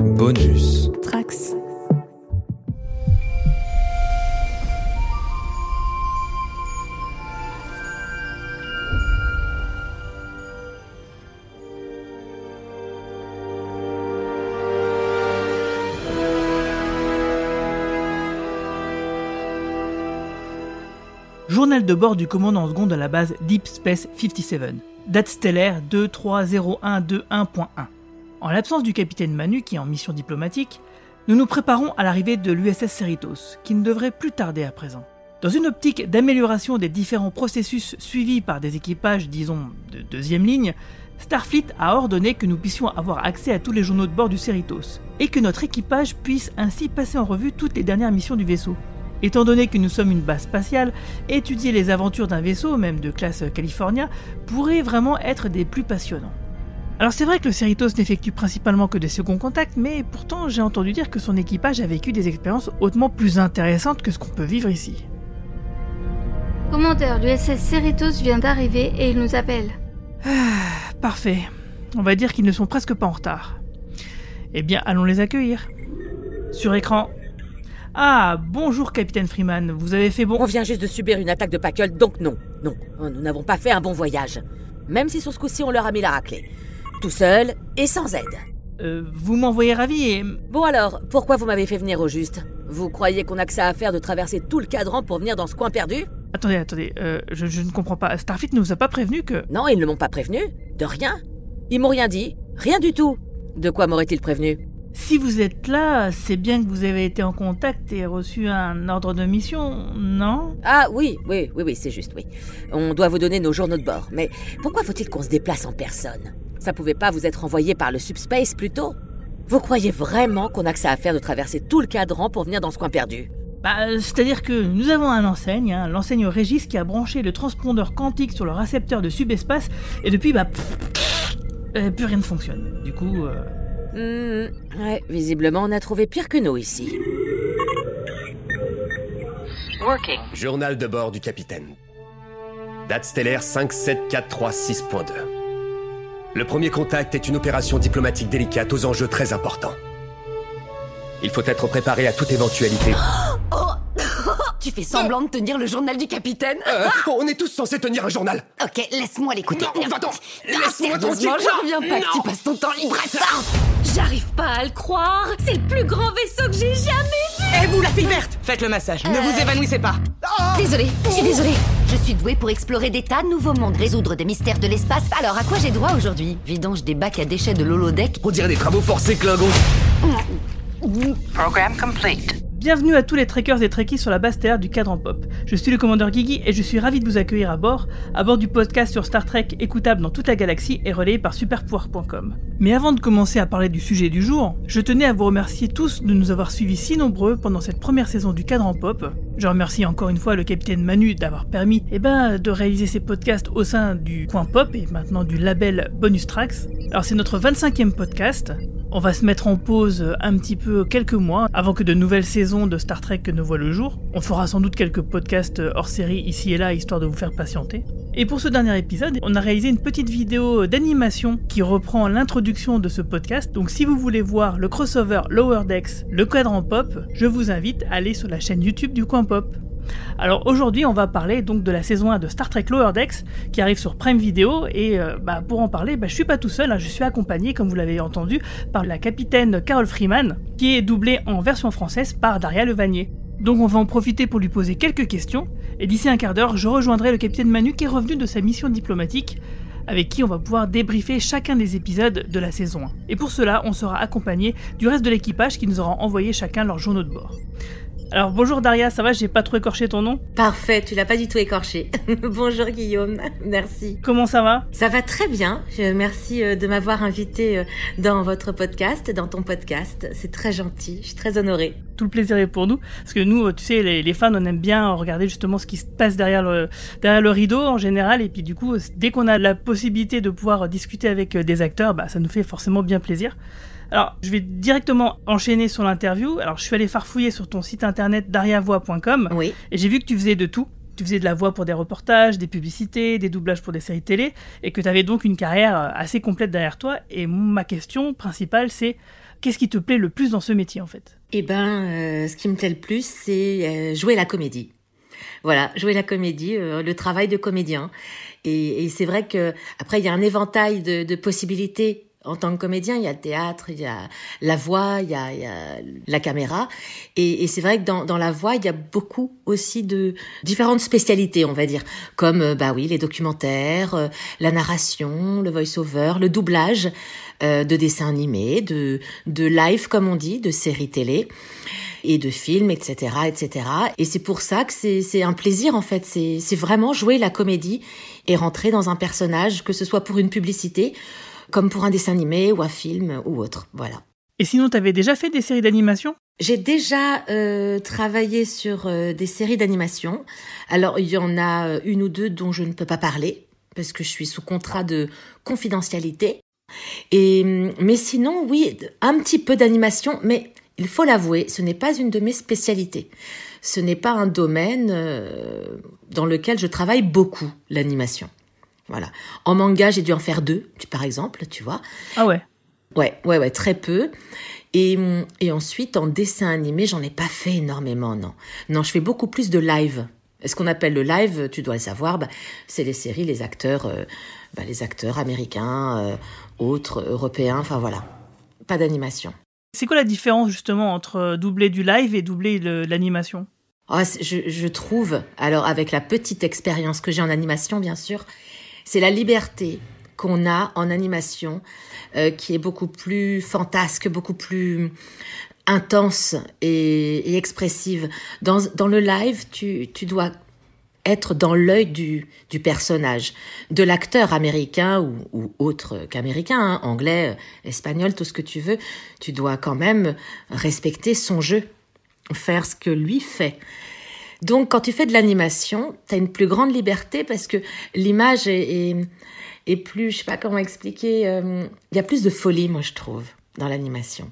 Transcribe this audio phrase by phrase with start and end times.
[0.00, 0.90] Bonus.
[1.02, 1.54] Trax.
[21.48, 24.76] Journal de bord du commandant second de la base Deep Space 57.
[25.08, 27.97] Date stellaire 230121.1.
[28.40, 30.80] En l'absence du capitaine Manu qui est en mission diplomatique,
[31.26, 35.04] nous nous préparons à l'arrivée de l'USS Cerritos, qui ne devrait plus tarder à présent.
[35.42, 40.74] Dans une optique d'amélioration des différents processus suivis par des équipages, disons, de deuxième ligne,
[41.18, 44.38] Starfleet a ordonné que nous puissions avoir accès à tous les journaux de bord du
[44.38, 48.44] Cerritos, et que notre équipage puisse ainsi passer en revue toutes les dernières missions du
[48.44, 48.76] vaisseau.
[49.20, 50.92] Étant donné que nous sommes une base spatiale,
[51.28, 54.08] étudier les aventures d'un vaisseau, même de classe California,
[54.46, 56.32] pourrait vraiment être des plus passionnants.
[57.00, 60.62] Alors c'est vrai que le Cerritos n'effectue principalement que des seconds contacts, mais pourtant j'ai
[60.62, 64.30] entendu dire que son équipage a vécu des expériences hautement plus intéressantes que ce qu'on
[64.30, 65.04] peut vivre ici.
[66.72, 69.70] Commandeur, l'USS Cerritos vient d'arriver et il nous appelle.
[71.00, 71.38] Parfait.
[71.96, 73.60] On va dire qu'ils ne sont presque pas en retard.
[74.52, 75.68] Eh bien, allons les accueillir.
[76.50, 77.10] Sur écran.
[77.94, 80.36] Ah, bonjour capitaine Freeman, vous avez fait bon...
[80.40, 83.56] On vient juste de subir une attaque de Packle, donc non, non, nous n'avons pas
[83.56, 84.40] fait un bon voyage.
[84.88, 86.50] Même si sur ce coup-ci on leur a mis la raclée.
[87.00, 88.24] Tout seul et sans aide.
[88.80, 90.24] Euh, vous m'envoyez ravi et...
[90.24, 92.44] Bon alors, pourquoi vous m'avez fait venir au juste?
[92.68, 95.36] Vous croyez qu'on a que ça à faire de traverser tout le cadran pour venir
[95.36, 96.06] dans ce coin perdu?
[96.32, 98.18] Attendez, attendez, euh, je, je ne comprends pas.
[98.18, 99.44] Starfleet ne vous a pas prévenu que...
[99.50, 100.38] Non, ils ne m'ont pas prévenu.
[100.76, 101.18] De rien.
[101.70, 102.36] Ils m'ont rien dit.
[102.56, 103.16] Rien du tout.
[103.56, 104.68] De quoi m'auraient-ils prévenu?
[104.92, 108.88] Si vous êtes là, c'est bien que vous avez été en contact et reçu un
[108.88, 110.56] ordre de mission, non?
[110.64, 112.26] Ah oui, oui, oui, oui, c'est juste, oui.
[112.72, 114.08] On doit vous donner nos journaux de bord.
[114.10, 114.28] Mais
[114.62, 116.34] pourquoi faut-il qu'on se déplace en personne?
[116.58, 118.94] Ça pouvait pas vous être envoyé par le subspace plus tôt
[119.46, 122.44] Vous croyez vraiment qu'on a que ça à faire de traverser tout le cadran pour
[122.44, 123.30] venir dans ce coin perdu?
[123.62, 127.32] Bah, euh, c'est-à-dire que nous avons un enseigne, hein, l'enseigne Régis qui a branché le
[127.32, 129.68] transpondeur quantique sur le récepteur de subespace
[130.04, 130.44] et depuis, bah...
[130.44, 131.36] pff,
[131.76, 132.82] euh, plus rien ne fonctionne.
[132.84, 133.26] Du coup...
[133.26, 133.34] euh,
[133.94, 134.48] Hmm,
[134.80, 136.98] ouais, visiblement on a trouvé pire que nous ici.
[140.34, 141.74] Journal de bord du capitaine.
[142.88, 145.37] Date stellaire 57436.2.
[146.38, 149.72] Le premier contact est une opération diplomatique délicate aux enjeux très importants.
[151.20, 152.94] Il faut être préparé à toute éventualité.
[154.60, 158.04] Tu fais semblant de tenir le journal du capitaine Euh, on est tous censés tenir
[158.04, 158.42] un journal.
[158.62, 159.66] Ok, laisse-moi l'écouter.
[159.76, 160.10] Non, va-t'en.
[160.46, 161.28] Laisse-moi tranquille.
[161.38, 163.24] j'en reviens pas que tu passes ton temps libre à ça
[163.94, 167.80] J'arrive pas à le croire C'est le plus grand vaisseau que j'ai jamais Et vous,
[167.80, 169.94] la fille verte Faites le massage, ne vous évanouissez pas
[170.56, 171.54] Désolée, je suis désolée.
[171.88, 175.04] Je suis douée pour explorer des tas de nouveaux mondes, résoudre des mystères de l'espace.
[175.18, 176.36] Alors, à quoi j'ai droit aujourd'hui?
[176.44, 179.48] Vidange des bacs à déchets de l'holodeck On dirait des travaux forcés Klingon.
[181.34, 182.47] Programme complete.
[182.58, 185.24] Bienvenue à tous les trekkers et trekkies sur la base stellaire du cadran pop.
[185.46, 188.24] Je suis le commandeur Guigui et je suis ravi de vous accueillir à bord, à
[188.24, 192.34] bord du podcast sur Star Trek écoutable dans toute la galaxie et relayé par superpouvoir.com.
[192.58, 195.68] Mais avant de commencer à parler du sujet du jour, je tenais à vous remercier
[195.68, 199.08] tous de nous avoir suivis si nombreux pendant cette première saison du cadran pop.
[199.36, 202.98] Je remercie encore une fois le capitaine Manu d'avoir permis eh ben, de réaliser ces
[202.98, 206.66] podcasts au sein du coin pop et maintenant du label Bonus Tracks.
[206.90, 208.52] Alors c'est notre 25e podcast.
[208.90, 212.24] On va se mettre en pause un petit peu quelques mois avant que de nouvelles
[212.24, 213.98] saisons de Star Trek ne voient le jour.
[214.14, 217.32] On fera sans doute quelques podcasts hors série ici et là histoire de vous faire
[217.32, 217.84] patienter.
[218.14, 222.78] Et pour ce dernier épisode, on a réalisé une petite vidéo d'animation qui reprend l'introduction
[222.78, 223.52] de ce podcast.
[223.52, 227.84] Donc si vous voulez voir le crossover Lower Decks, le cadran pop, je vous invite
[227.90, 229.54] à aller sur la chaîne YouTube du coin pop.
[230.18, 233.24] Alors aujourd'hui, on va parler donc de la saison 1 de Star Trek Lower Decks
[233.52, 236.38] qui arrive sur Prime Video et euh, bah, pour en parler, bah, je suis pas
[236.38, 238.40] tout seul, hein, je suis accompagné, comme vous l'avez entendu,
[238.72, 243.10] par la capitaine Carol Freeman qui est doublée en version française par Daria Levanier.
[243.40, 245.46] Donc on va en profiter pour lui poser quelques questions
[245.78, 248.40] et d'ici un quart d'heure, je rejoindrai le capitaine Manu qui est revenu de sa
[248.40, 249.38] mission diplomatique
[249.88, 252.90] avec qui on va pouvoir débriefer chacun des épisodes de la saison 1.
[253.08, 256.62] Et pour cela, on sera accompagné du reste de l'équipage qui nous aura envoyé chacun
[256.64, 257.38] leur journaux de bord.
[258.10, 261.18] Alors bonjour Daria, ça va, j'ai pas trop écorché ton nom Parfait, tu l'as pas
[261.18, 261.90] du tout écorché.
[262.22, 263.98] Bonjour Guillaume, merci.
[264.02, 265.62] Comment ça va Ça va très bien.
[265.76, 267.64] Je, merci euh, de m'avoir invité euh,
[267.98, 270.08] dans votre podcast, dans ton podcast.
[270.14, 271.74] C'est très gentil, je suis très honorée.
[271.98, 274.44] Tout le plaisir est pour nous, parce que nous, tu sais, les, les fans, on
[274.46, 276.70] aime bien regarder justement ce qui se passe derrière le,
[277.02, 280.30] derrière le rideau en général, et puis du coup, dès qu'on a la possibilité de
[280.30, 283.36] pouvoir discuter avec euh, des acteurs, bah, ça nous fait forcément bien plaisir.
[283.90, 286.38] Alors, je vais directement enchaîner sur l'interview.
[286.40, 289.54] Alors, je suis allé farfouiller sur ton site internet dariavoix.com Oui.
[289.70, 290.68] et j'ai vu que tu faisais de tout.
[290.96, 294.02] tu faisais de la voix pour des reportages, des publicités, des doublages pour des séries
[294.02, 296.98] télé, et que tu avais donc une carrière euh, assez complète derrière toi.
[297.08, 298.96] Et ma question principale, c'est
[299.40, 301.18] qu'est-ce qui te plaît le plus dans ce métier en fait?
[301.32, 304.72] Eh ben, euh, ce qui me plaît le plus, c'est jouer la comédie.
[305.44, 307.90] Voilà, jouer la comédie, le travail de comédien.
[308.44, 312.52] Et, c'est vrai que après il y a un éventail de, de possibilités en tant
[312.52, 314.08] que comédien, il y a le théâtre, il y a
[314.42, 315.30] la voix, il y a,
[316.06, 316.68] la caméra.
[317.16, 321.44] Et, c'est vrai que dans, la voix, il y a beaucoup aussi de différentes spécialités,
[321.44, 321.82] on va dire,
[322.16, 324.08] comme euh, bah oui les documentaires, euh,
[324.40, 326.90] la narration, le voice-over, le doublage
[327.42, 331.28] euh, de dessins animés, de de live comme on dit, de séries télé
[332.04, 333.66] et de films, etc., etc.
[333.98, 336.04] Et c'est pour ça que c'est un plaisir en fait.
[336.04, 337.80] C'est vraiment jouer la comédie
[338.26, 340.94] et rentrer dans un personnage, que ce soit pour une publicité
[341.50, 343.66] comme pour un dessin animé ou un film ou autre.
[343.72, 344.02] Voilà.
[344.38, 346.14] Et sinon, tu avais déjà fait des séries d'animation?
[346.38, 350.24] J'ai déjà euh, travaillé sur euh, des séries d'animation.
[350.68, 353.46] Alors, il y en a euh, une ou deux dont je ne peux pas parler
[353.74, 355.08] parce que je suis sous contrat de
[355.42, 356.40] confidentialité.
[357.10, 361.74] Et hum, mais sinon, oui, un petit peu d'animation, mais il faut l'avouer, ce n'est
[361.74, 363.10] pas une de mes spécialités.
[363.60, 364.94] Ce n'est pas un domaine
[366.12, 368.30] dans lequel je travaille beaucoup, l'animation.
[368.88, 369.10] Voilà.
[369.44, 371.82] En manga, j'ai dû en faire deux, par exemple, tu vois.
[372.16, 372.42] Ah ouais.
[372.96, 374.10] Ouais, ouais, ouais, très peu.
[374.72, 374.98] Et,
[375.40, 378.34] et ensuite, en dessin animé, j'en ai pas fait énormément, non.
[378.68, 380.06] Non, je fais beaucoup plus de live.
[380.44, 382.28] Ce qu'on appelle le live, tu dois le savoir, bah,
[382.66, 384.04] c'est les séries, les acteurs, euh,
[384.54, 386.16] bah, les acteurs américains, euh,
[386.58, 388.04] autres, européens, enfin voilà.
[388.66, 389.32] Pas d'animation.
[389.76, 393.46] C'est quoi la différence justement entre doubler du live et doubler de l'animation?
[393.88, 398.24] Oh, je, je trouve, alors avec la petite expérience que j'ai en animation, bien sûr,
[398.88, 399.80] c'est la liberté
[400.16, 401.60] qu'on a en animation
[402.16, 404.90] euh, qui est beaucoup plus fantasque, beaucoup plus
[405.66, 408.08] intense et, expressive.
[408.40, 410.32] Dans, le live, tu, dois
[411.04, 412.26] être dans l'œil du,
[412.64, 413.34] personnage,
[413.70, 415.02] de l'acteur américain
[415.34, 418.78] ou, autre qu'américain, hein, anglais, espagnol, tout ce que tu veux.
[419.20, 420.16] Tu dois quand même
[420.48, 421.62] respecter son jeu,
[422.32, 423.58] faire ce que lui fait.
[424.42, 427.56] Donc, quand tu fais de l'animation, tu as une plus grande liberté parce que
[427.94, 428.96] l'image est,
[429.66, 432.80] est, plus, je sais pas comment expliquer, euh, il y a plus de folie, moi,
[432.80, 433.24] je trouve,
[433.56, 434.30] dans l'animation.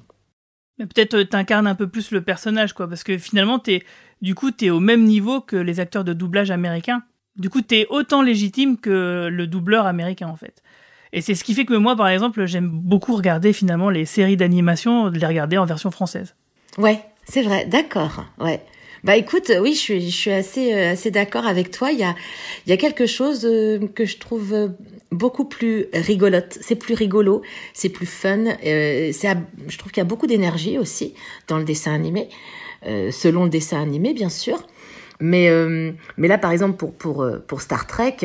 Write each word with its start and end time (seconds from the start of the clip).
Mais 0.79 0.85
peut-être 0.85 1.15
euh, 1.15 1.25
t'incarnes 1.25 1.67
un 1.67 1.75
peu 1.75 1.87
plus 1.87 2.11
le 2.11 2.21
personnage, 2.21 2.73
quoi, 2.73 2.87
parce 2.87 3.03
que 3.03 3.17
finalement, 3.17 3.61
es, 3.67 3.83
du 4.21 4.33
coup, 4.33 4.51
tu 4.51 4.65
es 4.65 4.69
au 4.69 4.79
même 4.79 5.03
niveau 5.03 5.41
que 5.41 5.57
les 5.57 5.79
acteurs 5.79 6.03
de 6.03 6.13
doublage 6.13 6.51
américains. 6.51 7.03
Du 7.35 7.49
coup, 7.49 7.61
tu 7.61 7.75
es 7.75 7.87
autant 7.89 8.21
légitime 8.21 8.77
que 8.77 9.27
le 9.29 9.47
doubleur 9.47 9.85
américain, 9.85 10.27
en 10.27 10.37
fait. 10.37 10.63
Et 11.13 11.21
c'est 11.21 11.35
ce 11.35 11.43
qui 11.43 11.53
fait 11.53 11.65
que 11.65 11.73
moi, 11.73 11.95
par 11.95 12.07
exemple, 12.07 12.45
j'aime 12.45 12.69
beaucoup 12.69 13.15
regarder 13.15 13.53
finalement 13.53 13.89
les 13.89 14.05
séries 14.05 14.37
d'animation, 14.37 15.09
de 15.09 15.19
les 15.19 15.27
regarder 15.27 15.57
en 15.57 15.65
version 15.65 15.91
française. 15.91 16.35
Ouais, 16.77 17.01
c'est 17.25 17.41
vrai, 17.41 17.65
d'accord, 17.65 18.25
ouais. 18.39 18.61
Bah 19.07 19.15
écoute, 19.15 19.53
oui, 19.61 19.73
je 19.73 20.09
suis, 20.09 20.29
euh, 20.73 20.91
assez 20.91 21.11
d'accord 21.11 21.47
avec 21.47 21.71
toi. 21.71 21.93
Il 21.93 21.99
y 21.99 22.73
a, 22.73 22.77
quelque 22.77 23.05
chose 23.05 23.45
euh, 23.45 23.79
que 23.95 24.03
je 24.03 24.17
trouve 24.17 24.53
euh, 24.53 24.67
beaucoup 25.11 25.45
plus 25.45 25.85
rigolote. 25.93 26.57
C'est 26.59 26.75
plus 26.75 26.93
rigolo, 26.93 27.41
c'est 27.73 27.87
plus 27.87 28.05
fun. 28.05 28.43
Je 28.61 29.77
trouve 29.77 29.93
qu'il 29.93 30.01
y 30.01 30.05
a 30.05 30.09
beaucoup 30.09 30.27
d'énergie 30.27 30.77
aussi 30.77 31.13
dans 31.47 31.57
le 31.57 31.63
dessin 31.63 31.93
animé, 31.93 32.27
selon 32.83 33.45
le 33.45 33.49
dessin 33.49 33.81
animé, 33.81 34.13
bien 34.13 34.27
sûr. 34.27 34.61
Mais, 35.21 35.49
là, 36.17 36.37
par 36.37 36.51
exemple, 36.51 36.85
pour 36.97 37.61
Star 37.61 37.87
Trek, 37.87 38.17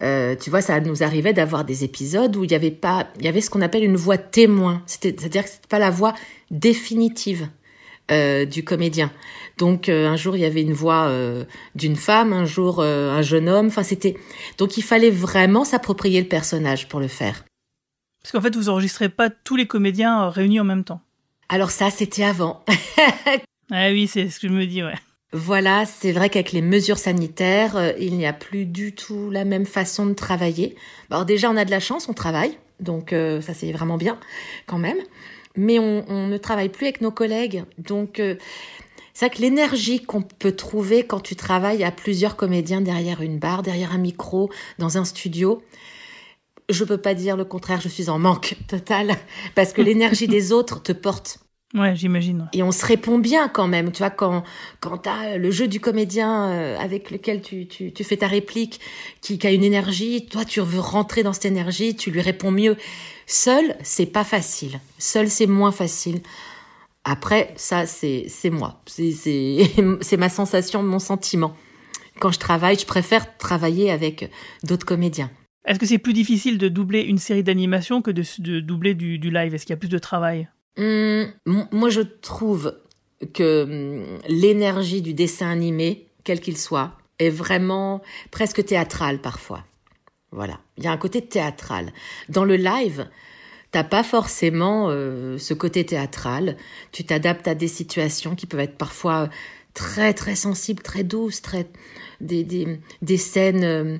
tu 0.00 0.50
vois, 0.50 0.60
ça 0.60 0.78
nous 0.78 1.02
arrivait 1.02 1.32
d'avoir 1.32 1.64
des 1.64 1.82
épisodes 1.82 2.36
où 2.36 2.44
il 2.44 2.52
y 2.52 2.54
avait 2.54 2.70
pas, 2.70 3.08
il 3.18 3.24
y 3.24 3.28
avait 3.28 3.40
ce 3.40 3.50
qu'on 3.50 3.62
appelle 3.62 3.82
une 3.82 3.96
voix 3.96 4.16
témoin. 4.16 4.80
C'est-à-dire 4.86 5.42
que 5.42 5.50
c'était 5.50 5.66
pas 5.68 5.80
la 5.80 5.90
voix 5.90 6.14
définitive 6.52 7.48
du 8.08 8.62
comédien. 8.62 9.10
Donc 9.60 9.90
euh, 9.90 10.08
un 10.08 10.16
jour 10.16 10.36
il 10.36 10.40
y 10.40 10.46
avait 10.46 10.62
une 10.62 10.72
voix 10.72 11.08
euh, 11.08 11.44
d'une 11.74 11.94
femme, 11.94 12.32
un 12.32 12.46
jour 12.46 12.80
euh, 12.80 13.10
un 13.10 13.20
jeune 13.20 13.46
homme. 13.46 13.66
Enfin 13.66 13.82
c'était 13.82 14.16
donc 14.56 14.78
il 14.78 14.82
fallait 14.82 15.10
vraiment 15.10 15.64
s'approprier 15.64 16.18
le 16.18 16.26
personnage 16.26 16.88
pour 16.88 16.98
le 16.98 17.08
faire. 17.08 17.44
Parce 18.22 18.32
qu'en 18.32 18.40
fait 18.40 18.56
vous 18.56 18.70
enregistrez 18.70 19.10
pas 19.10 19.28
tous 19.28 19.56
les 19.56 19.66
comédiens 19.66 20.30
réunis 20.30 20.60
en 20.60 20.64
même 20.64 20.82
temps. 20.82 21.02
Alors 21.50 21.70
ça 21.70 21.90
c'était 21.90 22.24
avant. 22.24 22.64
ah 23.70 23.90
oui 23.90 24.06
c'est 24.06 24.30
ce 24.30 24.40
que 24.40 24.48
je 24.48 24.52
me 24.52 24.64
dis 24.64 24.82
ouais. 24.82 24.94
Voilà, 25.32 25.84
c'est 25.86 26.10
vrai 26.10 26.28
qu'avec 26.28 26.50
les 26.50 26.62
mesures 26.62 26.98
sanitaires, 26.98 27.94
il 28.00 28.16
n'y 28.16 28.26
a 28.26 28.32
plus 28.32 28.66
du 28.66 28.96
tout 28.96 29.30
la 29.30 29.44
même 29.44 29.64
façon 29.64 30.06
de 30.06 30.12
travailler. 30.12 30.74
Alors 31.08 31.24
déjà, 31.24 31.48
on 31.48 31.56
a 31.56 31.64
de 31.64 31.70
la 31.70 31.78
chance, 31.78 32.08
on 32.08 32.14
travaille, 32.14 32.58
donc 32.80 33.14
ça 33.40 33.54
c'est 33.54 33.70
vraiment 33.70 33.96
bien 33.96 34.18
quand 34.66 34.78
même. 34.78 34.96
Mais 35.54 35.78
on, 35.78 36.04
on, 36.08 36.26
ne 36.26 36.36
travaille 36.36 36.68
plus 36.68 36.86
avec 36.86 37.00
nos 37.00 37.12
collègues, 37.12 37.62
donc 37.78 38.20
c'est 39.14 39.26
vrai 39.26 39.36
que 39.36 39.42
l'énergie 39.42 40.02
qu'on 40.02 40.22
peut 40.22 40.52
trouver 40.52 41.04
quand 41.04 41.20
tu 41.20 41.36
travailles 41.36 41.84
à 41.84 41.90
plusieurs 41.90 42.36
comédiens 42.36 42.80
derrière 42.80 43.22
une 43.22 43.38
barre, 43.38 43.62
derrière 43.62 43.92
un 43.92 43.98
micro, 43.98 44.50
dans 44.78 44.98
un 44.98 45.04
studio, 45.04 45.62
je 46.68 46.84
peux 46.84 46.98
pas 46.98 47.14
dire 47.14 47.36
le 47.36 47.44
contraire, 47.44 47.80
je 47.80 47.88
suis 47.88 48.08
en 48.08 48.18
manque 48.18 48.56
total 48.68 49.16
parce 49.54 49.72
que 49.72 49.82
l'énergie 49.82 50.28
des 50.28 50.52
autres 50.52 50.82
te 50.82 50.92
porte. 50.92 51.38
Ouais, 51.72 51.94
j'imagine. 51.94 52.48
Et 52.52 52.64
on 52.64 52.72
se 52.72 52.84
répond 52.84 53.18
bien 53.18 53.48
quand 53.48 53.68
même, 53.68 53.92
tu 53.92 53.98
vois, 53.98 54.10
quand, 54.10 54.42
quand 54.80 54.98
t'as 54.98 55.36
le 55.36 55.50
jeu 55.52 55.68
du 55.68 55.78
comédien 55.78 56.48
euh, 56.48 56.76
avec 56.78 57.12
lequel 57.12 57.42
tu, 57.42 57.68
tu, 57.68 57.92
tu 57.92 58.02
fais 58.02 58.16
ta 58.16 58.26
réplique, 58.26 58.80
qui, 59.20 59.38
qui 59.38 59.46
a 59.46 59.52
une 59.52 59.62
énergie, 59.62 60.26
toi 60.26 60.44
tu 60.44 60.60
veux 60.60 60.80
rentrer 60.80 61.22
dans 61.22 61.32
cette 61.32 61.44
énergie, 61.44 61.94
tu 61.94 62.10
lui 62.10 62.22
réponds 62.22 62.50
mieux. 62.50 62.76
Seul, 63.26 63.76
c'est 63.84 64.06
pas 64.06 64.24
facile. 64.24 64.80
Seul, 64.98 65.30
c'est 65.30 65.46
moins 65.46 65.70
facile. 65.70 66.20
Après, 67.04 67.54
ça, 67.56 67.86
c'est 67.86 68.28
moi. 68.50 68.82
C'est 68.86 70.16
ma 70.18 70.28
sensation, 70.28 70.82
mon 70.82 70.98
sentiment. 70.98 71.56
Quand 72.18 72.30
je 72.30 72.38
travaille, 72.38 72.78
je 72.78 72.86
préfère 72.86 73.38
travailler 73.38 73.90
avec 73.90 74.30
d'autres 74.62 74.84
comédiens. 74.84 75.30
Est-ce 75.66 75.78
que 75.78 75.86
c'est 75.86 75.98
plus 75.98 76.12
difficile 76.12 76.58
de 76.58 76.68
doubler 76.68 77.02
une 77.02 77.18
série 77.18 77.42
d'animation 77.42 78.02
que 78.02 78.10
de, 78.10 78.60
doubler 78.60 78.94
du, 78.94 79.18
live? 79.18 79.54
Est-ce 79.54 79.64
qu'il 79.64 79.72
y 79.72 79.74
a 79.74 79.78
plus 79.78 79.88
de 79.88 79.98
travail? 79.98 80.48
Hum, 80.78 81.32
Moi, 81.46 81.90
je 81.90 82.00
trouve 82.00 82.78
que 83.34 83.64
hum, 83.64 84.18
l'énergie 84.28 85.02
du 85.02 85.14
dessin 85.14 85.50
animé, 85.50 86.08
quel 86.24 86.40
qu'il 86.40 86.56
soit, 86.56 86.98
est 87.18 87.30
vraiment 87.30 88.02
presque 88.30 88.64
théâtrale 88.64 89.20
parfois. 89.20 89.64
Voilà, 90.32 90.60
il 90.76 90.84
y 90.84 90.86
a 90.86 90.92
un 90.92 90.96
côté 90.96 91.22
théâtral. 91.22 91.92
Dans 92.28 92.44
le 92.44 92.56
live, 92.56 93.08
t'as 93.70 93.84
pas 93.84 94.02
forcément 94.02 94.88
euh, 94.88 95.38
ce 95.38 95.54
côté 95.54 95.84
théâtral. 95.84 96.56
Tu 96.92 97.04
t'adaptes 97.04 97.48
à 97.48 97.54
des 97.54 97.68
situations 97.68 98.34
qui 98.34 98.46
peuvent 98.46 98.60
être 98.60 98.76
parfois 98.78 99.28
très 99.74 100.14
très 100.14 100.34
sensibles, 100.34 100.82
très 100.82 101.04
douces, 101.04 101.42
très 101.42 101.68
des, 102.20 102.44
des, 102.44 102.80
des 103.02 103.16
scènes 103.16 103.64
euh, 103.64 103.98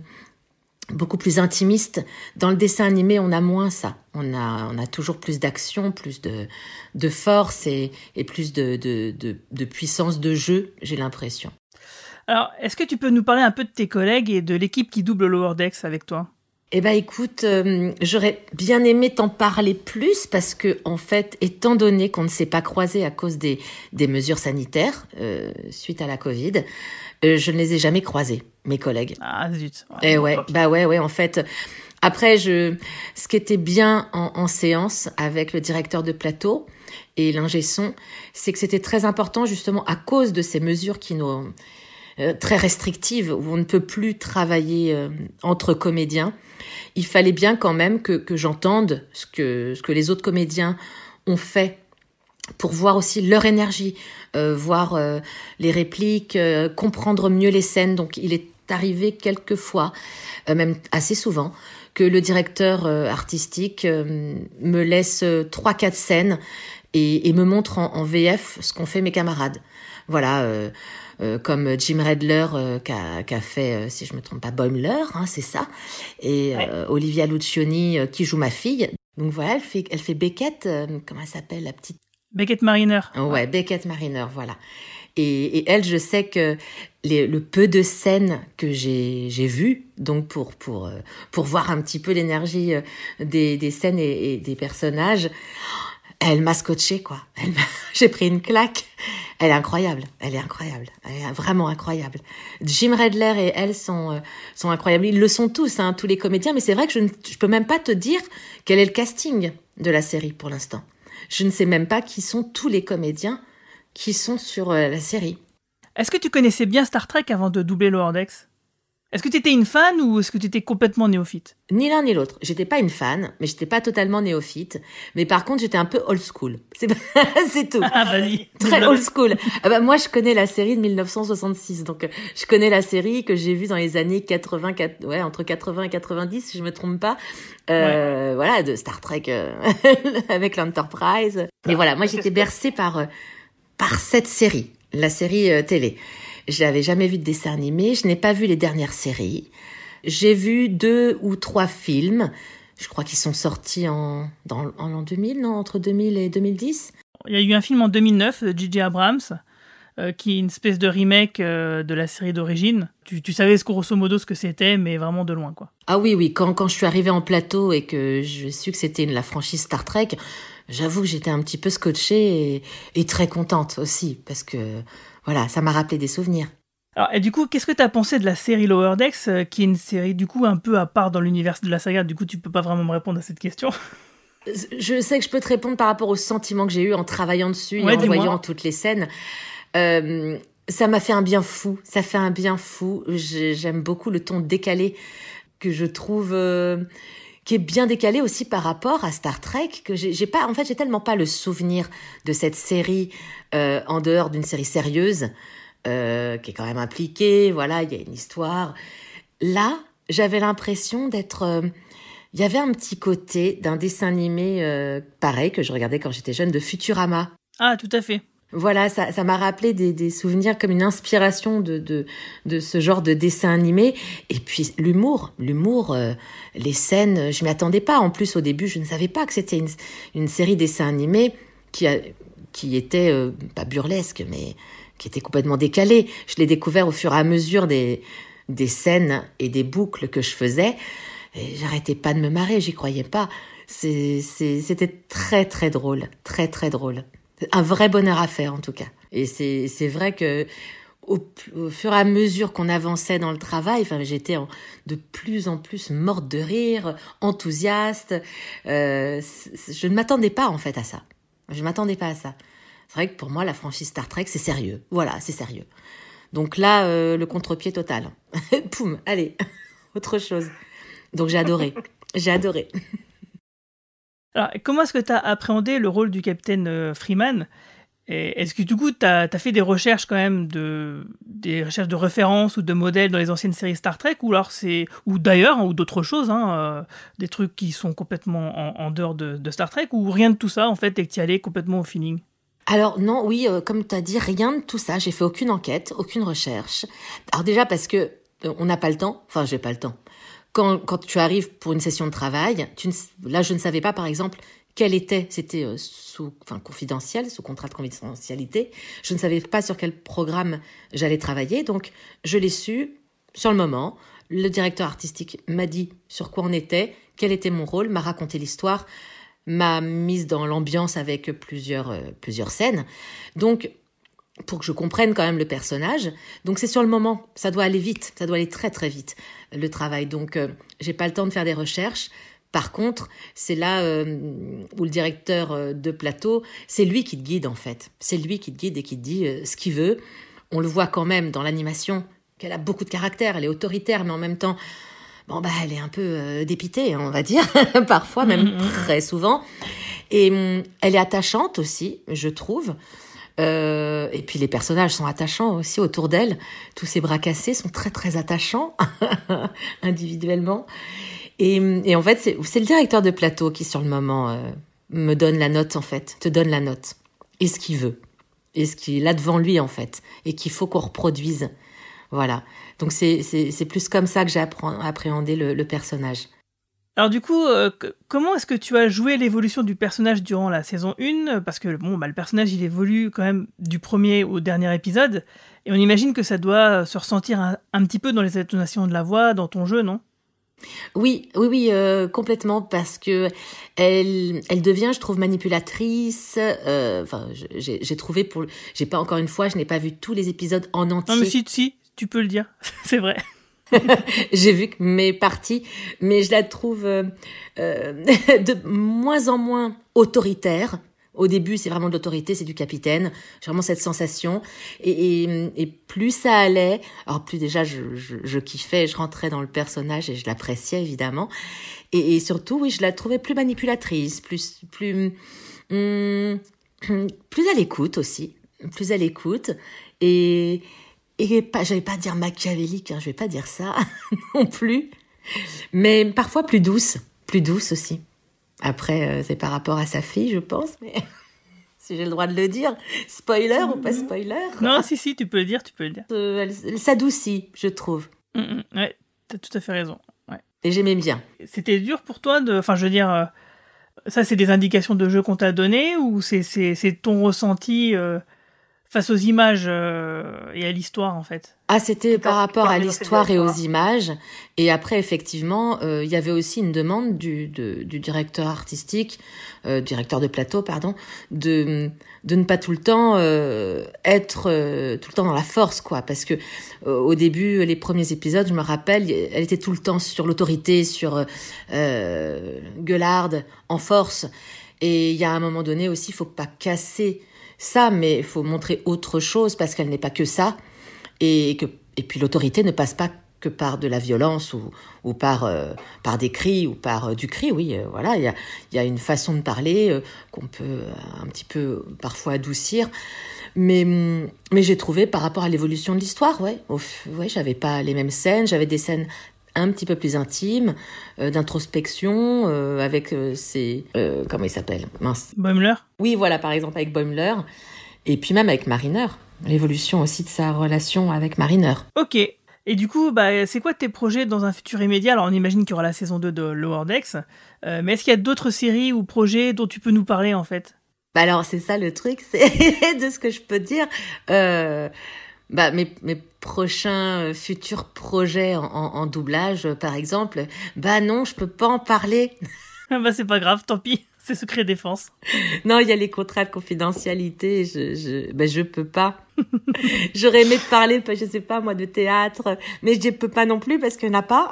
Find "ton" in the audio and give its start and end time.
194.20-194.40, 389.48-389.66, 457.00-457.22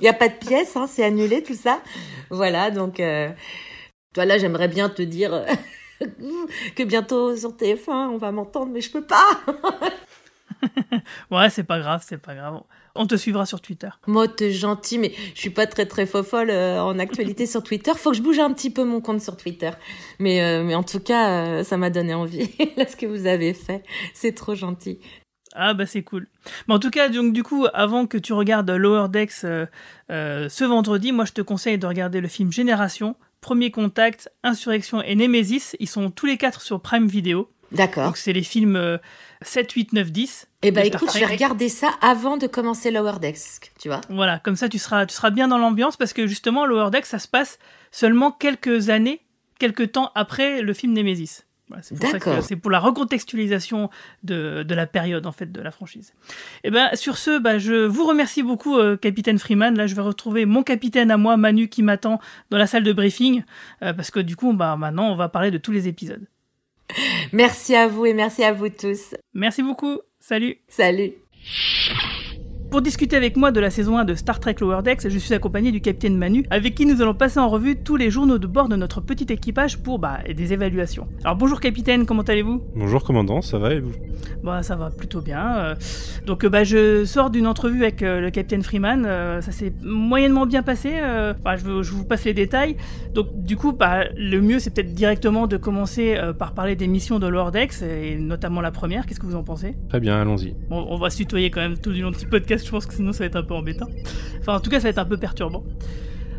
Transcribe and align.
Il 0.00 0.02
n'y 0.02 0.08
a 0.08 0.14
pas 0.14 0.28
de 0.28 0.34
pièces, 0.34 0.76
hein, 0.76 0.86
c'est 0.86 1.04
annulé 1.04 1.42
tout 1.42 1.54
ça. 1.54 1.80
Voilà, 2.30 2.70
donc, 2.70 3.00
euh... 3.00 3.30
toi 4.12 4.26
là, 4.26 4.36
j'aimerais 4.36 4.68
bien 4.68 4.90
te 4.90 5.00
dire 5.00 5.46
que 6.76 6.82
bientôt 6.82 7.34
sur 7.36 7.52
TF1 7.52 8.10
on 8.10 8.18
va 8.18 8.30
m'entendre, 8.32 8.70
mais 8.72 8.82
je 8.82 8.90
peux 8.90 9.04
pas. 9.04 9.40
ouais, 11.30 11.50
c'est 11.50 11.64
pas 11.64 11.78
grave, 11.78 12.02
c'est 12.06 12.18
pas 12.18 12.34
grave. 12.34 12.60
On 12.94 13.06
te 13.06 13.14
suivra 13.14 13.46
sur 13.46 13.60
Twitter. 13.60 13.88
Moi, 14.06 14.26
t'es 14.28 14.52
gentil, 14.52 14.98
mais 14.98 15.12
je 15.34 15.40
suis 15.40 15.50
pas 15.50 15.66
très 15.66 15.86
très 15.86 16.06
fofolle 16.06 16.50
euh, 16.50 16.80
en 16.80 16.98
actualité 16.98 17.46
sur 17.46 17.62
Twitter. 17.62 17.92
Faut 17.94 18.10
que 18.10 18.16
je 18.16 18.22
bouge 18.22 18.38
un 18.38 18.52
petit 18.52 18.70
peu 18.70 18.84
mon 18.84 19.00
compte 19.00 19.20
sur 19.20 19.36
Twitter. 19.36 19.70
Mais, 20.18 20.42
euh, 20.42 20.64
mais 20.64 20.74
en 20.74 20.82
tout 20.82 21.00
cas, 21.00 21.30
euh, 21.30 21.64
ça 21.64 21.76
m'a 21.76 21.90
donné 21.90 22.14
envie. 22.14 22.50
Là, 22.76 22.86
ce 22.86 22.96
que 22.96 23.06
vous 23.06 23.26
avez 23.26 23.52
fait, 23.52 23.82
c'est 24.14 24.32
trop 24.32 24.54
gentil. 24.54 24.98
Ah 25.58 25.72
bah 25.72 25.86
c'est 25.86 26.02
cool. 26.02 26.26
Mais 26.68 26.74
en 26.74 26.78
tout 26.78 26.90
cas, 26.90 27.08
donc 27.08 27.32
du 27.32 27.42
coup, 27.42 27.66
avant 27.72 28.06
que 28.06 28.18
tu 28.18 28.34
regardes 28.34 28.70
Lower 28.70 29.08
Decks 29.08 29.32
ce 29.32 30.64
vendredi, 30.64 31.12
moi 31.12 31.24
je 31.24 31.32
te 31.32 31.40
conseille 31.40 31.78
de 31.78 31.86
regarder 31.86 32.20
le 32.20 32.28
film 32.28 32.52
Génération 32.52 33.16
Premier 33.40 33.70
Contact, 33.70 34.30
Insurrection 34.42 35.00
et 35.02 35.14
Nemesis, 35.14 35.76
ils 35.78 35.88
sont 35.88 36.10
tous 36.10 36.26
les 36.26 36.36
quatre 36.36 36.60
sur 36.60 36.80
Prime 36.80 37.06
Video. 37.06 37.48
D'accord. 37.72 38.06
Donc 38.06 38.16
c'est 38.18 38.32
les 38.34 38.42
films 38.42 38.98
7, 39.42 39.70
8, 39.72 39.92
9, 39.92 40.12
10. 40.12 40.48
Eh 40.62 40.70
ben 40.70 40.84
écoute, 40.84 41.10
je 41.12 41.18
vais 41.18 41.26
regarder 41.26 41.68
ça 41.68 41.90
avant 42.00 42.36
de 42.36 42.46
commencer 42.46 42.90
Lower 42.90 43.18
Decks, 43.20 43.70
tu 43.78 43.88
vois. 43.88 44.00
Voilà, 44.08 44.38
comme 44.38 44.56
ça 44.56 44.68
tu 44.68 44.78
seras, 44.78 45.06
tu 45.06 45.14
seras 45.14 45.30
bien 45.30 45.48
dans 45.48 45.58
l'ambiance 45.58 45.96
parce 45.96 46.12
que 46.12 46.26
justement 46.26 46.66
Lower 46.66 46.90
Decks, 46.90 47.06
ça 47.06 47.18
se 47.18 47.28
passe 47.28 47.58
seulement 47.90 48.32
quelques 48.32 48.88
années, 48.90 49.20
quelques 49.58 49.92
temps 49.92 50.10
après 50.14 50.62
le 50.62 50.72
film 50.72 50.92
Nemesis. 50.92 51.44
c'est 51.82 52.56
pour, 52.56 52.70
la 52.70 52.78
recontextualisation 52.78 53.90
de, 54.22 54.64
la 54.68 54.86
période 54.86 55.26
en 55.26 55.32
fait 55.32 55.52
de 55.52 55.60
la 55.60 55.70
franchise. 55.70 56.14
Et 56.64 56.68
eh 56.68 56.70
ben 56.70 56.90
sur 56.94 57.18
ce, 57.18 57.38
bah, 57.38 57.58
je 57.58 57.86
vous 57.86 58.06
remercie 58.06 58.42
beaucoup, 58.42 58.76
euh, 58.76 58.96
capitaine 58.96 59.38
Freeman. 59.38 59.76
Là, 59.76 59.86
je 59.86 59.94
vais 59.94 60.02
retrouver 60.02 60.46
mon 60.46 60.62
capitaine 60.62 61.10
à 61.10 61.16
moi, 61.16 61.36
Manu, 61.36 61.68
qui 61.68 61.82
m'attend 61.82 62.20
dans 62.50 62.58
la 62.58 62.66
salle 62.66 62.82
de 62.82 62.92
briefing, 62.92 63.44
euh, 63.82 63.92
parce 63.92 64.10
que 64.10 64.20
du 64.20 64.36
coup, 64.36 64.52
bah 64.52 64.76
maintenant, 64.76 65.10
on 65.10 65.16
va 65.16 65.28
parler 65.28 65.50
de 65.50 65.58
tous 65.58 65.72
les 65.72 65.88
épisodes. 65.88 66.26
Merci 67.32 67.74
à 67.74 67.88
vous 67.88 68.06
et 68.06 68.14
merci 68.14 68.44
à 68.44 68.52
vous 68.52 68.68
tous. 68.68 69.14
Merci 69.34 69.62
beaucoup. 69.62 69.98
Salut. 70.20 70.58
Salut. 70.68 71.12
Pour 72.70 72.82
discuter 72.82 73.16
avec 73.16 73.36
moi 73.36 73.52
de 73.52 73.60
la 73.60 73.70
saison 73.70 73.96
1 73.96 74.04
de 74.04 74.14
Star 74.14 74.40
Trek 74.40 74.56
Lower 74.60 74.82
Decks, 74.82 75.08
je 75.08 75.18
suis 75.18 75.34
accompagné 75.34 75.70
du 75.70 75.80
capitaine 75.80 76.16
Manu, 76.16 76.44
avec 76.50 76.74
qui 76.74 76.84
nous 76.84 77.00
allons 77.00 77.14
passer 77.14 77.38
en 77.38 77.48
revue 77.48 77.76
tous 77.76 77.94
les 77.94 78.10
journaux 78.10 78.38
de 78.38 78.46
bord 78.48 78.68
de 78.68 78.74
notre 78.74 79.00
petit 79.00 79.32
équipage 79.32 79.78
pour 79.78 80.00
bah, 80.00 80.18
des 80.34 80.52
évaluations. 80.52 81.06
Alors 81.22 81.36
bonjour 81.36 81.60
capitaine, 81.60 82.06
comment 82.06 82.22
allez-vous? 82.22 82.62
Bonjour 82.74 83.04
commandant, 83.04 83.40
ça 83.40 83.58
va 83.58 83.72
et 83.72 83.80
vous? 83.80 83.92
Bah 84.42 84.62
ça 84.64 84.74
va 84.74 84.90
plutôt 84.90 85.20
bien. 85.20 85.56
Euh. 85.58 85.74
donc 86.26 86.44
bah, 86.44 86.64
je 86.64 87.04
sors 87.04 87.30
d'une 87.30 87.46
entrevue 87.46 87.82
avec 87.82 88.02
euh, 88.02 88.20
le 88.20 88.30
capitaine 88.30 88.62
Freeman, 88.62 89.04
euh, 89.06 89.40
ça 89.40 89.52
s'est 89.52 89.72
moyennement 89.82 90.44
bien 90.44 90.62
passé, 90.62 90.94
bah, 91.44 91.56
je, 91.56 91.82
je, 91.82 91.92
vous 91.92 92.04
passe 92.04 92.24
les 92.24 92.34
détails. 92.34 92.76
Donc 93.14 93.28
du 93.44 93.56
coup, 93.56 93.72
bah, 93.72 94.04
le 94.16 94.40
mieux 94.40 94.58
c'est 94.58 94.70
peut-être 94.70 94.92
directement 94.92 95.46
de 95.46 95.56
commencer 95.56 96.18
par 96.38 96.52
parler 96.52 96.74
des 96.74 96.88
missions 96.88 97.20
de 97.20 97.28
Lower 97.28 97.52
Decks, 97.52 97.82
et 97.82 98.16
notamment 98.16 98.60
la 98.60 98.72
première, 98.72 99.06
qu'est-ce 99.06 99.20
que 99.20 99.26
vous 99.26 99.36
en 99.36 99.44
pensez? 99.44 99.76
Très 99.88 100.00
bien, 100.00 100.20
allons-y. 100.20 100.54
Bon, 100.68 100.84
on 100.88 100.98
va 100.98 101.10
se 101.10 101.18
tutoyer 101.18 101.50
quand 101.50 101.60
même 101.60 101.78
tout 101.78 101.92
du 101.92 102.02
long 102.02 102.10
de 102.10 102.16
ce 102.16 102.26
podcast 102.56 102.66
je 102.66 102.70
pense 102.70 102.86
que 102.86 102.94
sinon 102.94 103.12
ça 103.12 103.20
va 103.20 103.26
être 103.26 103.36
un 103.36 103.42
peu 103.42 103.54
embêtant. 103.54 103.88
Enfin, 104.40 104.54
en 104.54 104.60
tout 104.60 104.70
cas, 104.70 104.78
ça 104.78 104.84
va 104.84 104.90
être 104.90 104.98
un 104.98 105.04
peu 105.04 105.16
perturbant. 105.16 105.64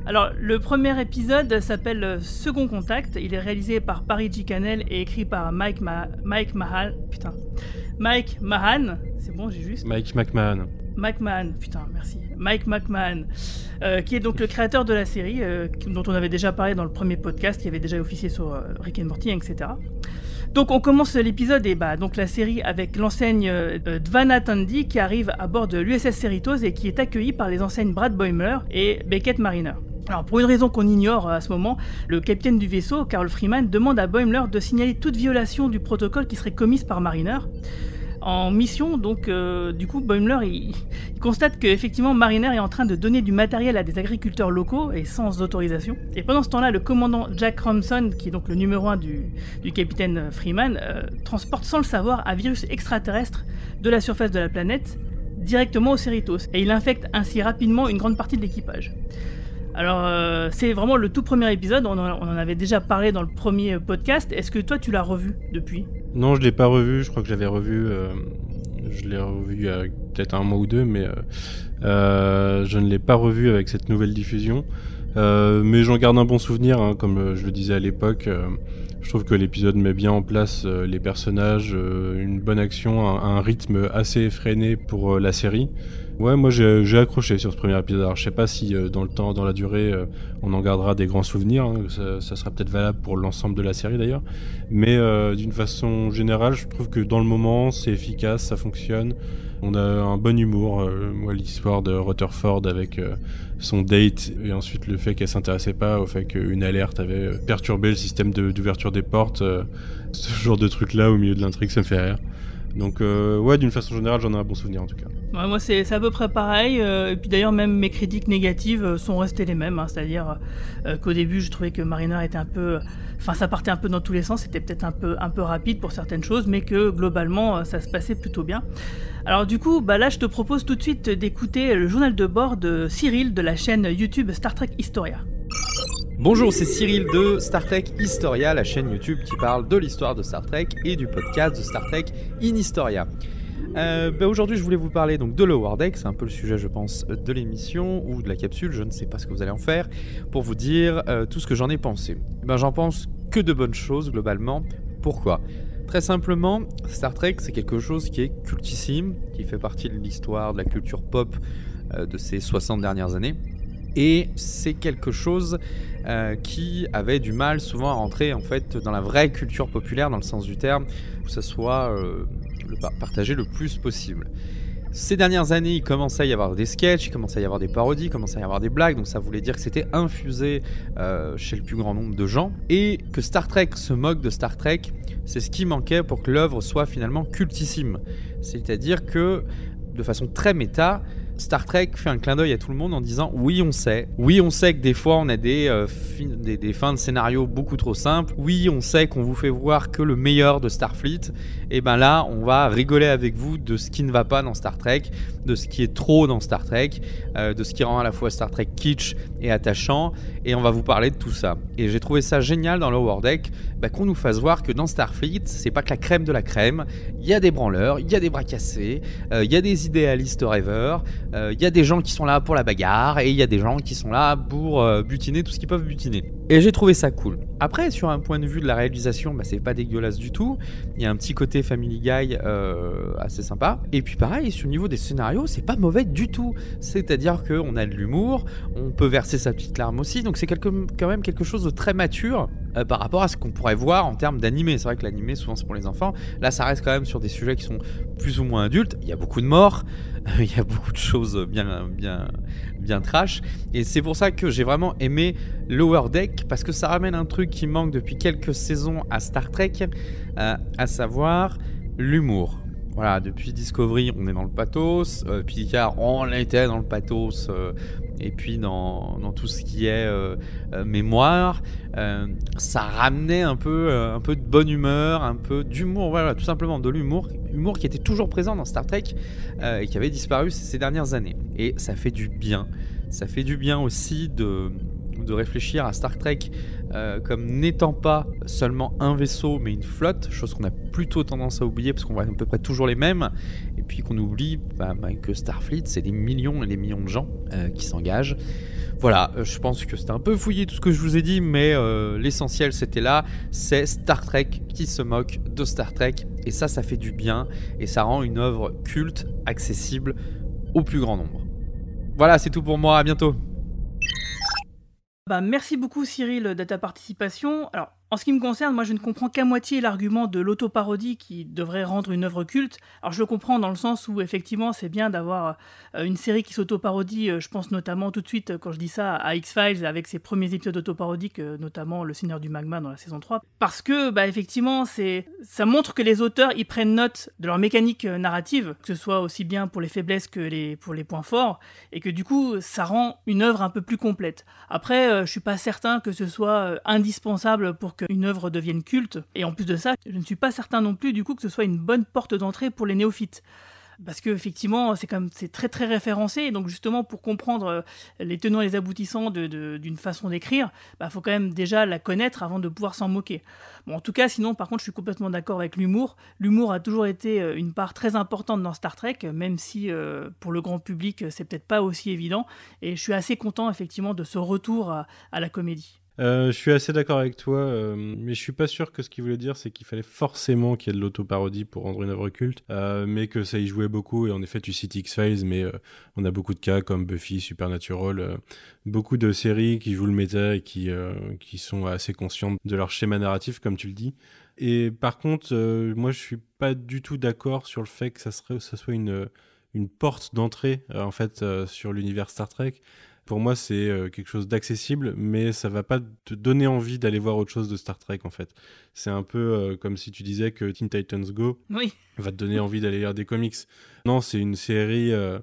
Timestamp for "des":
43.83-43.97, 90.95-91.05, 108.91-109.01, 176.55-176.65, 177.59-177.67, 178.59-178.69, 194.79-194.93, 195.37-195.67, 196.19-196.73, 217.39-217.51, 218.19-218.29, 219.61-219.85, 221.71-221.83, 223.47-223.59, 234.87-234.95, 247.19-247.29, 296.01-296.11, 296.67-296.77, 413.13-413.25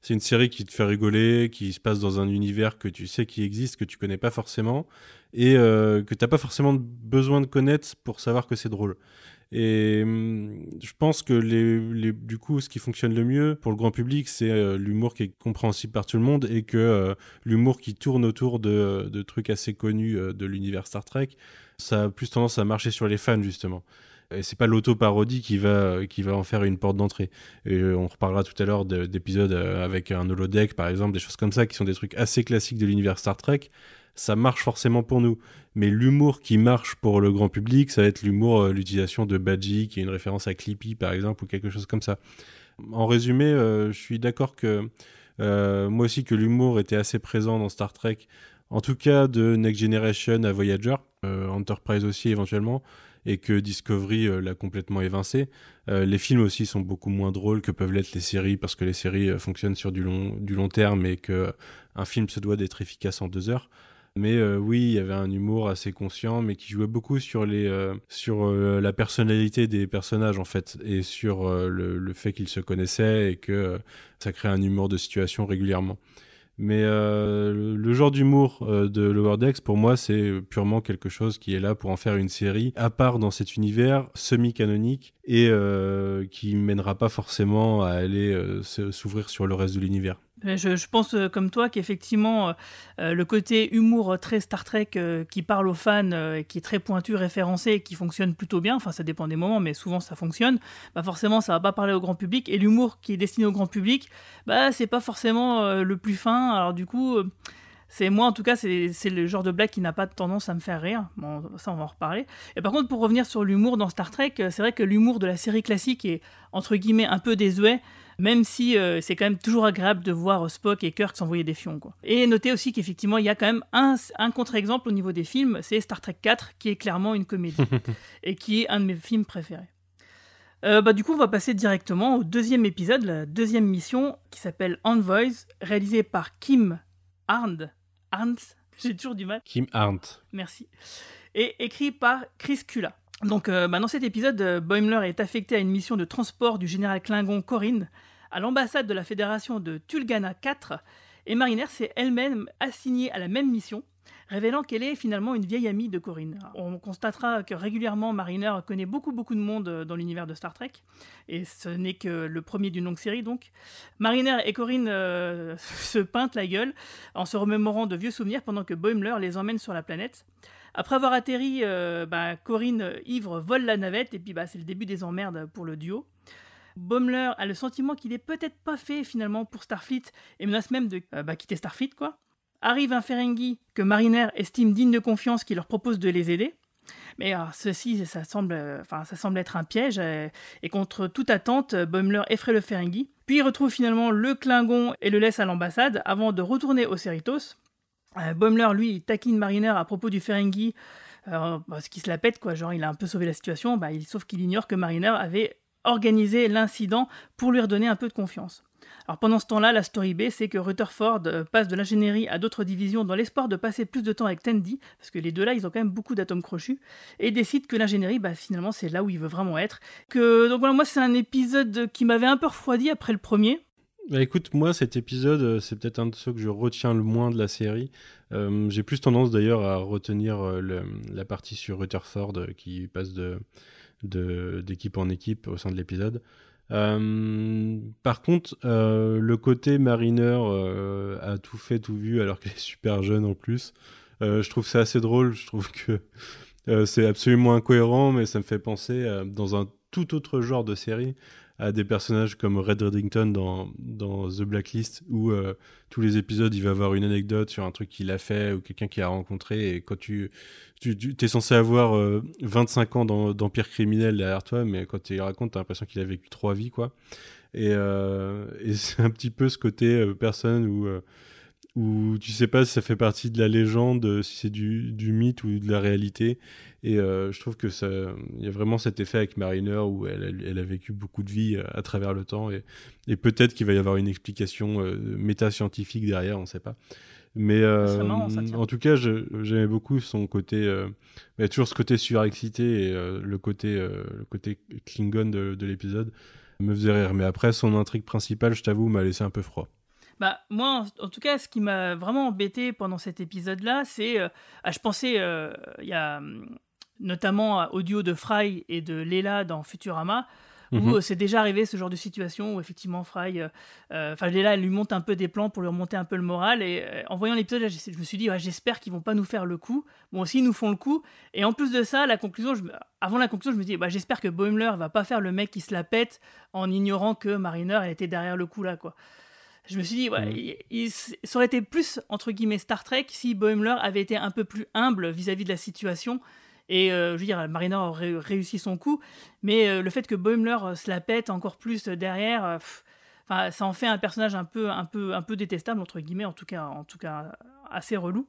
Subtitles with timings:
[0.00, 3.06] c'est une série qui te fait rigoler, qui se passe dans un univers que tu
[3.06, 4.86] sais qui existe, que tu connais pas forcément,
[5.32, 8.96] et que tu n'as pas forcément besoin de connaître pour savoir que c'est drôle.
[9.56, 13.76] Et hum, je pense que les, du coup, ce qui fonctionne le mieux pour le
[13.76, 17.14] grand public, c'est euh, l'humour qui est compréhensible par tout le monde et que euh,
[17.44, 21.28] l'humour qui tourne autour de, de trucs assez connus euh, de l'univers Star Trek,
[21.78, 23.84] ça a plus tendance à marcher sur les fans justement.
[24.34, 27.30] Et c'est pas l'auto-parodie qui va, qui va en faire une porte d'entrée.
[27.64, 31.52] Et on reparlera tout à l'heure d'épisodes avec un holodeck, par exemple, des choses comme
[31.52, 33.70] ça, qui sont des trucs assez classiques de l'univers Star Trek
[34.14, 35.38] ça marche forcément pour nous.
[35.74, 39.38] Mais l'humour qui marche pour le grand public, ça va être l'humour, euh, l'utilisation de
[39.38, 42.18] Badgie, qui est une référence à Clippy par exemple, ou quelque chose comme ça.
[42.92, 44.88] En résumé, euh, je suis d'accord que
[45.40, 48.18] euh, moi aussi que l'humour était assez présent dans Star Trek,
[48.70, 52.82] en tout cas de Next Generation à Voyager, Enterprise aussi éventuellement,
[53.24, 55.48] et que Discovery l'a complètement évincé.
[55.88, 58.92] les films aussi sont beaucoup moins drôles que peuvent l'être les séries, parce que les
[58.92, 61.52] séries fonctionnent sur du long, du long terme et que
[61.94, 63.70] un film se doit d'être efficace en deux heures.
[64.16, 67.44] Mais euh, oui, il y avait un humour assez conscient, mais qui jouait beaucoup sur,
[67.44, 72.46] les, euh, sur euh, la personnalité des personnages, en fait, et sur le, fait qu'ils
[72.46, 73.80] se connaissaient et que
[74.20, 75.98] ça crée un humour de situation régulièrement.
[76.58, 81.58] Mais le genre d'humour de Lower Decks, pour moi, c'est purement quelque chose qui est
[81.58, 85.50] là pour en faire une série à part dans cet univers semi-canonique et
[86.30, 90.20] qui mènera pas forcément à aller s'ouvrir sur le reste de l'univers.
[90.44, 92.52] Je, pense euh, comme toi qu'effectivement, euh,
[93.00, 94.90] euh, le côté humour très Star Trek
[95.30, 96.10] qui parle aux fans,
[96.48, 99.74] qui est très pointu, référencé, qui fonctionne plutôt bien, enfin ça dépend des moments, mais
[99.74, 100.58] souvent ça fonctionne,
[100.94, 102.48] bah forcément ça va pas parler au grand public.
[102.48, 104.08] Et l'humour qui est destiné au grand public,
[104.46, 106.52] bah c'est pas forcément le plus fin.
[106.52, 107.18] Alors du coup
[107.88, 110.54] C'est moi en tout cas, c'est le genre de blague qui n'a pas tendance à
[110.54, 111.06] me faire rire.
[111.16, 112.26] Bon, ça on va en reparler.
[112.56, 115.26] Et par contre, pour revenir sur l'humour dans Star Trek, c'est vrai que l'humour de
[115.26, 116.20] la série classique est
[116.52, 117.80] entre guillemets un peu désuet,
[118.18, 121.54] même si euh, c'est quand même toujours agréable de voir Spock et Kirk s'envoyer des
[121.54, 121.78] fions.
[121.78, 121.94] Quoi.
[122.02, 125.24] Et notez aussi qu'effectivement, il y a quand même un, un contre-exemple au niveau des
[125.24, 127.56] films, c'est Star Trek 4, qui est clairement une comédie
[128.22, 129.68] et qui est un de mes films préférés.
[130.64, 134.40] Euh, bah, du coup, on va passer directement au deuxième épisode, la deuxième mission, qui
[134.40, 136.80] s'appelle Envoys, réalisée par Kim
[137.28, 137.68] Arndt.
[138.10, 138.42] Arndt,
[138.78, 139.42] j'ai toujours du mal.
[139.44, 140.20] Kim Arndt.
[140.32, 140.68] Merci.
[141.34, 142.96] Et écrit par Chris Kula.
[143.22, 146.58] Donc, euh, bah, dans cet épisode, euh, Boimler est affecté à une mission de transport
[146.58, 147.88] du général Klingon Corinne
[148.30, 150.74] à l'ambassade de la Fédération de Tulgana 4,
[151.26, 153.84] et Mariner s'est elle-même assignée à la même mission,
[154.28, 156.40] révélant qu'elle est finalement une vieille amie de Corinne.
[156.56, 160.52] On constatera que régulièrement Mariner connaît beaucoup beaucoup de monde euh, dans l'univers de Star
[160.52, 160.72] Trek,
[161.28, 163.52] et ce n'est que le premier d'une longue série donc.
[164.00, 164.86] Mariner et Corinne
[165.56, 166.74] se peintent la gueule
[167.14, 170.26] en se remémorant de vieux souvenirs pendant que Boimler les emmène sur la planète.
[170.74, 174.64] Après avoir atterri, euh, bah, Corinne ivre vole la navette et puis bah, c'est le
[174.64, 176.06] début des emmerdes pour le duo.
[176.76, 180.02] Boimler a le sentiment qu'il est peut-être pas fait finalement pour Starfleet
[180.40, 182.18] et menace même de bah, quitter Starfleet quoi.
[182.60, 186.54] Arrive un Ferengi que Mariner estime digne de confiance qui leur propose de les aider.
[187.18, 188.54] Mais ah, ceci, ça semble,
[189.36, 190.28] être un piège, euh,
[190.62, 195.10] et contre toute attente, Boimler effraie le Ferengi, puis il retrouve finalement le Klingon et
[195.10, 197.56] le laisse à l'ambassade avant de retourner au Cerritos.
[198.18, 200.74] Euh, Boimler, lui, taquine Mariner à propos du Ferengi,
[201.28, 203.76] euh, parce qu'il se la pète, quoi, genre il a un peu sauvé la situation,
[203.76, 208.08] bah, il, sauf qu'il ignore que Mariner avait organisé l'incident pour lui redonner un peu
[208.08, 208.64] de confiance.
[209.06, 212.38] Alors pendant ce temps-là, la story B, c'est que Rutherford euh, passe de l'ingénierie à
[212.38, 215.44] d'autres divisions dans l'espoir de passer plus de temps avec Tandy, parce que les deux
[215.44, 216.78] là, ils ont quand même beaucoup d'atomes crochus,
[217.18, 219.80] et décide que l'ingénierie, bah, finalement, c'est là où il veut vraiment être.
[220.08, 223.64] Que donc voilà, moi c'est un épisode qui m'avait un peu refroidi après le premier.
[224.10, 227.02] Bah écoute, moi cet épisode, euh, c'est peut-être un de ceux que je retiens le
[227.02, 227.90] moins de la série.
[228.32, 233.12] Euh, j'ai plus tendance d'ailleurs à retenir la partie sur Rutherford qui passe
[234.02, 236.20] d'équipe en équipe au sein de l'épisode.
[236.70, 242.52] Euh, par contre, euh, le côté Mariner euh, a tout fait, tout vu, alors qu'elle
[242.52, 243.74] est super jeune en plus.
[244.20, 245.32] je trouve ça assez drôle.
[245.32, 246.00] Je trouve que
[246.86, 251.14] c'est absolument incohérent, mais ça me fait penser dans un tout autre genre de série
[251.58, 255.54] à des personnages comme Red Reddington dans, The Blacklist, où euh,
[255.88, 258.60] tous les épisodes, il va avoir une anecdote sur un truc qu'il a fait ou
[258.60, 259.70] quelqu'un qu'il a rencontré.
[259.70, 260.32] Et quand tu,
[260.80, 261.94] tu, tu es censé avoir
[262.42, 266.04] 25 euh, ans d'empire criminel derrière toi, mais quand tu racontes, t'as l'impression qu'il a
[266.04, 266.92] vécu trois vies, quoi.
[267.54, 270.88] Et, euh, et c'est un petit peu ce côté personne où
[271.76, 275.12] où tu sais pas si ça fait partie de la légende, si c'est du, du
[275.12, 276.38] mythe ou de la réalité.
[276.84, 277.88] Et euh, je trouve que ça,
[278.38, 281.30] il y a vraiment cet effet avec Mariner où elle, elle, a vécu beaucoup de
[281.30, 282.62] vie euh, à travers le temps et,
[283.08, 286.76] et peut-être qu'il va y avoir une explication euh, méta-scientifique derrière, on sait pas.
[287.34, 288.02] Mais euh,
[288.54, 290.86] en tout cas, j'aimais beaucoup son côté, euh,
[291.38, 295.66] il y a toujours ce côté surexcité et le côté, le côté Klingon de, de
[295.66, 296.12] l'épisode
[296.60, 297.12] me faisait rire.
[297.12, 299.68] Mais après, son intrigue principale, je t'avoue, m'a laissé un peu froid.
[300.20, 304.20] Bah, moi, en, tout cas, ce qui m'a vraiment embêté pendant cet épisode-là, c'est.
[304.20, 304.28] Euh,
[304.62, 305.14] ah, je pensais.
[305.18, 306.58] Euh, il y a hum,
[307.00, 310.26] notamment au duo de Fry et de Leila dans Futurama.
[310.72, 311.00] Où mhm.
[311.02, 313.48] c'est déjà arrivé ce genre de situation où effectivement Fry, euh,
[314.12, 316.22] enfin Leila, elle lui monte un peu des plans pour lui remonter un peu le
[316.22, 316.62] moral.
[316.62, 319.56] Et en voyant l'épisode, je me suis dit, j'espère qu'ils vont pas nous faire le
[319.56, 319.84] coup.
[320.12, 321.02] Bon, aussi, ils nous font le coup.
[321.32, 322.64] Et en plus de ça, la conclusion, je,
[323.00, 325.50] avant la conclusion, je me dis, bah, j'espère que Boimler va pas faire le mec
[325.50, 326.20] qui se la pète
[326.52, 328.96] en ignorant que Mariner, elle était derrière le coup là, quoi
[329.66, 333.34] je me suis dit, ouais, il, ça aurait été plus, entre guillemets, Star Trek si
[333.34, 336.20] Boimler avait été un peu plus humble vis-à-vis de la situation.
[336.68, 339.00] Et euh, je veux dire, Mariner aurait réussi son coup,
[339.42, 342.58] mais euh, le fait que Boimler euh, se la pète encore plus derrière,
[343.26, 346.24] enfin, ça en fait un personnage un peu, un peu, un peu détestable entre guillemets,
[346.24, 347.32] en tout cas, en tout cas,
[347.70, 348.26] assez relou.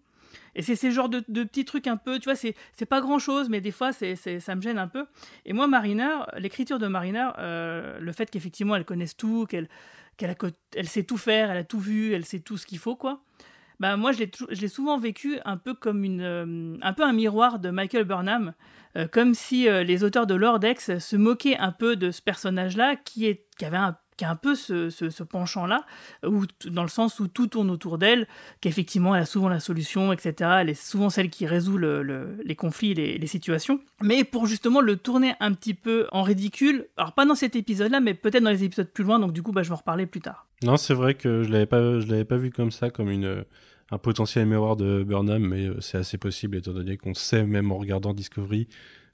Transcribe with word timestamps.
Et 0.53 0.61
c'est 0.61 0.75
ces 0.75 0.91
genres 0.91 1.07
de, 1.07 1.19
petits 1.19 1.63
trucs 1.63 1.87
un 1.87 1.95
peu, 1.95 2.19
tu 2.19 2.25
vois, 2.25 2.35
c'est 2.35 2.85
pas 2.85 2.99
grand 2.99 3.19
chose, 3.19 3.47
mais 3.47 3.61
des 3.61 3.71
fois, 3.71 3.93
c'est 3.93 4.15
ça 4.15 4.55
me 4.55 4.61
gêne 4.61 4.77
un 4.77 4.87
peu. 4.87 5.05
Et 5.45 5.53
moi, 5.53 5.67
Mariner, 5.67 6.17
l'écriture 6.37 6.77
de 6.77 6.87
Mariner, 6.87 7.29
le 7.37 8.11
fait 8.11 8.29
qu'effectivement 8.29 8.75
elle 8.75 8.85
connaisse 8.85 9.15
tout, 9.15 9.45
qu'elle 9.45 9.69
qu'elle 10.17 10.35
elle 10.75 10.87
sait 10.87 11.03
tout 11.03 11.17
faire, 11.17 11.51
elle 11.51 11.57
a 11.57 11.63
tout 11.63 11.79
vu, 11.79 12.13
elle 12.13 12.25
sait 12.25 12.39
tout 12.39 12.57
ce 12.57 12.65
qu'il 12.65 12.79
faut, 12.79 12.95
quoi. 12.95 13.23
Bah, 13.79 13.97
moi, 13.97 14.11
je 14.11 14.23
l'ai 14.61 14.67
souvent 14.67 14.97
vécu 14.97 15.39
un 15.43 15.57
peu 15.57 15.73
comme 15.73 16.03
une, 16.03 16.21
euh, 16.21 16.77
un 16.81 16.93
peu 16.93 17.03
un 17.03 17.13
miroir 17.13 17.59
de 17.59 17.69
Michael 17.69 18.05
Burnham, 18.05 18.53
euh, 18.97 19.07
comme 19.07 19.33
si 19.33 19.67
euh, 19.67 19.83
les 19.83 20.03
auteurs 20.03 20.27
de 20.27 20.35
Lord 20.35 20.59
X 20.63 20.97
se 20.97 21.15
moquaient 21.15 21.57
un 21.57 21.71
peu 21.71 21.95
de 21.95 22.11
ce 22.11 22.21
personnage-là, 22.21 22.95
qui, 22.95 23.25
est, 23.25 23.47
qui 23.57 23.65
avait 23.65 23.77
un 23.77 23.97
qui 24.17 24.25
a 24.25 24.29
un 24.31 24.35
peu 24.35 24.55
ce, 24.55 24.89
ce, 24.89 25.23
penchant-là, 25.23 25.85
dans 26.23 26.83
le 26.83 26.89
sens 26.89 27.19
où 27.19 27.27
tout 27.27 27.47
tourne 27.47 27.69
autour 27.69 27.97
d'elle, 27.97 28.27
qu'effectivement 28.61 29.15
elle 29.15 29.23
a 29.23 29.25
souvent 29.25 29.49
la 29.49 29.59
solution, 29.59 30.13
etc. 30.13 30.51
Elle 30.61 30.69
est 30.69 30.81
souvent 30.81 31.09
celle 31.09 31.29
qui 31.29 31.45
résout 31.45 31.77
le, 31.77 32.37
les 32.43 32.55
conflits, 32.55 32.93
les, 32.93 33.17
les, 33.17 33.27
situations. 33.27 33.79
Mais 34.01 34.23
pour 34.23 34.47
justement 34.47 34.81
le 34.81 34.97
tourner 34.97 35.33
un 35.39 35.53
petit 35.53 35.73
peu 35.73 36.07
en 36.11 36.23
ridicule, 36.23 36.87
alors 36.97 37.13
pas 37.13 37.25
dans 37.25 37.35
cet 37.35 37.55
épisode-là, 37.55 37.99
mais 37.99 38.13
peut-être 38.13 38.43
dans 38.43 38.49
les 38.49 38.63
épisodes 38.63 38.89
plus 38.89 39.03
loin, 39.03 39.19
donc 39.19 39.33
du 39.33 39.43
coup 39.43 39.51
bah, 39.51 39.63
je 39.63 39.69
vais 39.69 39.73
en 39.73 39.77
reparler 39.77 40.05
plus 40.05 40.21
tard. 40.21 40.47
Non, 40.63 40.77
c'est 40.77 40.93
vrai 40.93 41.15
que 41.15 41.43
je 41.43 41.49
l'avais 41.49 41.65
pas, 41.65 41.81
l'avais 41.81 42.25
pas 42.25 42.37
vu 42.37 42.51
comme 42.51 42.71
ça, 42.71 42.89
comme 42.89 43.09
une 43.09 43.43
un 43.91 43.97
potentiel 43.97 44.47
miroir 44.47 44.75
de 44.75 45.03
Burnham, 45.03 45.43
mais 45.43 45.67
euh, 45.67 45.79
c'est 45.79 45.97
assez 45.97 46.17
possible 46.17 46.57
étant 46.57 46.73
donné 46.73 46.97
qu'on 46.97 47.13
sait 47.13 47.43
même 47.43 47.71
en 47.71 47.77
regardant 47.77 48.13
Discovery 48.13 48.67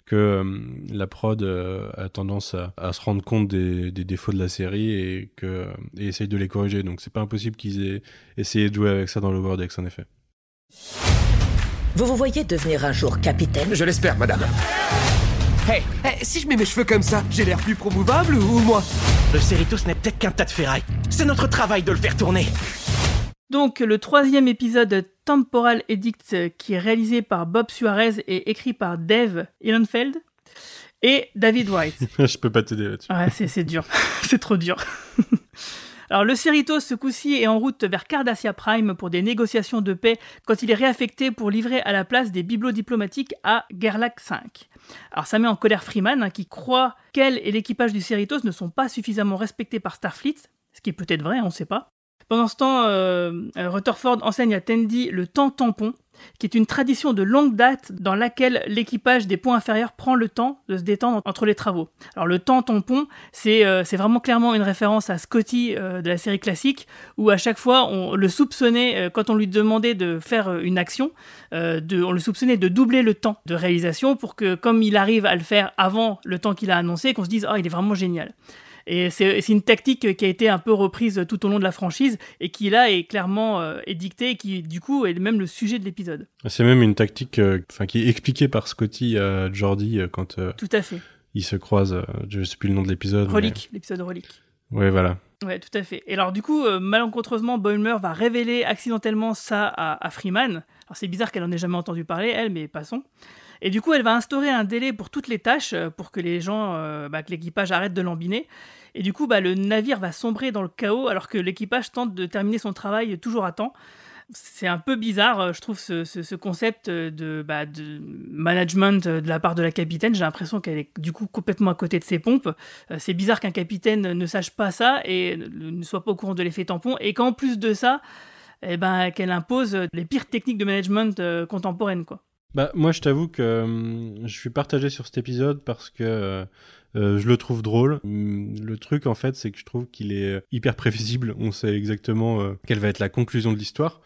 que 0.05 0.15
euh, 0.15 0.43
la 0.89 1.07
prod 1.07 1.41
euh, 1.41 1.89
a 1.97 2.09
tendance 2.09 2.55
à, 2.77 2.93
se 2.93 3.01
rendre 3.01 3.23
compte 3.23 3.47
des, 3.47 3.91
défauts 3.91 4.31
de 4.31 4.39
la 4.39 4.49
série 4.49 4.91
et 4.91 5.31
que 5.35 5.67
et 5.97 6.07
essaye 6.07 6.27
de 6.27 6.37
les 6.37 6.47
corriger. 6.47 6.83
Donc 6.83 7.01
c'est 7.01 7.13
pas 7.13 7.21
impossible 7.21 7.55
qu'ils 7.55 7.85
aient 7.85 8.01
essayé 8.37 8.69
de 8.69 8.75
jouer 8.75 8.89
avec 8.89 9.09
ça 9.09 9.19
dans 9.19 9.31
l'Overdex 9.31 9.77
en 9.79 9.85
effet. 9.85 10.05
Vous 11.95 12.05
vous 12.05 12.15
voyez 12.15 12.43
devenir 12.43 12.85
un 12.85 12.93
jour 12.93 13.19
capitaine? 13.19 13.73
Je 13.73 13.83
l'espère, 13.83 14.17
madame. 14.17 14.41
Hey, 15.69 15.83
si 16.21 16.39
je 16.39 16.47
mets 16.47 16.55
mes 16.55 16.65
cheveux 16.65 16.85
comme 16.85 17.03
ça, 17.03 17.23
j'ai 17.29 17.45
l'air 17.45 17.57
plus 17.57 17.75
promouvable 17.75 18.35
ou 18.35 18.59
moins? 18.59 18.83
Le 19.33 19.39
Cerritos 19.39 19.85
n'est 19.85 19.95
peut-être 19.95 20.17
qu'un 20.17 20.31
tas 20.31 20.45
de 20.45 20.49
ferraille. 20.49 20.83
C'est 21.09 21.25
notre 21.25 21.47
travail 21.47 21.83
de 21.83 21.91
le 21.91 21.97
faire 21.97 22.17
tourner. 22.17 22.47
Donc, 23.51 23.81
le 23.81 23.97
troisième 23.97 24.47
épisode 24.47 25.09
Temporal 25.25 25.83
Edict, 25.89 26.57
qui 26.57 26.71
est 26.71 26.79
réalisé 26.79 27.21
par 27.21 27.45
Bob 27.45 27.69
Suarez 27.69 28.23
et 28.25 28.49
écrit 28.49 28.71
par 28.71 28.97
Dave 28.97 29.45
Ehrenfeld 29.59 30.15
et 31.01 31.27
David 31.35 31.69
White. 31.69 31.97
je 32.17 32.37
peux 32.37 32.49
pas 32.49 32.63
t'aider 32.63 32.87
là-dessus. 32.87 33.11
Ouais, 33.11 33.29
c'est 33.29 33.65
dur. 33.65 33.83
c'est 34.23 34.37
trop 34.37 34.55
dur. 34.55 34.77
Alors 36.09 36.23
le 36.23 36.33
Cerritos, 36.33 36.79
ce 36.79 36.95
coup-ci, 36.95 37.41
est 37.41 37.47
en 37.47 37.59
route 37.59 37.83
vers 37.83 38.07
Cardassia 38.07 38.53
Prime 38.53 38.95
pour 38.95 39.09
des 39.09 39.21
négociations 39.21 39.81
de 39.81 39.93
paix 39.93 40.17
quand 40.45 40.63
il 40.63 40.71
est 40.71 40.75
réaffecté 40.75 41.29
pour 41.31 41.51
livrer 41.51 41.81
à 41.81 41.91
la 41.91 42.05
place 42.05 42.31
des 42.31 42.43
bibelots 42.43 42.71
diplomatiques 42.71 43.35
à 43.43 43.65
Gerlach 43.77 44.13
5. 44.21 44.69
Alors 45.11 45.27
ça 45.27 45.39
met 45.39 45.49
en 45.49 45.57
colère 45.57 45.83
Freeman, 45.83 46.23
hein, 46.23 46.29
qui 46.29 46.45
croit 46.45 46.95
qu'elle 47.11 47.37
et 47.39 47.51
l'équipage 47.51 47.91
du 47.91 47.99
Cerritos 47.99 48.45
ne 48.45 48.51
sont 48.51 48.69
pas 48.69 48.87
suffisamment 48.87 49.35
respectés 49.35 49.81
par 49.81 49.95
Starfleet, 49.95 50.37
ce 50.71 50.79
qui 50.79 50.91
est 50.91 50.93
peut-être 50.93 51.21
vrai, 51.21 51.41
on 51.41 51.47
ne 51.47 51.49
sait 51.49 51.65
pas. 51.65 51.91
Pendant 52.31 52.47
ce 52.47 52.55
temps, 52.55 52.83
euh, 52.85 53.49
Rutherford 53.57 54.19
enseigne 54.21 54.55
à 54.55 54.61
Tandy 54.61 55.09
le 55.09 55.27
temps 55.27 55.49
tampon, 55.49 55.93
qui 56.39 56.45
est 56.45 56.55
une 56.55 56.65
tradition 56.65 57.11
de 57.11 57.23
longue 57.23 57.57
date 57.57 57.91
dans 57.91 58.15
laquelle 58.15 58.63
l'équipage 58.67 59.27
des 59.27 59.35
ponts 59.35 59.53
inférieurs 59.53 59.91
prend 59.91 60.15
le 60.15 60.29
temps 60.29 60.61
de 60.69 60.77
se 60.77 60.81
détendre 60.81 61.21
entre 61.25 61.45
les 61.45 61.55
travaux. 61.55 61.89
Alors 62.15 62.27
le 62.27 62.39
temps 62.39 62.61
tampon, 62.61 63.07
c'est 63.33 63.65
euh, 63.65 63.83
vraiment 63.83 64.21
clairement 64.21 64.53
une 64.53 64.61
référence 64.61 65.09
à 65.09 65.17
Scotty 65.17 65.75
euh, 65.75 66.01
de 66.01 66.07
la 66.07 66.17
série 66.17 66.39
classique, 66.39 66.87
où 67.17 67.29
à 67.29 67.35
chaque 67.35 67.57
fois 67.57 67.89
on 67.89 68.15
le 68.15 68.29
soupçonnait, 68.29 68.95
euh, 68.95 69.09
quand 69.09 69.29
on 69.29 69.35
lui 69.35 69.47
demandait 69.47 69.93
de 69.93 70.17
faire 70.21 70.57
une 70.59 70.77
action, 70.77 71.11
de, 71.51 72.01
on 72.01 72.13
le 72.13 72.19
soupçonnait 72.21 72.55
de 72.55 72.69
doubler 72.69 73.01
le 73.01 73.13
temps 73.13 73.41
de 73.45 73.55
réalisation 73.55 74.15
pour 74.15 74.37
que 74.37 74.55
comme 74.55 74.81
il 74.83 74.95
arrive 74.95 75.25
à 75.25 75.35
le 75.35 75.41
faire 75.41 75.73
avant 75.77 76.21
le 76.23 76.39
temps 76.39 76.53
qu'il 76.53 76.71
a 76.71 76.77
annoncé, 76.77 77.13
qu'on 77.13 77.25
se 77.25 77.29
dise 77.29 77.45
«Ah, 77.49 77.59
il 77.59 77.65
est 77.65 77.69
vraiment 77.69 77.93
génial». 77.93 78.33
Et 78.93 79.09
c'est 79.09 79.47
une 79.47 79.61
tactique 79.61 80.17
qui 80.17 80.25
a 80.25 80.27
été 80.27 80.49
un 80.49 80.59
peu 80.59 80.73
reprise 80.73 81.23
tout 81.25 81.45
au 81.45 81.49
long 81.49 81.59
de 81.59 81.63
la 81.63 81.71
franchise 81.71 82.17
et 82.41 82.49
qui 82.49 82.69
là 82.69 82.91
est 82.91 83.05
clairement 83.05 83.61
euh, 83.61 83.79
édictée 83.87 84.31
et 84.31 84.35
qui 84.35 84.63
du 84.63 84.81
coup 84.81 85.05
est 85.05 85.13
même 85.13 85.39
le 85.39 85.47
sujet 85.47 85.79
de 85.79 85.85
l'épisode. 85.85 86.27
C'est 86.47 86.65
même 86.65 86.81
une 86.81 86.93
tactique 86.93 87.39
euh, 87.39 87.61
qui 87.87 88.03
est 88.03 88.09
expliquée 88.09 88.49
par 88.49 88.67
Scotty 88.67 89.17
à 89.17 89.49
Jordi 89.53 90.01
euh, 90.01 90.09
quand 90.09 90.35
tout 90.57 90.69
à 90.73 90.81
fait. 90.81 90.99
ils 91.35 91.43
se 91.45 91.55
croisent. 91.55 92.03
je 92.27 92.43
sais 92.43 92.57
plus 92.57 92.67
le 92.67 92.75
nom 92.75 92.81
de 92.81 92.89
l'épisode. 92.89 93.31
Relique, 93.31 93.69
l'épisode 93.71 94.01
Relique. 94.01 94.27
Ouais, 94.71 94.89
voilà. 94.89 95.17
Ouais, 95.45 95.59
tout 95.59 95.75
à 95.77 95.83
fait. 95.83 96.03
Et 96.05 96.13
alors, 96.13 96.33
du 96.33 96.41
coup, 96.41 96.69
malencontreusement, 96.79 97.57
Boimler 97.57 97.95
va 98.01 98.11
révéler 98.11 98.63
accidentellement 98.65 99.33
ça 99.33 99.67
à, 99.67 100.05
à 100.05 100.09
Freeman. 100.09 100.51
Alors, 100.51 100.95
c'est 100.95 101.07
bizarre 101.07 101.31
qu'elle 101.31 101.43
en 101.43 101.51
ait 101.51 101.57
jamais 101.57 101.77
entendu 101.77 102.03
parler, 102.03 102.29
elle, 102.29 102.51
mais 102.51 102.67
passons. 102.67 103.03
Et 103.61 103.69
du 103.69 103.81
coup, 103.81 103.93
elle 103.93 104.03
va 104.03 104.15
instaurer 104.15 104.49
un 104.49 104.63
délai 104.63 104.91
pour 104.91 105.09
toutes 105.09 105.27
les 105.27 105.39
tâches, 105.39 105.73
euh, 105.73 105.89
pour 105.89 106.11
que 106.11 106.19
les 106.19 106.41
gens, 106.41 106.73
euh, 106.75 107.09
bah, 107.09 107.23
que 107.23 107.31
l'équipage 107.31 107.71
arrête 107.71 107.93
de 107.93 108.01
lambiner. 108.01 108.47
Et 108.95 109.03
du 109.03 109.13
coup, 109.13 109.27
bah, 109.27 109.39
le 109.39 109.55
navire 109.55 109.99
va 109.99 110.11
sombrer 110.11 110.51
dans 110.51 110.61
le 110.61 110.69
chaos 110.69 111.07
alors 111.07 111.27
que 111.27 111.37
l'équipage 111.37 111.91
tente 111.91 112.13
de 112.13 112.25
terminer 112.25 112.57
son 112.57 112.73
travail 112.73 113.17
toujours 113.19 113.45
à 113.45 113.51
temps. 113.51 113.73
C'est 114.33 114.67
un 114.67 114.77
peu 114.77 114.95
bizarre, 114.95 115.41
euh, 115.41 115.53
je 115.53 115.59
trouve, 115.59 115.77
ce, 115.77 116.35
concept 116.35 116.89
de, 116.89 117.43
bah, 117.45 117.65
de, 117.65 117.99
management 118.29 119.05
de 119.05 119.27
la 119.27 119.39
part 119.39 119.55
de 119.55 119.61
la 119.61 119.71
capitaine. 119.71 120.15
J'ai 120.15 120.23
l'impression 120.23 120.61
qu'elle 120.61 120.77
est 120.77 120.89
du 120.99 121.11
coup 121.11 121.27
complètement 121.27 121.71
à 121.71 121.75
côté 121.75 121.99
de 121.99 122.03
ses 122.03 122.19
pompes. 122.19 122.49
C'est 122.97 123.13
bizarre 123.13 123.39
qu'un 123.39 123.51
capitaine 123.51 124.13
ne 124.13 124.25
sache 124.25 124.51
pas 124.51 124.71
ça 124.71 125.01
et 125.03 125.35
ne 125.37 125.83
soit 125.83 126.03
pas 126.03 126.11
au 126.11 126.15
courant 126.15 126.35
de 126.35 126.43
l'effet 126.43 126.65
tampon. 126.65 126.95
Et 127.01 127.13
qu'en 127.13 127.33
plus 127.33 127.59
de 127.59 127.73
ça, 127.73 128.01
eh 128.61 128.77
ben, 128.77 129.11
qu'elle 129.11 129.31
impose 129.31 129.77
les 129.91 130.05
pires 130.05 130.27
techniques 130.27 130.57
de 130.57 130.65
management 130.65 131.45
contemporaines. 131.47 132.05
Quoi. 132.05 132.23
Bah, 132.53 132.69
moi, 132.73 132.91
je 132.91 132.99
t'avoue 133.01 133.27
que 133.27 133.61
hum, 133.63 134.27
je 134.27 134.37
suis 134.37 134.49
partagé 134.49 134.89
sur 134.89 135.05
cet 135.05 135.17
épisode 135.17 135.63
parce 135.63 135.89
que 135.89 136.03
euh, 136.03 136.45
euh, 136.95 137.19
je 137.19 137.27
le 137.27 137.37
trouve 137.37 137.61
drôle. 137.61 137.99
Hum, 138.03 138.55
le 138.59 138.77
truc, 138.77 139.05
en 139.05 139.15
fait, 139.15 139.35
c'est 139.35 139.51
que 139.51 139.57
je 139.57 139.65
trouve 139.65 139.87
qu'il 139.87 140.11
est 140.11 140.43
hyper 140.51 140.75
prévisible. 140.75 141.35
On 141.39 141.51
sait 141.51 141.75
exactement 141.75 142.41
euh, 142.41 142.53
quelle 142.65 142.79
va 142.79 142.87
être 142.87 142.99
la 142.99 143.09
conclusion 143.09 143.53
de 143.53 143.57
l'histoire. 143.57 144.01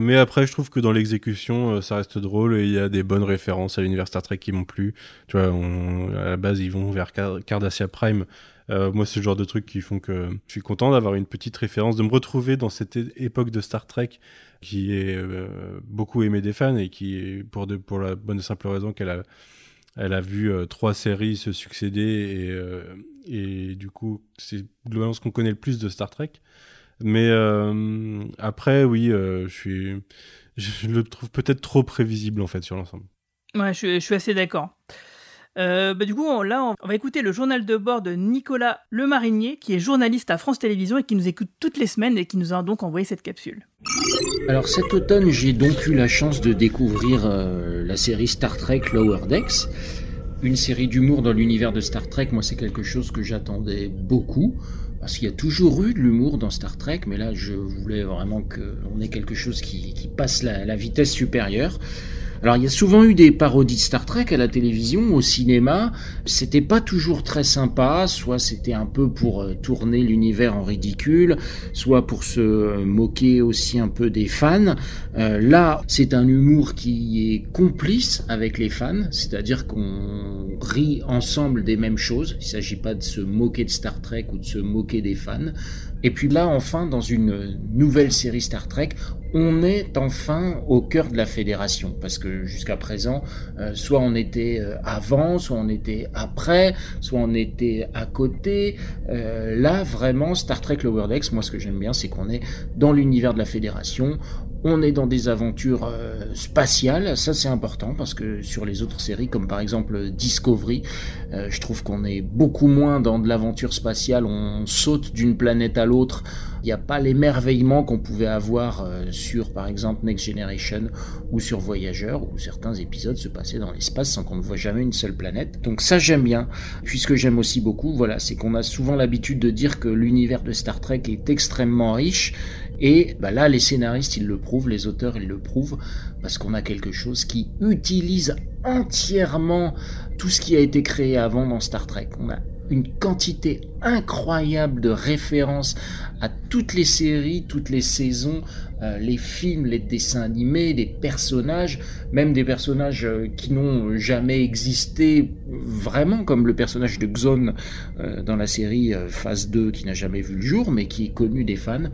Mais 0.00 0.16
après, 0.16 0.46
je 0.46 0.52
trouve 0.52 0.68
que 0.68 0.80
dans 0.80 0.90
l'exécution, 0.90 1.80
ça 1.80 1.96
reste 1.96 2.18
drôle 2.18 2.56
et 2.56 2.64
il 2.64 2.72
y 2.72 2.78
a 2.78 2.88
des 2.88 3.04
bonnes 3.04 3.22
références 3.22 3.78
à 3.78 3.82
l'univers 3.82 4.08
Star 4.08 4.22
Trek 4.22 4.38
qui 4.38 4.50
m'ont 4.50 4.64
plu. 4.64 4.94
Tu 5.28 5.36
vois, 5.36 5.46
à 5.46 6.24
la 6.30 6.36
base, 6.36 6.58
ils 6.58 6.72
vont 6.72 6.90
vers 6.90 7.12
Cardassia 7.12 7.86
Prime. 7.86 8.24
moi, 8.68 9.06
c'est 9.06 9.20
le 9.20 9.22
genre 9.22 9.36
de 9.36 9.44
trucs 9.44 9.66
qui 9.66 9.80
font 9.80 10.00
que 10.00 10.30
je 10.48 10.52
suis 10.52 10.60
content 10.60 10.90
d'avoir 10.90 11.14
une 11.14 11.26
petite 11.26 11.56
référence, 11.56 11.94
de 11.94 12.02
me 12.02 12.08
retrouver 12.08 12.56
dans 12.56 12.70
cette 12.70 12.96
époque 13.16 13.50
de 13.50 13.60
Star 13.60 13.86
Trek 13.86 14.18
qui 14.62 14.94
est 14.94 15.16
euh, 15.16 15.80
beaucoup 15.84 16.22
aimé 16.22 16.40
des 16.40 16.54
fans 16.54 16.76
et 16.76 16.88
qui 16.88 17.16
est 17.16 17.42
pour, 17.42 17.66
pour 17.84 17.98
la 17.98 18.14
bonne 18.14 18.38
et 18.38 18.42
simple 18.42 18.68
raison 18.68 18.92
qu'elle 18.94 19.10
a, 19.10 19.22
elle 19.96 20.12
a 20.12 20.20
vu 20.20 20.50
euh, 20.50 20.66
trois 20.66 20.94
séries 20.94 21.36
se 21.36 21.52
succéder 21.52 22.00
et, 22.00 22.50
euh, 22.50 22.82
et 23.26 23.74
du 23.74 23.90
coup 23.90 24.22
c'est 24.38 24.64
globalement 24.88 25.12
ce 25.12 25.20
qu'on 25.20 25.30
connaît 25.30 25.50
le 25.50 25.56
plus 25.56 25.78
de 25.78 25.88
Star 25.88 26.10
Trek. 26.10 26.32
Mais 27.00 27.30
après 28.38 28.84
oui, 28.84 29.08
je 29.08 29.48
suis 29.48 29.96
je 30.56 30.86
le 30.86 31.02
trouve 31.02 31.30
peut-être 31.30 31.60
trop 31.60 31.82
prévisible 31.82 32.40
en 32.42 32.46
fait 32.46 32.62
sur 32.62 32.76
l'ensemble. 32.76 33.04
Ouais, 33.54 33.74
je, 33.74 33.94
je 33.94 33.98
suis 33.98 34.14
assez 34.14 34.34
d'accord. 34.34 34.70
Euh, 35.58 35.92
bah, 35.94 36.04
du 36.04 36.14
coup, 36.14 36.42
là, 36.42 36.74
on 36.82 36.86
va 36.86 36.94
écouter 36.94 37.22
le 37.22 37.32
journal 37.32 37.66
de 37.66 37.76
bord 37.76 38.02
de 38.02 38.12
Nicolas 38.12 38.80
Lemarinier, 38.90 39.58
qui 39.58 39.74
est 39.74 39.78
journaliste 39.78 40.30
à 40.30 40.38
France 40.38 40.58
Télévisions 40.58 40.98
et 40.98 41.02
qui 41.02 41.14
nous 41.14 41.28
écoute 41.28 41.50
toutes 41.60 41.76
les 41.76 41.86
semaines 41.86 42.16
et 42.16 42.26
qui 42.26 42.36
nous 42.36 42.52
a 42.52 42.62
donc 42.62 42.82
envoyé 42.82 43.04
cette 43.04 43.22
capsule. 43.22 43.66
Alors 44.48 44.68
cet 44.68 44.92
automne, 44.92 45.30
j'ai 45.30 45.52
donc 45.52 45.86
eu 45.86 45.94
la 45.94 46.08
chance 46.08 46.40
de 46.40 46.52
découvrir 46.52 47.22
euh, 47.24 47.84
la 47.86 47.96
série 47.96 48.26
Star 48.26 48.56
Trek 48.56 48.82
Lower 48.92 49.26
Decks. 49.28 49.68
Une 50.42 50.56
série 50.56 50.88
d'humour 50.88 51.22
dans 51.22 51.32
l'univers 51.32 51.72
de 51.72 51.80
Star 51.80 52.08
Trek, 52.08 52.28
moi 52.32 52.42
c'est 52.42 52.56
quelque 52.56 52.82
chose 52.82 53.10
que 53.10 53.22
j'attendais 53.22 53.88
beaucoup. 53.88 54.56
Parce 55.00 55.18
qu'il 55.18 55.28
y 55.28 55.32
a 55.32 55.34
toujours 55.34 55.84
eu 55.84 55.94
de 55.94 55.98
l'humour 55.98 56.38
dans 56.38 56.50
Star 56.50 56.76
Trek, 56.76 57.00
mais 57.06 57.16
là 57.16 57.32
je 57.32 57.54
voulais 57.54 58.02
vraiment 58.02 58.42
qu'on 58.42 59.00
ait 59.00 59.08
quelque 59.08 59.34
chose 59.34 59.60
qui, 59.60 60.08
passe 60.16 60.42
la 60.42 60.76
vitesse 60.76 61.10
supérieure. 61.10 61.78
Alors 62.42 62.56
il 62.56 62.64
y 62.64 62.66
a 62.66 62.70
souvent 62.70 63.04
eu 63.04 63.14
des 63.14 63.30
parodies 63.30 63.76
de 63.76 63.80
Star 63.80 64.04
Trek 64.04 64.26
à 64.32 64.36
la 64.36 64.48
télévision, 64.48 65.14
au 65.14 65.20
cinéma. 65.20 65.92
C'était 66.26 66.60
pas 66.60 66.80
toujours 66.80 67.22
très 67.22 67.44
sympa, 67.44 68.08
soit 68.08 68.40
c'était 68.40 68.72
un 68.72 68.84
peu 68.86 69.08
pour 69.08 69.42
euh, 69.42 69.54
tourner 69.54 70.02
l'univers 70.02 70.56
en 70.56 70.64
ridicule, 70.64 71.36
soit 71.72 72.04
pour 72.04 72.24
se 72.24 72.82
moquer 72.82 73.42
aussi 73.42 73.78
un 73.78 73.86
peu 73.86 74.10
des 74.10 74.26
fans. 74.26 74.74
Euh, 75.16 75.40
là, 75.40 75.82
c'est 75.86 76.14
un 76.14 76.26
humour 76.26 76.74
qui 76.74 77.32
est 77.32 77.52
complice 77.52 78.24
avec 78.28 78.58
les 78.58 78.70
fans, 78.70 79.04
c'est-à-dire 79.12 79.68
qu'on 79.68 80.48
rit 80.60 81.00
ensemble 81.06 81.62
des 81.62 81.76
mêmes 81.76 81.98
choses. 81.98 82.36
Il 82.40 82.46
s'agit 82.46 82.74
pas 82.74 82.94
de 82.94 83.04
se 83.04 83.20
moquer 83.20 83.64
de 83.64 83.70
Star 83.70 84.00
Trek 84.00 84.26
ou 84.32 84.38
de 84.38 84.44
se 84.44 84.58
moquer 84.58 85.00
des 85.00 85.14
fans. 85.14 85.52
Et 86.02 86.10
puis 86.10 86.28
là, 86.28 86.48
enfin, 86.48 86.86
dans 86.86 87.00
une 87.00 87.56
nouvelle 87.72 88.10
série 88.10 88.40
Star 88.40 88.66
Trek, 88.66 88.88
on 89.34 89.62
est 89.62 89.96
enfin 89.96 90.62
au 90.66 90.80
cœur 90.80 91.08
de 91.08 91.16
la 91.16 91.26
fédération, 91.26 91.94
parce 92.00 92.18
que 92.18 92.44
jusqu'à 92.44 92.76
présent, 92.76 93.22
euh, 93.58 93.74
soit 93.74 94.00
on 94.00 94.14
était 94.14 94.58
euh, 94.60 94.76
avant, 94.84 95.38
soit 95.38 95.56
on 95.56 95.68
était 95.68 96.08
après, 96.14 96.74
soit 97.00 97.18
on 97.18 97.34
était 97.34 97.88
à 97.94 98.06
côté. 98.06 98.76
Euh, 99.08 99.56
là, 99.58 99.82
vraiment, 99.82 100.34
Star 100.34 100.60
Trek 100.60 100.78
Lower 100.82 101.08
Decks, 101.08 101.32
moi 101.32 101.42
ce 101.42 101.50
que 101.50 101.58
j'aime 101.58 101.78
bien, 101.78 101.92
c'est 101.92 102.08
qu'on 102.08 102.28
est 102.28 102.40
dans 102.76 102.92
l'univers 102.92 103.32
de 103.32 103.38
la 103.38 103.44
fédération, 103.44 104.18
on 104.64 104.82
est 104.82 104.92
dans 104.92 105.06
des 105.06 105.28
aventures 105.28 105.84
euh, 105.84 106.24
spatiales, 106.34 107.16
ça 107.16 107.34
c'est 107.34 107.48
important 107.48 107.94
parce 107.96 108.14
que 108.14 108.42
sur 108.42 108.64
les 108.64 108.82
autres 108.82 109.00
séries 109.00 109.28
comme 109.28 109.48
par 109.48 109.60
exemple 109.60 110.10
Discovery, 110.10 110.82
euh, 111.32 111.48
je 111.50 111.60
trouve 111.60 111.82
qu'on 111.82 112.04
est 112.04 112.20
beaucoup 112.20 112.68
moins 112.68 113.00
dans 113.00 113.18
de 113.18 113.28
l'aventure 113.28 113.72
spatiale, 113.72 114.24
on 114.24 114.64
saute 114.66 115.12
d'une 115.12 115.36
planète 115.36 115.78
à 115.78 115.86
l'autre, 115.86 116.22
il 116.62 116.66
n'y 116.66 116.72
a 116.72 116.78
pas 116.78 117.00
l'émerveillement 117.00 117.82
qu'on 117.82 117.98
pouvait 117.98 118.26
avoir 118.26 118.84
euh, 118.84 119.10
sur 119.10 119.52
par 119.52 119.66
exemple 119.66 120.06
Next 120.06 120.26
Generation 120.26 120.82
ou 121.32 121.40
sur 121.40 121.58
Voyager 121.58 122.16
où 122.32 122.38
certains 122.38 122.74
épisodes 122.74 123.16
se 123.16 123.28
passaient 123.28 123.58
dans 123.58 123.72
l'espace 123.72 124.10
sans 124.12 124.22
qu'on 124.22 124.36
ne 124.36 124.42
voit 124.42 124.56
jamais 124.56 124.82
une 124.82 124.92
seule 124.92 125.16
planète. 125.16 125.60
Donc 125.62 125.80
ça 125.80 125.98
j'aime 125.98 126.22
bien, 126.22 126.48
puisque 126.84 127.16
j'aime 127.16 127.38
aussi 127.38 127.60
beaucoup, 127.60 127.94
voilà, 127.94 128.20
c'est 128.20 128.36
qu'on 128.36 128.54
a 128.54 128.62
souvent 128.62 128.94
l'habitude 128.94 129.40
de 129.40 129.50
dire 129.50 129.80
que 129.80 129.88
l'univers 129.88 130.42
de 130.42 130.52
Star 130.52 130.80
Trek 130.80 131.02
est 131.08 131.30
extrêmement 131.30 131.94
riche 131.94 132.34
et 132.82 133.16
bah 133.20 133.30
là, 133.30 133.48
les 133.48 133.60
scénaristes, 133.60 134.16
ils 134.16 134.26
le 134.26 134.38
prouvent, 134.38 134.68
les 134.68 134.88
auteurs, 134.88 135.16
ils 135.16 135.28
le 135.28 135.38
prouvent, 135.38 135.78
parce 136.20 136.36
qu'on 136.36 136.52
a 136.52 136.62
quelque 136.62 136.90
chose 136.90 137.24
qui 137.24 137.48
utilise 137.60 138.34
entièrement 138.64 139.74
tout 140.18 140.28
ce 140.28 140.40
qui 140.40 140.56
a 140.56 140.58
été 140.58 140.82
créé 140.82 141.16
avant 141.16 141.46
dans 141.46 141.60
Star 141.60 141.86
Trek. 141.86 142.08
On 142.18 142.28
a 142.28 142.40
une 142.70 142.88
quantité 142.88 143.60
incroyable 143.82 144.80
de 144.80 144.88
références 144.88 145.74
à 146.20 146.28
toutes 146.28 146.74
les 146.74 146.84
séries, 146.84 147.44
toutes 147.46 147.70
les 147.70 147.82
saisons, 147.82 148.42
euh, 148.82 148.98
les 148.98 149.16
films, 149.16 149.66
les 149.66 149.78
dessins 149.78 150.22
animés, 150.22 150.72
les 150.72 150.86
personnages, 150.86 151.78
même 152.12 152.32
des 152.32 152.44
personnages 152.44 153.04
euh, 153.04 153.28
qui 153.36 153.52
n'ont 153.52 153.96
jamais 153.96 154.42
existé 154.42 155.30
vraiment, 155.48 156.24
comme 156.24 156.46
le 156.46 156.54
personnage 156.54 156.98
de 156.98 157.06
Xon 157.06 157.54
euh, 158.00 158.22
dans 158.22 158.36
la 158.36 158.46
série 158.46 158.92
Phase 159.08 159.50
2 159.50 159.70
qui 159.70 159.84
n'a 159.84 159.94
jamais 159.94 160.20
vu 160.20 160.36
le 160.36 160.42
jour, 160.42 160.72
mais 160.72 160.86
qui 160.86 161.06
est 161.06 161.14
connu 161.14 161.44
des 161.44 161.56
fans. 161.56 161.90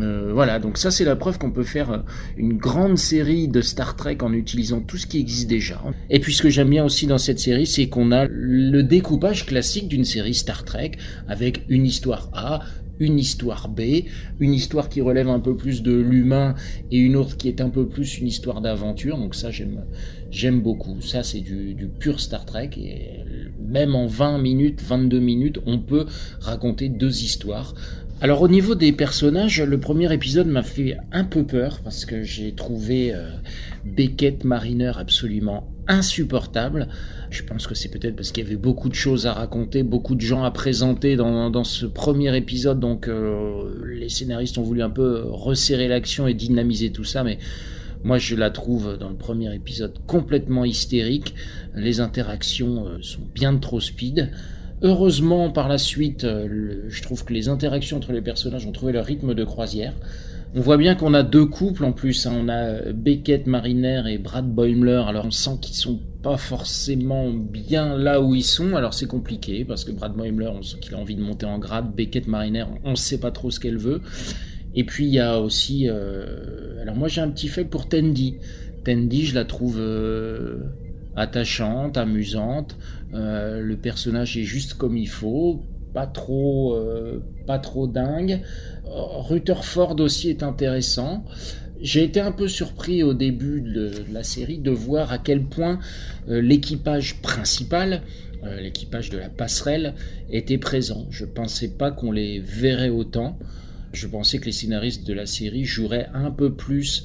Euh, 0.00 0.32
voilà, 0.32 0.58
donc 0.58 0.78
ça 0.78 0.90
c'est 0.90 1.04
la 1.04 1.16
preuve 1.16 1.38
qu'on 1.38 1.50
peut 1.50 1.64
faire 1.64 1.90
euh, 1.90 1.98
une 2.36 2.54
grande 2.54 2.98
série 2.98 3.48
de 3.48 3.60
Star 3.60 3.96
Trek 3.96 4.18
en 4.20 4.32
utilisant 4.32 4.80
tout 4.80 4.96
ce 4.96 5.06
qui 5.06 5.18
existe 5.18 5.48
déjà. 5.48 5.82
Et 6.10 6.20
puis 6.20 6.32
ce 6.32 6.42
que 6.42 6.50
j'aime 6.50 6.70
bien 6.70 6.84
aussi 6.84 7.06
dans 7.06 7.18
cette 7.18 7.38
série, 7.38 7.66
c'est 7.66 7.88
qu'on 7.88 8.12
a 8.12 8.26
le 8.28 8.82
découpage 8.82 9.46
classique 9.46 9.88
d'une 9.88 10.04
série 10.04 10.34
Star 10.34 10.64
Trek 10.64 10.92
avec 11.28 11.64
une 11.68 11.86
histoire 11.86 12.30
A, 12.32 12.60
une 12.98 13.18
histoire 13.18 13.68
B, 13.68 13.80
une 14.40 14.54
histoire 14.54 14.88
qui 14.88 15.00
relève 15.00 15.28
un 15.28 15.40
peu 15.40 15.56
plus 15.56 15.82
de 15.82 15.92
l'humain 15.92 16.54
et 16.90 16.98
une 16.98 17.16
autre 17.16 17.36
qui 17.36 17.48
est 17.48 17.60
un 17.60 17.68
peu 17.68 17.86
plus 17.86 18.18
une 18.18 18.26
histoire 18.26 18.60
d'aventure. 18.60 19.18
Donc 19.18 19.34
ça 19.34 19.50
j'aime 19.50 19.84
j'aime 20.30 20.60
beaucoup. 20.60 21.00
Ça 21.00 21.22
c'est 21.22 21.40
du, 21.40 21.74
du 21.74 21.88
pur 21.88 22.20
Star 22.20 22.44
Trek 22.44 22.70
et 22.76 23.24
même 23.66 23.94
en 23.94 24.06
20 24.06 24.38
minutes, 24.38 24.82
22 24.82 25.18
minutes, 25.18 25.58
on 25.66 25.78
peut 25.78 26.06
raconter 26.40 26.88
deux 26.88 27.22
histoires 27.22 27.74
alors 28.22 28.40
au 28.40 28.48
niveau 28.48 28.74
des 28.74 28.92
personnages, 28.92 29.60
le 29.60 29.78
premier 29.78 30.10
épisode 30.10 30.46
m'a 30.46 30.62
fait 30.62 30.96
un 31.12 31.24
peu 31.24 31.44
peur 31.44 31.80
parce 31.84 32.06
que 32.06 32.22
j'ai 32.22 32.52
trouvé 32.52 33.14
euh, 33.14 33.28
Beckett 33.84 34.42
Mariner 34.44 34.92
absolument 34.96 35.68
insupportable. 35.86 36.88
Je 37.28 37.42
pense 37.42 37.66
que 37.66 37.74
c'est 37.74 37.90
peut-être 37.90 38.16
parce 38.16 38.32
qu'il 38.32 38.42
y 38.42 38.46
avait 38.46 38.56
beaucoup 38.56 38.88
de 38.88 38.94
choses 38.94 39.26
à 39.26 39.34
raconter, 39.34 39.82
beaucoup 39.82 40.14
de 40.14 40.22
gens 40.22 40.44
à 40.44 40.50
présenter 40.50 41.16
dans, 41.16 41.50
dans 41.50 41.64
ce 41.64 41.84
premier 41.84 42.34
épisode, 42.34 42.80
donc 42.80 43.06
euh, 43.06 43.84
les 43.84 44.08
scénaristes 44.08 44.56
ont 44.56 44.62
voulu 44.62 44.82
un 44.82 44.90
peu 44.90 45.24
resserrer 45.26 45.86
l'action 45.86 46.26
et 46.26 46.32
dynamiser 46.32 46.90
tout 46.90 47.04
ça, 47.04 47.22
mais 47.22 47.38
moi 48.02 48.16
je 48.16 48.34
la 48.34 48.48
trouve 48.50 48.96
dans 48.96 49.10
le 49.10 49.16
premier 49.16 49.54
épisode 49.54 49.92
complètement 50.06 50.64
hystérique. 50.64 51.34
Les 51.74 52.00
interactions 52.00 52.86
euh, 52.86 52.98
sont 53.02 53.26
bien 53.34 53.56
trop 53.58 53.80
speed. 53.80 54.30
Heureusement, 54.82 55.50
par 55.50 55.68
la 55.68 55.78
suite, 55.78 56.24
euh, 56.24 56.84
je 56.88 57.02
trouve 57.02 57.24
que 57.24 57.32
les 57.32 57.48
interactions 57.48 57.96
entre 57.96 58.12
les 58.12 58.20
personnages 58.20 58.66
ont 58.66 58.72
trouvé 58.72 58.92
leur 58.92 59.06
rythme 59.06 59.34
de 59.34 59.44
croisière. 59.44 59.94
On 60.54 60.60
voit 60.60 60.76
bien 60.76 60.94
qu'on 60.94 61.12
a 61.12 61.22
deux 61.22 61.44
couples 61.44 61.84
en 61.84 61.92
plus. 61.92 62.26
Hein. 62.26 62.32
On 62.34 62.48
a 62.48 62.92
Beckett 62.92 63.46
Mariner 63.46 64.02
et 64.08 64.18
Brad 64.18 64.46
Boimler. 64.46 65.02
Alors 65.06 65.26
on 65.26 65.30
sent 65.30 65.58
qu'ils 65.60 65.74
sont 65.74 66.00
pas 66.22 66.36
forcément 66.36 67.30
bien 67.30 67.96
là 67.96 68.20
où 68.20 68.34
ils 68.34 68.44
sont. 68.44 68.74
Alors 68.74 68.94
c'est 68.94 69.06
compliqué 69.06 69.64
parce 69.64 69.84
que 69.84 69.92
Brad 69.92 70.14
Boimler, 70.14 70.48
on 70.48 70.62
sent 70.62 70.78
qu'il 70.80 70.94
a 70.94 70.98
envie 70.98 71.16
de 71.16 71.22
monter 71.22 71.46
en 71.46 71.58
grade. 71.58 71.94
Beckett 71.94 72.26
Mariner, 72.26 72.64
on 72.84 72.92
ne 72.92 72.96
sait 72.96 73.18
pas 73.18 73.30
trop 73.30 73.50
ce 73.50 73.60
qu'elle 73.60 73.78
veut. 73.78 74.00
Et 74.74 74.84
puis 74.84 75.06
il 75.06 75.12
y 75.12 75.20
a 75.20 75.40
aussi. 75.40 75.88
Euh, 75.88 76.80
alors 76.80 76.96
moi 76.96 77.08
j'ai 77.08 77.20
un 77.20 77.28
petit 77.28 77.48
fait 77.48 77.64
pour 77.64 77.88
Tandy. 77.88 78.36
Tandy, 78.84 79.26
je 79.26 79.34
la 79.34 79.44
trouve 79.44 79.76
euh, 79.78 80.60
attachante, 81.16 81.98
amusante. 81.98 82.76
Euh, 83.14 83.60
le 83.60 83.76
personnage 83.76 84.36
est 84.36 84.44
juste 84.44 84.74
comme 84.74 84.96
il 84.96 85.08
faut, 85.08 85.62
pas 85.94 86.06
trop, 86.06 86.74
euh, 86.74 87.22
pas 87.46 87.58
trop 87.58 87.86
dingue. 87.86 88.40
Rutherford 88.84 90.00
aussi 90.00 90.30
est 90.30 90.42
intéressant. 90.42 91.24
J'ai 91.80 92.04
été 92.04 92.20
un 92.20 92.32
peu 92.32 92.48
surpris 92.48 93.02
au 93.02 93.14
début 93.14 93.60
de, 93.60 93.90
la 94.12 94.22
série 94.22 94.58
de 94.58 94.70
voir 94.70 95.12
à 95.12 95.18
quel 95.18 95.42
point 95.42 95.78
euh, 96.28 96.40
l'équipage 96.40 97.20
principal, 97.20 98.02
l'équipage 98.60 99.10
de 99.10 99.18
la 99.18 99.28
passerelle, 99.28 99.94
était 100.30 100.58
présent. 100.58 101.06
Je 101.10 101.24
pensais 101.24 101.68
pas 101.68 101.90
qu'on 101.90 102.12
les 102.12 102.38
verrait 102.38 102.90
autant. 102.90 103.36
Je 103.92 104.06
pensais 104.06 104.38
que 104.38 104.44
les 104.44 104.52
scénaristes 104.52 105.04
de 105.04 105.12
la 105.12 105.26
série 105.26 105.64
joueraient 105.64 106.08
un 106.14 106.30
peu 106.30 106.52
plus 106.52 107.04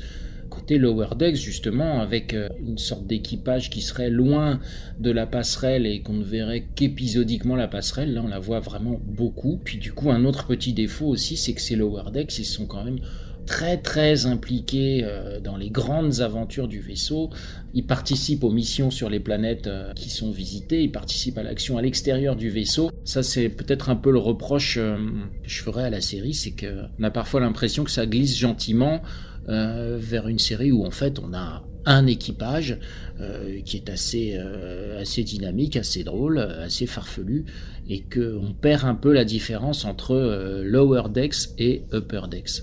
côté 0.51 0.77
Lower 0.77 1.15
Decks, 1.17 1.37
justement, 1.37 2.01
avec 2.01 2.35
euh, 2.35 2.49
une 2.59 2.77
sorte 2.77 3.07
d'équipage 3.07 3.71
qui 3.71 3.81
serait 3.81 4.11
loin 4.11 4.59
de 4.99 5.09
la 5.09 5.25
passerelle 5.25 5.87
et 5.87 6.01
qu'on 6.01 6.13
ne 6.13 6.23
verrait 6.23 6.67
qu'épisodiquement 6.75 7.55
la 7.55 7.67
passerelle. 7.67 8.13
Là, 8.13 8.21
on 8.23 8.27
la 8.27 8.37
voit 8.37 8.59
vraiment 8.59 8.99
beaucoup. 9.03 9.59
Puis 9.63 9.79
du 9.79 9.93
coup, 9.93 10.11
un 10.11 10.25
autre 10.25 10.45
petit 10.45 10.73
défaut 10.73 11.07
aussi, 11.07 11.37
c'est 11.37 11.53
que 11.53 11.61
ces 11.61 11.75
Lower 11.75 12.11
Decks, 12.13 12.37
ils 12.37 12.45
sont 12.45 12.67
quand 12.67 12.83
même 12.83 12.99
très 13.47 13.77
très 13.77 14.27
impliqués 14.27 15.01
euh, 15.03 15.39
dans 15.39 15.57
les 15.57 15.71
grandes 15.71 16.19
aventures 16.19 16.67
du 16.67 16.79
vaisseau. 16.79 17.31
Ils 17.73 17.85
participent 17.85 18.43
aux 18.43 18.51
missions 18.51 18.91
sur 18.91 19.09
les 19.09 19.19
planètes 19.19 19.65
euh, 19.65 19.93
qui 19.93 20.09
sont 20.09 20.31
visitées, 20.31 20.83
ils 20.83 20.91
participent 20.91 21.39
à 21.39 21.43
l'action 21.43 21.77
à 21.77 21.81
l'extérieur 21.81 22.35
du 22.35 22.49
vaisseau. 22.49 22.91
Ça 23.03 23.23
c'est 23.23 23.49
peut-être 23.49 23.89
un 23.89 23.95
peu 23.95 24.11
le 24.11 24.19
reproche 24.19 24.75
que 24.75 24.95
je 25.43 25.63
ferais 25.63 25.85
à 25.85 25.89
la 25.89 26.01
série, 26.01 26.35
c'est 26.35 26.51
qu'on 26.51 27.03
a 27.03 27.09
parfois 27.09 27.39
l'impression 27.39 27.83
que 27.83 27.91
ça 27.91 28.05
glisse 28.05 28.37
gentiment 28.37 29.01
euh, 29.49 29.97
vers 29.99 30.27
une 30.27 30.37
série 30.37 30.71
où 30.71 30.85
en 30.85 30.91
fait 30.91 31.17
on 31.19 31.33
a 31.33 31.63
un 31.85 32.05
équipage 32.05 32.77
euh, 33.19 33.59
qui 33.65 33.77
est 33.77 33.89
assez, 33.89 34.35
euh, 34.35 35.01
assez 35.01 35.23
dynamique, 35.23 35.75
assez 35.77 36.03
drôle, 36.03 36.37
assez 36.37 36.85
farfelu, 36.85 37.45
et 37.89 38.01
qu'on 38.01 38.53
perd 38.53 38.85
un 38.85 38.93
peu 38.93 39.11
la 39.11 39.25
différence 39.25 39.83
entre 39.83 40.61
Lower 40.63 41.09
Decks 41.09 41.49
et 41.57 41.83
Upper 41.91 42.21
Decks. 42.29 42.61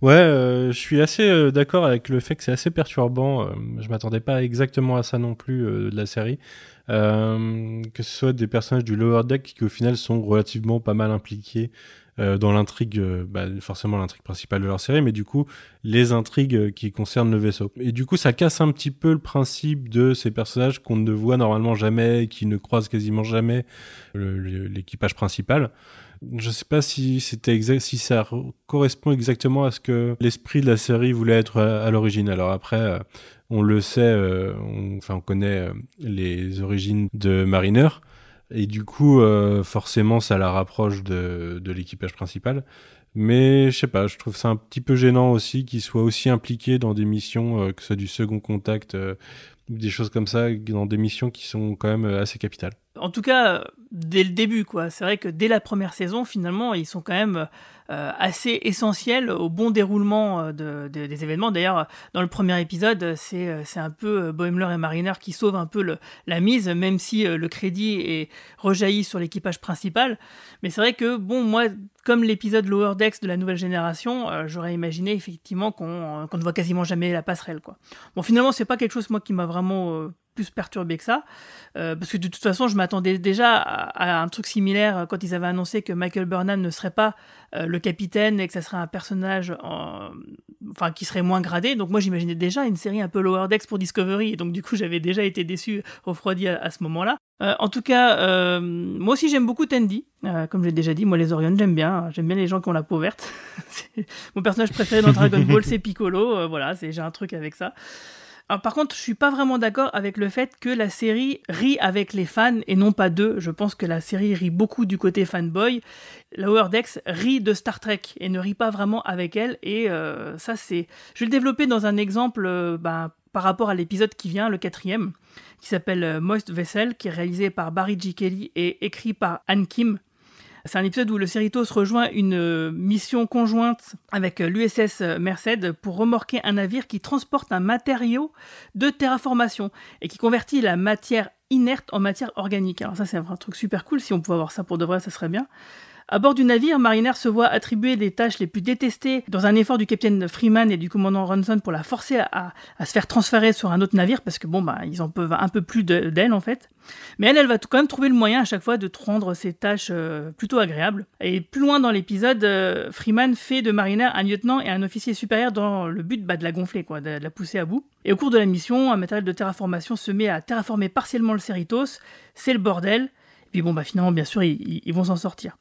Ouais, 0.00 0.68
je 0.70 0.78
suis 0.78 1.02
assez 1.02 1.52
d'accord 1.52 1.84
avec 1.84 2.08
le 2.08 2.20
fait 2.20 2.34
que 2.36 2.42
c'est 2.42 2.52
assez 2.52 2.70
perturbant. 2.70 3.48
je 3.78 3.88
m'attendais 3.88 4.20
pas 4.20 4.42
exactement 4.42 4.96
à 4.96 5.02
ça 5.02 5.18
non 5.18 5.34
plus 5.34 5.62
de 5.62 5.94
la 5.94 6.06
série. 6.06 6.38
que 6.88 8.02
ce 8.02 8.10
soit 8.18 8.32
des 8.32 8.46
personnages 8.46 8.84
du 8.84 8.96
Lower 8.96 9.24
Deck 9.24 9.42
qui 9.42 9.64
au 9.64 9.68
final 9.68 9.96
sont 9.96 10.22
relativement 10.22 10.80
pas 10.80 10.94
mal 10.94 11.10
impliqués 11.10 11.70
euh, 12.18 12.38
dans 12.38 12.50
l'intrigue, 12.50 12.98
euh, 12.98 13.26
bah, 13.28 13.44
forcément 13.60 13.98
l'intrigue 13.98 14.22
principale 14.22 14.62
de 14.62 14.66
leur 14.66 14.80
série, 14.80 15.02
mais 15.02 15.12
du 15.12 15.24
coup 15.24 15.44
les 15.84 16.12
intrigues 16.12 16.56
euh, 16.56 16.70
qui 16.70 16.90
concernent 16.90 17.30
le 17.30 17.36
vaisseau. 17.36 17.70
Et 17.78 17.92
du 17.92 18.06
coup, 18.06 18.16
ça 18.16 18.32
casse 18.32 18.62
un 18.62 18.72
petit 18.72 18.90
peu 18.90 19.12
le 19.12 19.18
principe 19.18 19.90
de 19.90 20.14
ces 20.14 20.30
personnages 20.30 20.82
qu'on 20.82 20.96
ne 20.96 21.12
voit 21.12 21.36
normalement 21.36 21.74
jamais, 21.74 22.26
qui 22.26 22.46
ne 22.46 22.56
croisent 22.56 22.88
quasiment 22.88 23.22
jamais 23.22 23.66
l'équipage 24.14 25.14
principal. 25.14 25.70
Je 26.38 26.50
sais 26.50 26.64
pas 26.64 26.80
si 26.80 27.20
si 27.20 27.98
ça 27.98 28.26
correspond 28.66 29.12
exactement 29.12 29.64
à 29.64 29.70
ce 29.70 29.80
que 29.80 30.16
l'esprit 30.18 30.62
de 30.62 30.66
la 30.66 30.78
série 30.78 31.12
voulait 31.12 31.38
être 31.38 31.60
à, 31.60 31.90
l'origine. 31.90 32.30
Alors 32.30 32.50
après, 32.50 32.98
on 33.50 33.60
le 33.60 33.82
sait, 33.82 34.16
enfin 34.96 35.16
on 35.16 35.20
connaît 35.20 35.68
les 35.98 36.62
origines 36.62 37.08
de 37.12 37.44
Mariner. 37.44 37.88
Et 38.50 38.66
du 38.66 38.84
coup, 38.84 39.20
euh, 39.20 39.62
forcément, 39.62 40.20
ça 40.20 40.38
la 40.38 40.50
rapproche 40.50 41.02
de, 41.02 41.60
de 41.62 41.72
l'équipage 41.72 42.14
principal. 42.14 42.64
Mais 43.14 43.70
je 43.70 43.78
sais 43.78 43.86
pas, 43.86 44.06
je 44.06 44.18
trouve 44.18 44.36
ça 44.36 44.48
un 44.48 44.56
petit 44.56 44.80
peu 44.82 44.94
gênant 44.94 45.32
aussi 45.32 45.64
qu'il 45.64 45.80
soit 45.80 46.02
aussi 46.02 46.28
impliqué 46.28 46.78
dans 46.78 46.92
des 46.92 47.06
missions, 47.06 47.62
euh, 47.62 47.72
que 47.72 47.80
ce 47.80 47.88
soit 47.88 47.96
du 47.96 48.08
second 48.08 48.40
contact, 48.40 48.94
euh, 48.94 49.14
des 49.70 49.88
choses 49.88 50.10
comme 50.10 50.26
ça, 50.26 50.52
dans 50.54 50.84
des 50.84 50.98
missions 50.98 51.30
qui 51.30 51.46
sont 51.46 51.76
quand 51.76 51.88
même 51.88 52.04
assez 52.04 52.38
capitales. 52.38 52.74
En 52.94 53.10
tout 53.10 53.22
cas, 53.22 53.64
dès 53.90 54.22
le 54.22 54.30
début, 54.30 54.64
quoi. 54.64 54.90
C'est 54.90 55.02
vrai 55.02 55.18
que 55.18 55.28
dès 55.28 55.48
la 55.48 55.60
première 55.60 55.94
saison, 55.94 56.24
finalement, 56.24 56.74
ils 56.74 56.86
sont 56.86 57.00
quand 57.00 57.14
même 57.14 57.48
assez 57.88 58.58
essentiels 58.62 59.30
au 59.30 59.48
bon 59.48 59.70
déroulement 59.70 60.40
euh, 60.40 60.88
des 60.88 61.24
événements. 61.24 61.50
D'ailleurs, 61.50 61.86
dans 62.14 62.22
le 62.22 62.26
premier 62.28 62.60
épisode, 62.60 63.14
c'est 63.16 63.48
euh, 63.48 63.62
un 63.76 63.90
peu 63.90 64.32
Boimler 64.32 64.68
et 64.72 64.76
Mariner 64.76 65.12
qui 65.20 65.32
sauvent 65.32 65.56
un 65.56 65.66
peu 65.66 65.96
la 66.26 66.40
mise, 66.40 66.68
même 66.68 66.98
si 66.98 67.24
le 67.24 67.48
crédit 67.48 68.00
est 68.00 68.30
rejailli 68.58 69.04
sur 69.04 69.18
l'équipage 69.18 69.60
principal. 69.60 70.18
Mais 70.62 70.70
c'est 70.70 70.80
vrai 70.80 70.94
que, 70.94 71.16
bon, 71.16 71.42
moi, 71.42 71.64
comme 72.04 72.24
l'épisode 72.24 72.66
Lower 72.66 72.94
Decks 72.96 73.20
de 73.20 73.28
la 73.28 73.36
nouvelle 73.36 73.56
génération, 73.56 74.28
j'aurais 74.46 74.74
imaginé 74.74 75.12
effectivement 75.12 75.72
qu'on 75.72 76.26
ne 76.32 76.42
voit 76.42 76.52
quasiment 76.52 76.84
jamais 76.84 77.12
la 77.12 77.22
passerelle, 77.22 77.60
quoi. 77.60 77.76
Bon, 78.14 78.22
finalement, 78.22 78.52
c'est 78.52 78.64
pas 78.64 78.76
quelque 78.76 78.92
chose, 78.92 79.10
moi, 79.10 79.20
qui 79.20 79.32
m'a 79.32 79.46
vraiment 79.46 80.10
plus 80.36 80.50
perturbé 80.50 80.96
que 80.98 81.02
ça, 81.02 81.24
euh, 81.76 81.96
parce 81.96 82.12
que 82.12 82.18
de 82.18 82.28
toute 82.28 82.42
façon, 82.42 82.68
je 82.68 82.76
m'attendais 82.76 83.18
déjà 83.18 83.56
à, 83.56 84.22
un 84.22 84.28
truc 84.28 84.46
similaire 84.46 85.06
quand 85.08 85.24
ils 85.24 85.34
avaient 85.34 85.48
annoncé 85.48 85.82
que 85.82 85.92
Michael 85.92 86.26
Burnham 86.26 86.60
ne 86.60 86.70
serait 86.70 86.90
pas 86.90 87.16
euh, 87.54 87.66
le 87.66 87.78
capitaine 87.80 88.38
et 88.38 88.46
que 88.46 88.52
ça 88.52 88.62
serait 88.62 88.76
un 88.76 88.86
personnage, 88.86 89.56
enfin, 90.70 90.92
qui 90.94 91.04
serait 91.04 91.22
moins 91.22 91.40
gradé. 91.40 91.74
Donc 91.74 91.90
moi, 91.90 91.98
j'imaginais 91.98 92.34
déjà 92.34 92.64
une 92.64 92.76
série 92.76 93.00
un 93.00 93.08
peu 93.08 93.20
Lower 93.20 93.48
Decks 93.48 93.66
pour 93.66 93.78
Discovery, 93.78 94.34
et 94.34 94.36
donc 94.36 94.52
du 94.52 94.62
coup, 94.62 94.76
j'avais 94.76 95.00
déjà 95.00 95.22
été 95.22 95.42
déçu, 95.42 95.82
refroidi 96.04 96.46
à, 96.46 96.70
ce 96.70 96.82
moment-là. 96.84 97.16
Euh, 97.42 97.54
en 97.58 97.68
tout 97.68 97.82
cas, 97.82 98.60
moi 98.60 99.14
aussi, 99.14 99.28
j'aime 99.28 99.46
beaucoup 99.46 99.66
Tandy. 99.66 100.04
comme 100.50 100.62
j'ai 100.62 100.72
déjà 100.72 100.94
dit, 100.94 101.06
moi, 101.06 101.16
les 101.16 101.32
Orion, 101.32 101.54
j'aime 101.58 101.74
bien. 101.74 102.10
J'aime 102.10 102.28
bien 102.28 102.36
les 102.36 102.46
gens 102.46 102.60
qui 102.60 102.68
ont 102.68 102.72
la 102.72 102.82
peau 102.82 102.98
verte. 102.98 103.32
Mon 104.36 104.42
personnage 104.42 104.72
préféré 104.72 105.00
dans 105.00 105.12
Dragon 105.12 105.40
Ball, 105.40 105.64
c'est 105.64 105.78
Piccolo. 105.78 106.46
voilà, 106.48 106.74
j'ai 106.74 107.00
un 107.00 107.10
truc 107.10 107.32
avec 107.32 107.54
ça 107.54 107.72
par 108.48 108.74
contre, 108.74 108.94
je 108.94 109.00
suis 109.00 109.14
pas 109.14 109.30
vraiment 109.30 109.58
d'accord 109.58 109.90
avec 109.92 110.16
le 110.16 110.28
fait 110.28 110.52
que 110.60 110.68
la 110.68 110.88
série 110.88 111.40
rit 111.48 111.78
avec 111.80 112.12
les 112.12 112.26
fans 112.26 112.60
et 112.68 112.76
non 112.76 112.92
pas 112.92 113.10
d'eux. 113.10 113.36
Je 113.38 113.50
pense 113.50 113.74
que 113.74 113.86
la 113.86 114.00
série 114.00 114.34
rit 114.34 114.50
beaucoup 114.50 114.86
du 114.86 114.98
côté 114.98 115.24
fanboy. 115.24 115.80
Lower 116.36 116.68
Decks 116.70 117.00
rit 117.06 117.40
de 117.40 117.54
Star 117.54 117.80
Trek 117.80 118.02
et 118.18 118.28
ne 118.28 118.38
rit 118.38 118.54
pas 118.54 118.70
vraiment 118.70 119.02
avec 119.02 119.34
elle. 119.34 119.58
Et 119.62 119.90
euh, 119.90 120.38
ça, 120.38 120.54
c'est. 120.54 120.86
Je 121.14 121.20
vais 121.20 121.26
le 121.26 121.32
développer 121.32 121.66
dans 121.66 121.86
un 121.86 121.96
exemple 121.96 122.46
euh, 122.46 122.78
ben, 122.78 123.10
par 123.32 123.42
rapport 123.42 123.68
à 123.68 123.74
l'épisode 123.74 124.14
qui 124.14 124.28
vient, 124.28 124.48
le 124.48 124.58
quatrième, 124.58 125.12
qui 125.60 125.68
s'appelle 125.68 126.04
euh, 126.04 126.20
Moist 126.20 126.50
Vessel, 126.50 126.94
qui 126.94 127.08
est 127.08 127.10
réalisé 127.10 127.50
par 127.50 127.72
Barry 127.72 127.98
G. 127.98 128.12
Kelly 128.12 128.52
et 128.54 128.84
écrit 128.86 129.12
par 129.12 129.40
Anne 129.48 129.66
Kim. 129.66 129.98
C'est 130.66 130.78
un 130.78 130.84
épisode 130.84 131.10
où 131.10 131.18
le 131.18 131.26
Cerritos 131.26 131.64
rejoint 131.70 132.10
une 132.10 132.34
euh, 132.34 132.70
mission 132.72 133.26
conjointe 133.26 133.94
avec 134.10 134.40
euh, 134.40 134.48
l'USS 134.48 135.00
euh, 135.00 135.18
Merced 135.18 135.72
pour 135.72 135.96
remorquer 135.96 136.40
un 136.44 136.54
navire 136.54 136.86
qui 136.86 137.00
transporte 137.00 137.52
un 137.52 137.60
matériau 137.60 138.32
de 138.74 138.90
terraformation 138.90 139.70
et 140.02 140.08
qui 140.08 140.18
convertit 140.18 140.60
la 140.60 140.76
matière 140.76 141.30
inerte 141.50 141.88
en 141.92 142.00
matière 142.00 142.32
organique. 142.34 142.82
Alors 142.82 142.96
ça 142.96 143.06
c'est 143.06 143.16
un 143.16 143.36
truc 143.36 143.54
super 143.54 143.84
cool, 143.84 144.00
si 144.00 144.12
on 144.12 144.20
pouvait 144.20 144.34
avoir 144.34 144.50
ça 144.50 144.64
pour 144.64 144.78
de 144.78 144.84
vrai, 144.84 144.98
ça 144.98 145.10
serait 145.10 145.28
bien. 145.28 145.46
À 146.08 146.20
bord 146.20 146.34
du 146.34 146.44
navire, 146.44 146.78
Mariner 146.78 147.14
se 147.14 147.28
voit 147.28 147.48
attribuer 147.48 147.96
des 147.96 148.12
tâches 148.12 148.38
les 148.38 148.46
plus 148.46 148.62
détestées 148.62 149.24
dans 149.26 149.44
un 149.44 149.56
effort 149.56 149.76
du 149.76 149.86
capitaine 149.86 150.28
Freeman 150.28 150.70
et 150.70 150.76
du 150.76 150.88
commandant 150.88 151.26
Ronson 151.26 151.58
pour 151.58 151.72
la 151.72 151.82
forcer 151.82 152.20
à, 152.30 152.54
se 152.78 152.92
faire 152.92 153.08
transférer 153.08 153.52
sur 153.52 153.72
un 153.72 153.80
autre 153.80 153.96
navire 153.96 154.20
parce 154.20 154.38
que 154.38 154.46
bon, 154.46 154.62
bah, 154.62 154.78
ils 154.84 155.02
en 155.02 155.08
peuvent 155.08 155.32
un 155.32 155.48
peu 155.48 155.62
plus 155.62 155.82
d'elle 155.82 156.32
en 156.32 156.38
fait. 156.38 156.70
Mais 157.18 157.26
elle, 157.26 157.38
elle 157.38 157.48
va 157.48 157.58
quand 157.58 157.78
même 157.78 157.88
trouver 157.88 158.08
le 158.08 158.14
moyen 158.14 158.42
à 158.42 158.44
chaque 158.44 158.62
fois 158.62 158.76
de 158.76 158.88
rendre 159.04 159.34
ses 159.34 159.52
tâches 159.52 159.88
euh, 159.90 160.30
plutôt 160.30 160.60
agréables. 160.60 161.06
Et 161.18 161.40
plus 161.40 161.60
loin 161.60 161.80
dans 161.80 161.90
l'épisode, 161.90 162.44
euh, 162.44 162.92
Freeman 162.92 163.34
fait 163.34 163.62
de 163.62 163.72
Mariner 163.72 164.08
un 164.14 164.22
lieutenant 164.22 164.60
et 164.60 164.68
un 164.68 164.84
officier 164.84 165.12
supérieur 165.12 165.50
dans 165.50 165.88
le 165.88 166.04
but 166.04 166.24
bah, 166.24 166.36
de 166.36 166.44
la 166.44 166.52
gonfler, 166.52 166.84
quoi, 166.84 167.00
de, 167.00 167.18
la 167.20 167.30
pousser 167.30 167.58
à 167.58 167.64
bout. 167.64 167.84
Et 168.04 168.12
au 168.12 168.16
cours 168.16 168.30
de 168.30 168.38
la 168.38 168.46
mission, 168.46 168.92
un 168.92 168.96
matériel 168.96 169.24
de 169.24 169.32
terraformation 169.32 169.96
se 169.96 170.12
met 170.12 170.28
à 170.28 170.40
terraformer 170.40 170.88
partiellement 170.88 171.32
le 171.32 171.40
Cerritos. 171.40 171.98
C'est 172.36 172.52
le 172.52 172.60
bordel. 172.60 173.10
Et 173.46 173.50
puis 173.50 173.62
bon, 173.62 173.74
bah 173.74 173.82
finalement, 173.82 174.12
bien 174.12 174.24
sûr, 174.24 174.44
ils 174.44 174.92
vont 174.92 175.04
s'en 175.04 175.16
sortir. 175.16 175.56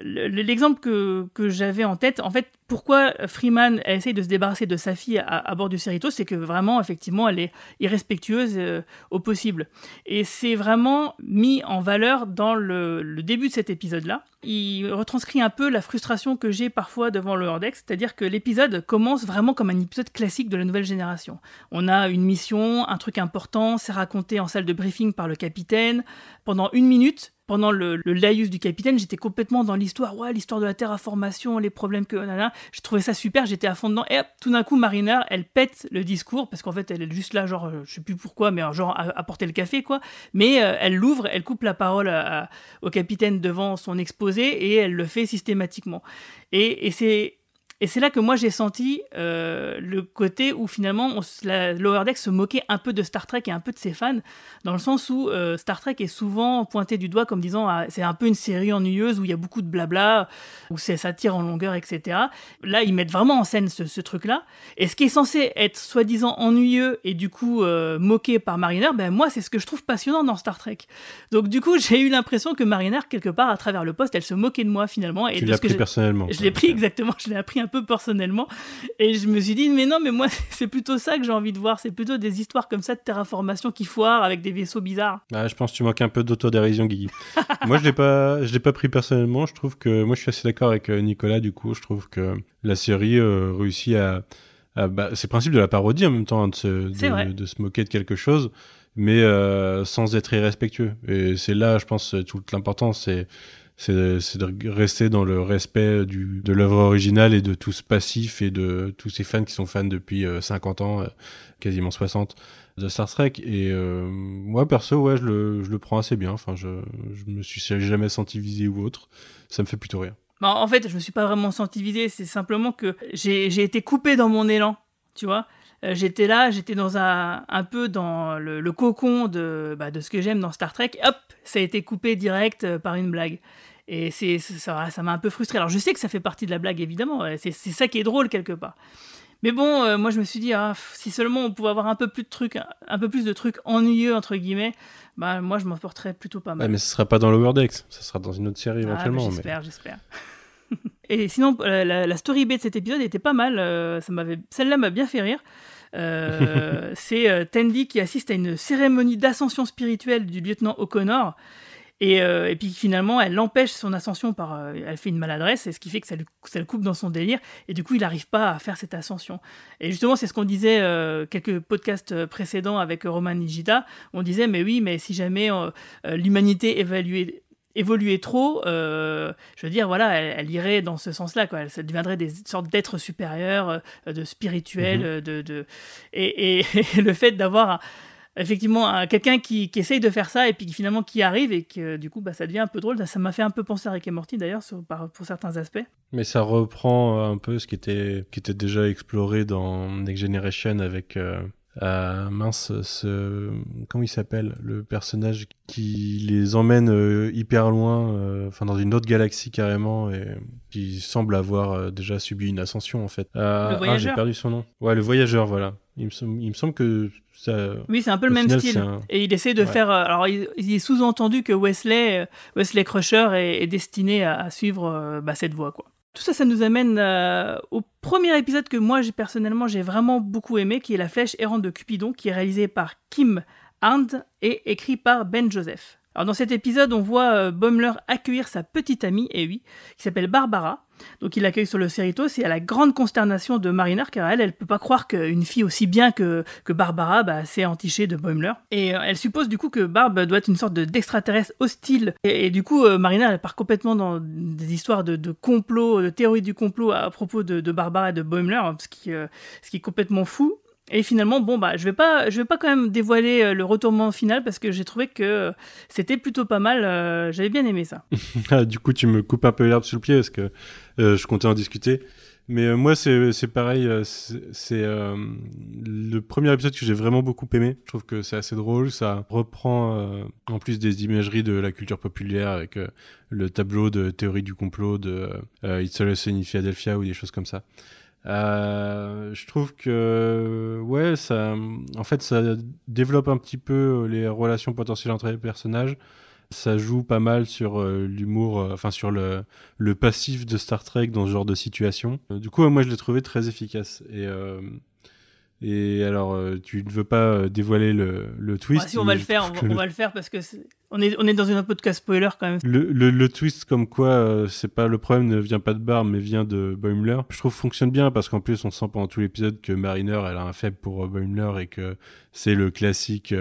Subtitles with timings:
[0.00, 4.76] L'exemple que, que j'avais en tête, en fait, pourquoi Freeman essaye de se débarrasser de
[4.76, 8.80] sa fille à, bord du Cerritos, c'est que vraiment, effectivement, elle est irrespectueuse euh,
[9.10, 9.68] au possible.
[10.06, 14.24] Et c'est vraiment mis en valeur dans le, le début de cet épisode-là.
[14.42, 18.84] Il retranscrit un peu la frustration que j'ai parfois devant le Hordex, c'est-à-dire que l'épisode
[18.86, 21.38] commence vraiment comme un épisode classique de la nouvelle génération.
[21.70, 25.36] On a une mission, un truc important, c'est raconté en salle de briefing par le
[25.36, 26.02] capitaine.
[26.44, 30.60] Pendant une minute, pendant le, le laïus du capitaine, j'étais complètement dans l'histoire, ouais, l'histoire
[30.60, 34.04] de la terraformation, les problèmes que, nana, je trouvais ça super, j'étais à fond dedans,
[34.10, 37.34] et tout d'un coup, Mariner, elle pète le discours, parce qu'en fait, elle est juste
[37.34, 40.00] là, genre, je sais plus pourquoi, mais genre, à, porter le café, quoi,
[40.32, 42.10] mais euh, elle l'ouvre, elle coupe la parole
[42.82, 46.02] au capitaine devant son exposé, et elle le fait systématiquement.
[46.52, 47.38] Et c'est
[47.84, 52.06] et c'est là que moi j'ai senti euh, le côté où finalement on, la Lower
[52.06, 54.20] Deck se moquait un peu de Star Trek et un peu de ses fans,
[54.64, 57.84] dans le sens où euh, Star Trek est souvent pointé du doigt comme disant ah,
[57.90, 60.30] c'est un peu une série ennuyeuse où il y a beaucoup de blabla,
[60.70, 62.20] où ça tire en longueur, etc.
[62.62, 64.44] Là ils mettent vraiment en scène ce, truc-là.
[64.78, 68.88] Et ce qui est censé être soi-disant ennuyeux et du coup euh, moqué par Mariner,
[68.94, 70.78] ben moi c'est ce que je trouve passionnant dans Star Trek.
[71.32, 74.22] Donc du coup j'ai eu l'impression que Mariner quelque part à travers le poste elle
[74.22, 75.28] se moquait de moi finalement.
[75.28, 76.28] Et tu l'as pris personnellement.
[76.30, 78.48] Je l'ai pris exactement, je l'ai appris un peu personnellement.
[78.98, 81.52] Et je me suis dit, mais non, mais moi, c'est plutôt ça que j'ai envie
[81.52, 81.80] de voir.
[81.80, 85.20] C'est plutôt des histoires comme ça de terraformation qui foirent avec des vaisseaux bizarres.
[85.32, 87.08] Ah, je pense que tu manques un peu d'autodérision, Guigui.
[87.66, 89.46] moi, je l'ai pas, je l'ai pas pris personnellement.
[89.46, 91.74] Je trouve que, moi, je suis assez d'accord avec euh, Nicolas, du coup.
[91.74, 94.22] Je trouve que la série euh, réussit à,
[94.88, 97.62] bah, c'est le principe de la parodie en même temps, hein, de, se, de, se
[97.62, 98.50] moquer de quelque chose
[98.96, 100.92] mais euh, sans être irrespectueux.
[101.08, 103.26] Et c'est là, je pense, toute l'importance, c'est
[103.76, 108.40] c'est de rester dans le respect du, de l'œuvre originale et de tout ce passif
[108.40, 111.06] et de tous ces fans qui sont fans depuis 50 euh, ans, euh,
[111.60, 112.36] quasiment 60
[112.76, 113.32] de Star Trek.
[113.38, 116.30] Et euh, moi, perso, ouais, je le, je le prends assez bien.
[116.30, 116.68] Enfin, je,
[117.12, 119.08] je me suis jamais senti visé ou autre.
[119.48, 120.14] Ça me fait plutôt rien.
[120.40, 122.08] Bah, en fait, je me suis pas vraiment senti visé.
[122.08, 124.76] C'est simplement que j'ai été coupé dans mon élan,
[125.14, 125.46] tu vois
[125.92, 130.10] j'étais là, j'étais dans un, un peu dans le, le cocon de, bah, de ce
[130.10, 130.92] que j'aime dans Star Trek.
[131.04, 133.38] Hop, ça a été coupé direct par une blague.
[133.86, 135.58] Et c'est ça m'a un peu frustré.
[135.58, 137.24] Alors je sais que ça fait partie de la blague, évidemment.
[137.36, 138.76] C'est ça qui est drôle quelque part.
[139.44, 141.96] Mais bon, euh, moi je me suis dit, ah, si seulement on pouvait avoir un
[141.96, 142.56] peu plus de trucs,
[142.88, 144.72] un peu plus de trucs ennuyeux entre guillemets,
[145.18, 146.70] bah moi je m'en porterais plutôt pas mal.
[146.70, 149.30] mais ce sera pas dans Lower Decks, ça sera dans une autre série ah, éventuellement.
[149.30, 149.98] j'espère, j'espère.
[151.10, 153.58] Et sinon, euh, la, story B de cet épisode était pas mal.
[153.58, 155.40] Euh, ça m'avait, celle-là m'a bien fait rire.
[156.94, 161.34] c'est Tandy qui assiste à une cérémonie d'ascension spirituelle du lieutenant O'Connor.
[162.02, 164.54] Euh, et, puis finalement, elle l'empêche son ascension par.
[164.54, 167.10] Euh, elle fait une maladresse, et ce qui fait que ça, le coupe dans son
[167.10, 167.38] délire,
[167.68, 169.40] et du coup, il n'arrive pas à faire cette ascension.
[169.80, 173.86] Et justement, c'est ce qu'on disait euh, quelques podcasts précédents avec Roman Nijita.
[174.12, 175.48] On disait, mais oui, mais si jamais
[176.04, 177.43] l'humanité évaluait
[177.74, 181.60] évoluait trop, je veux dire, voilà, elle, irait dans ce sens-là, quoi.
[181.60, 185.42] Elle, deviendrait des sortes d'êtres supérieurs, de spirituels, mm-hmm.
[185.42, 185.66] de,
[186.12, 186.66] et, et,
[187.02, 187.80] le fait d'avoir
[188.36, 191.96] effectivement quelqu'un qui, qui, essaye de faire ça et puis finalement qui arrive et que
[191.96, 193.06] du coup bah, ça devient un peu drôle.
[193.06, 194.62] Ça m'a fait un peu penser à Rick et Morty d'ailleurs
[195.12, 195.84] pour certains aspects.
[196.12, 200.20] Mais ça reprend euh, un peu ce qui était, qui était déjà exploré dans Next
[200.20, 201.42] Generation avec euh,
[201.82, 203.50] euh, mince, ce,
[203.88, 208.94] comment il s'appelle Le personnage qui les emmène euh, hyper loin, euh, enfin dans une
[208.94, 210.36] autre galaxie carrément, et
[210.70, 213.28] qui semble avoir déjà subi une ascension en fait.
[213.34, 214.64] le ah, j'ai perdu son nom.
[214.80, 215.74] Ouais, le voyageur, voilà.
[215.96, 217.74] Il me, il me semble que ça.
[217.88, 218.82] Oui, c'est un peu le même style.
[219.08, 219.90] Et il essaie de faire.
[219.90, 225.72] alors, il, est sous-entendu que Wesley, Wesley Crusher est, destiné à, suivre bah, cette voie,
[225.72, 225.86] quoi.
[226.14, 230.58] Tout ça, ça nous amène euh, au premier épisode que moi, personnellement, j'ai vraiment beaucoup
[230.58, 233.42] aimé, qui est La Flèche errante de Cupidon, qui est réalisé par Kim
[233.82, 235.98] Hand et écrit par Ben Joseph.
[236.14, 239.62] Alors dans cet épisode, on voit euh, accueillir sa petite amie, et oui,
[239.96, 240.83] qui s'appelle Barbara.
[241.20, 244.40] Donc il l'accueille sur le Cerritos et à la grande consternation de Mariner, car elle,
[244.40, 248.16] elle peut pas croire qu'une fille aussi bien que, que Barbara bah, s'est entichée de
[248.16, 248.52] Baumler.
[248.70, 252.14] Et euh, elle suppose du coup que Barb doit être une sorte d'extraterrestre hostile.
[252.24, 256.42] Et, du coup, euh, Mariner, elle part complètement dans des histoires de, complot, de théorie
[256.42, 260.24] du complot à, propos de, Barbara et de Baumler, ce qui, ce qui est complètement
[260.24, 260.58] fou.
[260.90, 263.64] Et finalement, bon, bah, je vais pas, je vais pas quand même dévoiler euh, le
[263.64, 265.52] retournement final parce que j'ai trouvé que euh,
[265.88, 266.84] c'était plutôt pas mal.
[266.84, 268.04] euh, J'avais bien aimé ça.
[268.50, 270.48] Ah, du coup, tu me coupes un peu l'herbe sous le pied parce que euh,
[270.98, 272.00] je comptais en discuter.
[272.46, 273.86] Mais euh, moi, c'est pareil.
[273.86, 275.16] euh, c'est euh,
[275.82, 277.78] le premier épisode que j'ai vraiment beaucoup aimé.
[277.84, 278.90] Je trouve que c'est assez drôle.
[278.90, 282.88] Ça reprend euh, en plus des imageries de la culture populaire avec euh,
[283.30, 285.30] le tableau de théorie du complot de
[285.64, 287.64] euh, It's Sunny in Philadelphia ou des choses comme ça.
[288.26, 291.54] Euh, je trouve que ouais, ça,
[291.96, 292.42] en fait, ça
[292.88, 295.96] développe un petit peu les relations potentielles entre les personnages.
[296.54, 299.44] Ça joue pas mal sur euh, l'humour, euh, enfin sur le,
[299.78, 302.20] le passif de Star Trek dans ce genre de situation.
[302.30, 304.02] Euh, du coup, moi, je l'ai trouvé très efficace.
[304.12, 304.26] Et
[305.62, 309.20] et alors, tu ne veux pas dévoiler le, le twist Ouais, si on va le
[309.20, 311.44] faire, on va, le- va le faire parce que c'est- on est, on est dans
[311.46, 312.58] une podcast spoiler quand même.
[312.64, 316.18] le, le, twist comme quoi c'est pas le problème ne vient pas de Barr mais
[316.18, 319.60] vient de Boimler je trouve fonctionne bien parce qu'en plus on sent pendant tout l'épisode
[319.60, 321.96] que Mariner elle a un faible pour Boimler et que
[322.32, 323.32] c'est le classique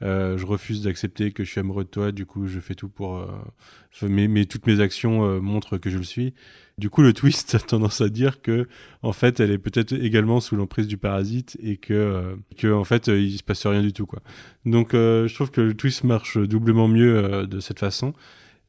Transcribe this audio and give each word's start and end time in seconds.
je 0.00 0.44
refuse 0.44 0.82
d'accepter 0.82 1.32
que 1.32 1.44
je 1.44 1.50
suis 1.50 1.60
amoureux 1.60 1.84
de 1.84 1.88
toi. 1.88 2.12
Du 2.12 2.26
coup 2.26 2.46
je 2.46 2.60
fais 2.60 2.74
tout 2.74 2.88
pour 2.88 3.16
euh, 3.16 3.26
mais, 4.02 4.28
mais 4.28 4.44
toutes 4.44 4.66
mes 4.66 4.80
actions 4.80 5.24
euh, 5.24 5.40
montrent 5.40 5.78
que 5.78 5.90
je 5.90 5.98
le 5.98 6.04
suis. 6.04 6.34
Du 6.78 6.90
coup 6.90 7.02
le 7.02 7.12
twist 7.12 7.54
a 7.54 7.58
tendance 7.58 8.00
à 8.00 8.08
dire 8.08 8.40
que 8.40 8.68
en 9.02 9.12
fait 9.12 9.40
elle 9.40 9.50
est 9.50 9.58
peut-être 9.58 9.92
également 9.92 10.40
sous 10.40 10.56
l'emprise 10.56 10.86
du 10.86 10.96
parasite 10.96 11.56
et 11.62 11.76
que 11.76 11.94
euh, 11.94 12.36
que 12.56 12.72
en 12.72 12.84
fait 12.84 13.08
euh, 13.08 13.20
il 13.20 13.36
se 13.38 13.42
passe 13.42 13.66
rien 13.66 13.82
du 13.82 13.92
tout 13.92 14.06
quoi. 14.06 14.22
Donc 14.64 14.94
euh, 14.94 15.26
je 15.26 15.34
trouve 15.34 15.50
que 15.50 15.60
le 15.60 15.74
twist 15.74 16.04
marche 16.04 16.38
doublement 16.38 16.88
mieux 16.88 17.16
euh, 17.16 17.46
de 17.46 17.60
cette 17.60 17.80
façon 17.80 18.14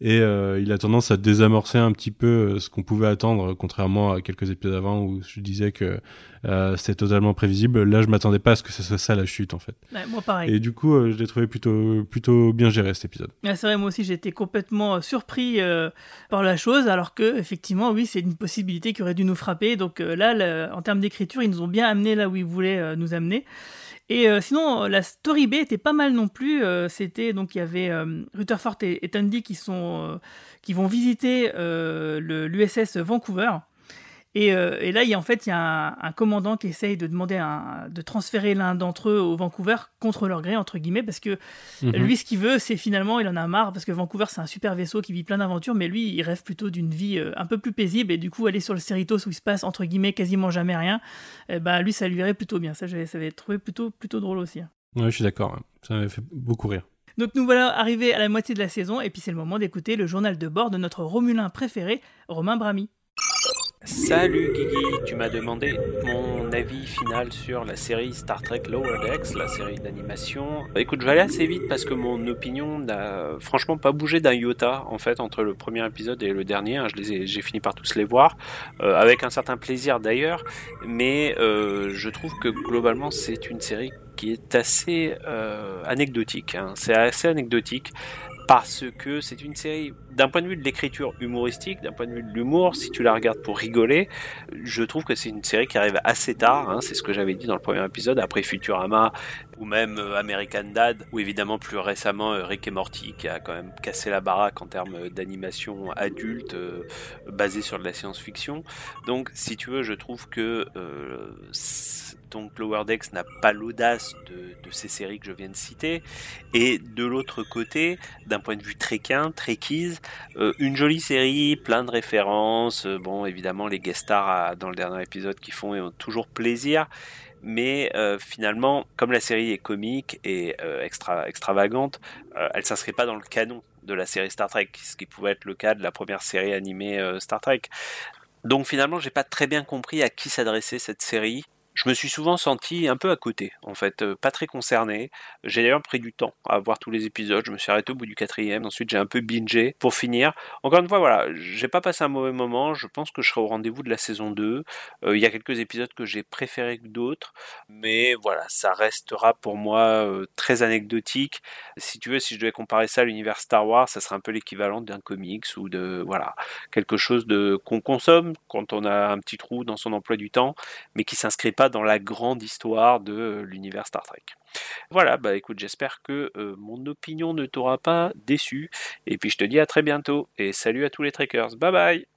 et 0.02 0.20
euh, 0.22 0.60
il 0.62 0.72
a 0.72 0.78
tendance 0.78 1.12
à 1.12 1.18
désamorcer 1.18 1.78
un 1.78 1.92
petit 1.92 2.12
peu 2.12 2.28
euh, 2.56 2.60
ce 2.60 2.70
qu'on 2.70 2.84
pouvait 2.84 3.08
attendre, 3.08 3.54
contrairement 3.54 4.14
à 4.14 4.22
quelques 4.22 4.50
épisodes 4.50 4.74
avant 4.76 5.02
où 5.04 5.22
je 5.28 5.40
disais 5.42 5.72
que 5.72 6.00
euh, 6.46 6.78
c'était 6.78 6.96
totalement 6.96 7.34
prévisible. 7.34 7.84
Là, 7.84 8.02
je 8.02 8.08
m'attendais 8.08 8.40
pas 8.40 8.52
à 8.52 8.56
ce 8.56 8.64
que 8.64 8.72
ce 8.72 8.82
soit 8.82 8.98
ça 8.98 9.14
la 9.16 9.26
chute, 9.26 9.54
en 9.54 9.60
fait. 9.60 9.76
Ouais, 9.94 10.06
moi, 10.08 10.22
pareil. 10.22 10.54
Et 10.56 10.60
du 10.62 10.72
coup, 10.72 10.94
euh, 10.96 11.12
je 11.12 11.18
l'ai 11.18 11.28
trouvé 11.28 11.48
plutôt, 11.48 12.06
plutôt 12.10 12.54
bien 12.54 12.70
géré 12.70 12.94
cet 12.94 13.06
épisode. 13.06 13.30
Ah, 13.46 13.56
c'est 13.58 13.68
vrai, 13.68 13.76
moi 13.78 13.90
aussi 13.90 14.06
j'ai 14.06 14.14
été 14.14 14.32
complètement 14.32 14.96
euh, 14.96 15.02
surpris 15.02 15.60
euh, 15.60 15.90
par 16.30 16.44
la 16.44 16.56
chose, 16.56 16.88
alors 16.88 17.14
que 17.14 17.38
effectivement, 17.38 17.92
oui, 17.92 18.06
c'est 18.06 18.22
une 18.22 18.36
possibilité 18.36 18.94
qui 18.94 19.02
aurait 19.02 19.14
dû 19.16 19.26
nous 19.26 19.36
frapper. 19.36 19.76
Donc 19.76 20.00
euh, 20.00 20.16
là, 20.16 20.34
le- 20.34 20.74
en 20.74 20.82
termes 20.82 21.02
d'écriture, 21.02 21.44
ils 21.44 21.50
nous 21.50 21.62
ont 21.62 21.68
bien 21.68 21.88
amené 21.90 22.16
là 22.16 22.30
où 22.30 22.38
ils 22.38 22.46
voulaient 22.46 22.80
euh, 22.80 22.96
nous 22.96 23.14
amener. 23.14 23.44
Et 24.10 24.28
euh, 24.28 24.42
sinon, 24.42 24.86
la 24.88 25.04
story 25.04 25.46
B 25.48 25.56
était 25.56 25.78
pas 25.78 25.94
mal 25.94 26.14
non 26.14 26.28
plus. 26.28 26.64
euh, 26.64 26.90
C'était 26.90 27.32
donc 27.34 27.54
il 27.56 27.60
y 27.60 27.62
avait 27.62 27.90
euh, 27.90 28.24
Rutherford 28.34 28.78
et, 28.82 29.06
et 29.06 29.10
Tandy 29.10 29.44
qui 29.44 29.56
sont 29.56 30.04
euh, 30.16 30.18
qui 30.62 30.74
vont 30.74 30.88
visiter 30.88 31.52
euh, 31.56 32.20
l'USS 32.20 32.98
Vancouver. 32.98 33.52
Et, 34.36 34.54
euh, 34.54 34.78
et 34.80 34.92
là, 34.92 35.02
il 35.04 35.10
y 35.10 35.16
a, 35.16 35.18
en 35.18 35.24
fait, 35.24 35.48
il 35.48 35.50
y 35.50 35.52
a 35.52 35.58
un, 35.58 35.96
un 36.00 36.12
commandant 36.12 36.56
qui 36.56 36.68
essaye 36.68 36.98
de 36.98 37.08
demander 37.08 37.38
un- 37.38 37.88
de 37.90 38.02
transférer 38.04 38.54
l'un 38.54 38.76
d'entre 38.76 39.10
eux 39.10 39.20
au 39.20 39.36
Vancouver 39.36 39.76
contre 40.00 40.28
leur 40.28 40.44
gré, 40.44 40.56
entre 40.56 40.78
guillemets, 40.78 41.02
parce 41.02 41.20
que 41.20 41.40
Mhm. 41.82 41.94
lui, 41.94 42.16
ce 42.16 42.26
qu'il 42.26 42.38
veut, 42.38 42.60
c'est 42.60 42.78
finalement, 42.78 43.20
il 43.20 43.28
en 43.28 43.36
a 43.36 43.48
marre, 43.48 43.74
parce 43.74 43.86
que 43.86 43.92
Vancouver, 43.92 44.26
c'est 44.28 44.40
un 44.42 44.46
super 44.46 44.76
vaisseau 44.76 45.02
qui 45.02 45.14
vit 45.14 45.24
plein 45.24 45.40
d'aventures, 45.40 45.74
mais 45.74 45.88
lui, 45.88 46.14
il 46.14 46.22
rêve 46.22 46.44
plutôt 46.44 46.70
d'une 46.70 46.92
vie 46.92 47.18
euh, 47.18 47.32
un 47.38 47.48
peu 47.48 47.58
plus 47.58 47.72
paisible, 47.74 48.12
et 48.14 48.18
du 48.18 48.30
coup, 48.30 48.46
aller 48.46 48.60
sur 48.60 48.76
le 48.76 48.80
Cerritos 48.80 49.18
où 49.26 49.30
il 49.30 49.34
se 49.34 49.42
passe, 49.42 49.64
entre 49.64 49.84
guillemets, 49.84 50.14
quasiment 50.14 50.52
jamais 50.52 50.78
rien, 50.78 51.02
eh 51.50 51.60
ben, 51.60 51.82
lui, 51.82 51.92
ça 51.92 52.08
lui 52.08 52.18
irait 52.18 52.36
plutôt 52.36 52.60
bien. 52.60 52.76
Ça, 52.76 52.86
avait 52.86 53.32
trouvé 53.32 53.58
plutôt, 53.58 53.90
plutôt 53.90 54.20
drôle 54.20 54.38
aussi. 54.38 54.60
hein. 54.60 54.70
Ouais, 54.96 55.06
je 55.06 55.16
suis 55.16 55.24
d'accord. 55.24 55.60
Ça 55.82 55.96
m'avait 55.96 56.10
fait 56.10 56.24
beaucoup 56.32 56.68
rire. 56.68 56.84
Donc 57.18 57.32
nous 57.36 57.46
voilà 57.46 57.78
arrivés 57.78 58.14
à 58.14 58.20
la 58.20 58.30
moitié 58.30 58.54
de 58.56 58.60
la 58.60 58.70
saison, 58.70 59.02
et 59.02 59.10
puis 59.10 59.22
c'est 59.22 59.32
le 59.32 59.38
moment 59.38 59.58
d'écouter 59.60 59.96
le 59.96 60.06
journal 60.08 60.38
de 60.38 60.48
bord 60.48 60.70
de 60.70 60.78
notre 60.78 61.04
Romulin 61.04 61.50
préféré, 61.50 62.02
Romain 62.28 62.56
Brami. 62.56 62.90
Salut 63.86 64.52
Guigui, 64.54 65.06
tu 65.06 65.16
m'as 65.16 65.30
demandé 65.30 65.80
mon 66.04 66.52
avis 66.52 66.86
final 66.86 67.32
sur 67.32 67.64
la 67.64 67.78
série 67.78 68.14
Star 68.14 68.42
Trek 68.42 68.64
Lower 68.70 68.98
Decks, 69.06 69.34
la 69.36 69.48
série 69.48 69.80
d'animation. 69.80 70.66
Écoute, 70.76 71.00
je 71.00 71.06
vais 71.06 71.12
aller 71.14 71.22
assez 71.22 71.48
vite 71.48 71.62
parce 71.70 71.86
que 71.86 71.94
mon 71.94 72.28
opinion 72.28 72.78
n'a 72.80 73.38
franchement 73.40 73.78
pas 73.78 73.94
bougé 73.94 74.20
d'un 74.20 74.34
iota 74.34 74.84
en 74.90 74.98
fait 74.98 75.22
entre 75.22 75.44
le 75.44 75.54
premier 75.54 75.86
épisode 75.86 76.22
et 76.24 76.34
le 76.34 76.44
dernier. 76.44 76.76
hein. 76.76 76.88
J'ai 76.94 77.42
fini 77.42 77.62
par 77.62 77.74
tous 77.74 77.96
les 77.96 78.04
voir, 78.04 78.36
euh, 78.82 78.96
avec 78.96 79.24
un 79.24 79.30
certain 79.30 79.56
plaisir 79.56 80.02
d'ailleurs, 80.02 80.44
mais 80.86 81.36
euh, 81.40 81.92
je 81.94 82.10
trouve 82.10 82.34
que 82.42 82.50
globalement 82.50 83.12
c'est 83.12 83.50
une 83.50 83.62
série 83.62 83.92
qui 84.18 84.34
est 84.34 84.56
assez 84.56 85.16
euh, 85.26 85.82
anecdotique. 85.86 86.56
hein. 86.56 86.74
C'est 86.76 86.94
assez 86.98 87.30
anecdotique 87.30 87.94
parce 88.50 88.84
que 88.98 89.22
c'est 89.22 89.44
une 89.44 89.56
série, 89.56 89.94
d'un 90.10 90.28
point 90.28 90.42
de 90.42 90.48
vue 90.48 90.56
de 90.56 90.64
l'écriture 90.64 91.14
humoristique, 91.22 91.82
d'un 91.82 91.92
point 91.92 92.08
de 92.08 92.14
vue 92.14 92.24
de 92.24 92.34
l'humour, 92.34 92.76
si 92.76 92.90
tu 92.90 93.04
la 93.04 93.14
regardes 93.14 93.44
pour 93.44 93.60
rigoler, 93.60 94.10
je 94.64 94.82
trouve 94.82 95.04
que 95.04 95.14
c'est 95.14 95.30
une 95.30 95.44
série 95.44 95.68
qui 95.68 95.78
arrive 95.78 96.00
assez 96.04 96.34
tard, 96.34 96.68
hein, 96.68 96.82
c'est 96.82 96.96
ce 96.96 97.04
que 97.04 97.14
j'avais 97.14 97.36
dit 97.36 97.46
dans 97.46 97.54
le 97.54 97.60
premier 97.60 97.86
épisode, 97.86 98.18
après 98.18 98.42
Futurama, 98.42 99.14
ou 99.60 99.66
même 99.66 99.98
euh, 100.00 100.18
American 100.18 100.64
Dad, 100.74 101.06
ou 101.12 101.20
évidemment 101.20 101.60
plus 101.60 101.78
récemment 101.78 102.34
euh, 102.34 102.46
Rick 102.46 102.68
et 102.68 102.72
Morty, 102.72 103.14
qui 103.18 103.28
a 103.28 103.40
quand 103.40 103.54
même 103.54 103.74
cassé 103.84 104.10
la 104.10 104.22
baraque 104.22 104.62
en 104.62 104.68
termes 104.68 105.10
d'animation 105.10 105.92
adulte, 105.92 106.54
euh, 106.54 106.88
basée 107.28 107.62
sur 107.62 107.78
de 107.78 107.84
la 107.84 107.94
science-fiction. 107.94 108.64
Donc 109.06 109.30
si 109.34 109.58
tu 109.58 109.70
veux, 109.70 109.84
je 109.84 109.94
trouve 109.94 110.28
que... 110.30 110.68
euh, 110.76 111.32
donc 112.32 112.58
Lower 112.60 112.84
Decks 112.86 113.12
n'a 113.14 113.24
pas 113.42 113.54
l'audace 113.54 114.16
de, 114.28 114.56
ces 114.72 114.88
séries 114.88 115.20
que 115.20 115.26
je 115.26 115.32
viens 115.32 115.50
de 115.50 115.56
citer. 115.56 116.04
Et 116.54 116.78
de 116.78 117.04
l'autre 117.04 117.42
côté, 117.44 117.98
d'un 118.28 118.40
point 118.40 118.56
de 118.56 118.62
vue 118.62 118.76
trekkin, 118.76 119.32
trekkies, 119.32 119.98
euh, 120.36 120.54
une 120.60 120.76
jolie 120.76 121.00
série, 121.00 121.56
plein 121.56 121.84
de 121.84 121.90
références. 121.90 122.86
bon, 122.86 123.26
évidemment, 123.26 123.68
les 123.68 123.80
guest 123.80 124.02
stars 124.02 124.56
dans 124.58 124.70
le 124.70 124.76
dernier 124.76 125.02
épisode 125.02 125.40
qui 125.40 125.52
font 125.52 125.74
euh, 125.74 125.90
toujours 125.98 126.28
plaisir. 126.28 126.88
Mais 127.42 127.92
euh, 127.96 128.20
finalement, 128.20 128.86
comme 128.96 129.12
la 129.12 129.20
série 129.20 129.52
est 129.52 129.58
comique 129.58 130.20
et 130.24 130.56
euh, 130.62 130.84
extra, 130.84 131.28
extravagante, 131.28 132.00
euh, 132.36 132.50
elle 132.54 132.66
s'inscrit 132.66 132.92
pas 132.92 133.06
dans 133.06 133.16
le 133.16 133.22
canon 133.22 133.64
de 133.84 133.94
la 133.94 134.06
série 134.06 134.30
Star 134.30 134.50
Trek, 134.50 134.70
ce 134.76 134.96
qui 134.96 135.06
pouvait 135.06 135.32
être 135.32 135.46
le 135.46 135.56
cas 135.56 135.74
de 135.74 135.82
la 135.82 135.92
première 135.92 136.22
série 136.22 136.54
animée 136.54 137.02
Star 137.20 137.40
Trek. 137.40 137.62
Donc 138.44 138.68
finalement, 138.68 139.00
j'ai 139.00 139.10
pas 139.10 139.24
très 139.24 139.48
bien 139.48 139.64
compris 139.64 140.04
à 140.04 140.10
qui 140.10 140.30
s'adressait 140.30 140.80
cette 140.80 141.02
série. 141.02 141.44
Je 141.82 141.88
me 141.88 141.94
suis 141.94 142.10
souvent 142.10 142.36
senti 142.36 142.90
un 142.90 142.98
peu 142.98 143.10
à 143.10 143.16
côté, 143.16 143.54
en 143.64 143.74
fait, 143.74 144.02
euh, 144.02 144.14
pas 144.14 144.32
très 144.32 144.48
concerné. 144.48 145.12
J'ai 145.46 145.62
d'ailleurs 145.62 145.82
pris 145.82 146.02
du 146.02 146.12
temps 146.12 146.34
à 146.46 146.60
voir 146.60 146.78
tous 146.78 146.92
les 146.92 147.06
épisodes. 147.06 147.42
Je 147.46 147.54
me 147.54 147.58
suis 147.58 147.72
arrêté 147.72 147.94
au 147.94 147.96
bout 147.96 148.06
du 148.06 148.16
quatrième. 148.16 148.66
Ensuite, 148.66 148.90
j'ai 148.90 148.98
un 148.98 149.06
peu 149.06 149.22
bingé 149.22 149.78
pour 149.80 149.94
finir. 149.94 150.34
Encore 150.64 150.82
une 150.82 150.90
fois, 150.90 151.00
voilà, 151.00 151.28
j'ai 151.36 151.70
pas 151.70 151.80
passé 151.80 152.04
un 152.04 152.10
mauvais 152.10 152.34
moment. 152.34 152.74
Je 152.74 152.86
pense 152.88 153.12
que 153.12 153.22
je 153.22 153.30
serai 153.30 153.40
au 153.40 153.48
rendez-vous 153.48 153.82
de 153.82 153.90
la 153.90 153.96
saison 153.96 154.30
2. 154.32 154.66
Euh, 155.06 155.16
Il 155.16 155.22
y 155.22 155.26
a 155.26 155.30
quelques 155.30 155.60
épisodes 155.60 155.94
que 155.94 156.04
j'ai 156.04 156.22
préférés 156.22 156.80
que 156.80 156.88
d'autres, 156.88 157.34
mais 157.70 158.14
voilà, 158.16 158.44
ça 158.50 158.74
restera 158.74 159.34
pour 159.36 159.56
moi 159.56 159.80
euh, 159.80 160.26
très 160.36 160.64
anecdotique. 160.64 161.42
Si 161.78 161.98
tu 161.98 162.10
veux, 162.10 162.20
si 162.20 162.34
je 162.34 162.42
devais 162.42 162.52
comparer 162.52 162.88
ça 162.88 163.02
à 163.02 163.04
l'univers 163.06 163.38
Star 163.40 163.66
Wars, 163.66 163.88
ça 163.88 164.02
serait 164.02 164.16
un 164.18 164.20
peu 164.20 164.32
l'équivalent 164.32 164.82
d'un 164.82 165.00
comics 165.00 165.46
ou 165.56 165.70
de 165.70 166.04
voilà 166.06 166.36
quelque 166.72 166.98
chose 166.98 167.26
de 167.26 167.58
qu'on 167.64 167.80
consomme 167.80 168.34
quand 168.50 168.74
on 168.74 168.84
a 168.84 169.08
un 169.08 169.20
petit 169.20 169.38
trou 169.38 169.64
dans 169.64 169.78
son 169.78 169.94
emploi 169.94 170.18
du 170.18 170.30
temps, 170.30 170.56
mais 170.94 171.06
qui 171.06 171.16
s'inscrit 171.16 171.54
pas 171.54 171.69
dans 171.70 171.84
la 171.84 172.00
grande 172.00 172.44
histoire 172.44 173.00
de 173.00 173.14
euh, 173.14 173.42
l'univers 173.42 173.88
Star 173.88 174.04
Trek. 174.04 174.24
Voilà, 174.92 175.18
bah 175.18 175.36
écoute, 175.36 175.60
j'espère 175.60 176.02
que 176.02 176.32
euh, 176.36 176.56
mon 176.58 176.86
opinion 176.88 177.34
ne 177.34 177.46
t'aura 177.46 177.78
pas 177.78 178.12
déçu. 178.16 178.70
Et 179.06 179.18
puis 179.18 179.30
je 179.30 179.38
te 179.38 179.44
dis 179.44 179.60
à 179.60 179.66
très 179.66 179.82
bientôt. 179.82 180.28
Et 180.38 180.54
salut 180.54 180.86
à 180.86 180.90
tous 180.90 181.04
les 181.04 181.12
trekkers. 181.12 181.56
Bye 181.58 181.72
bye 181.72 182.08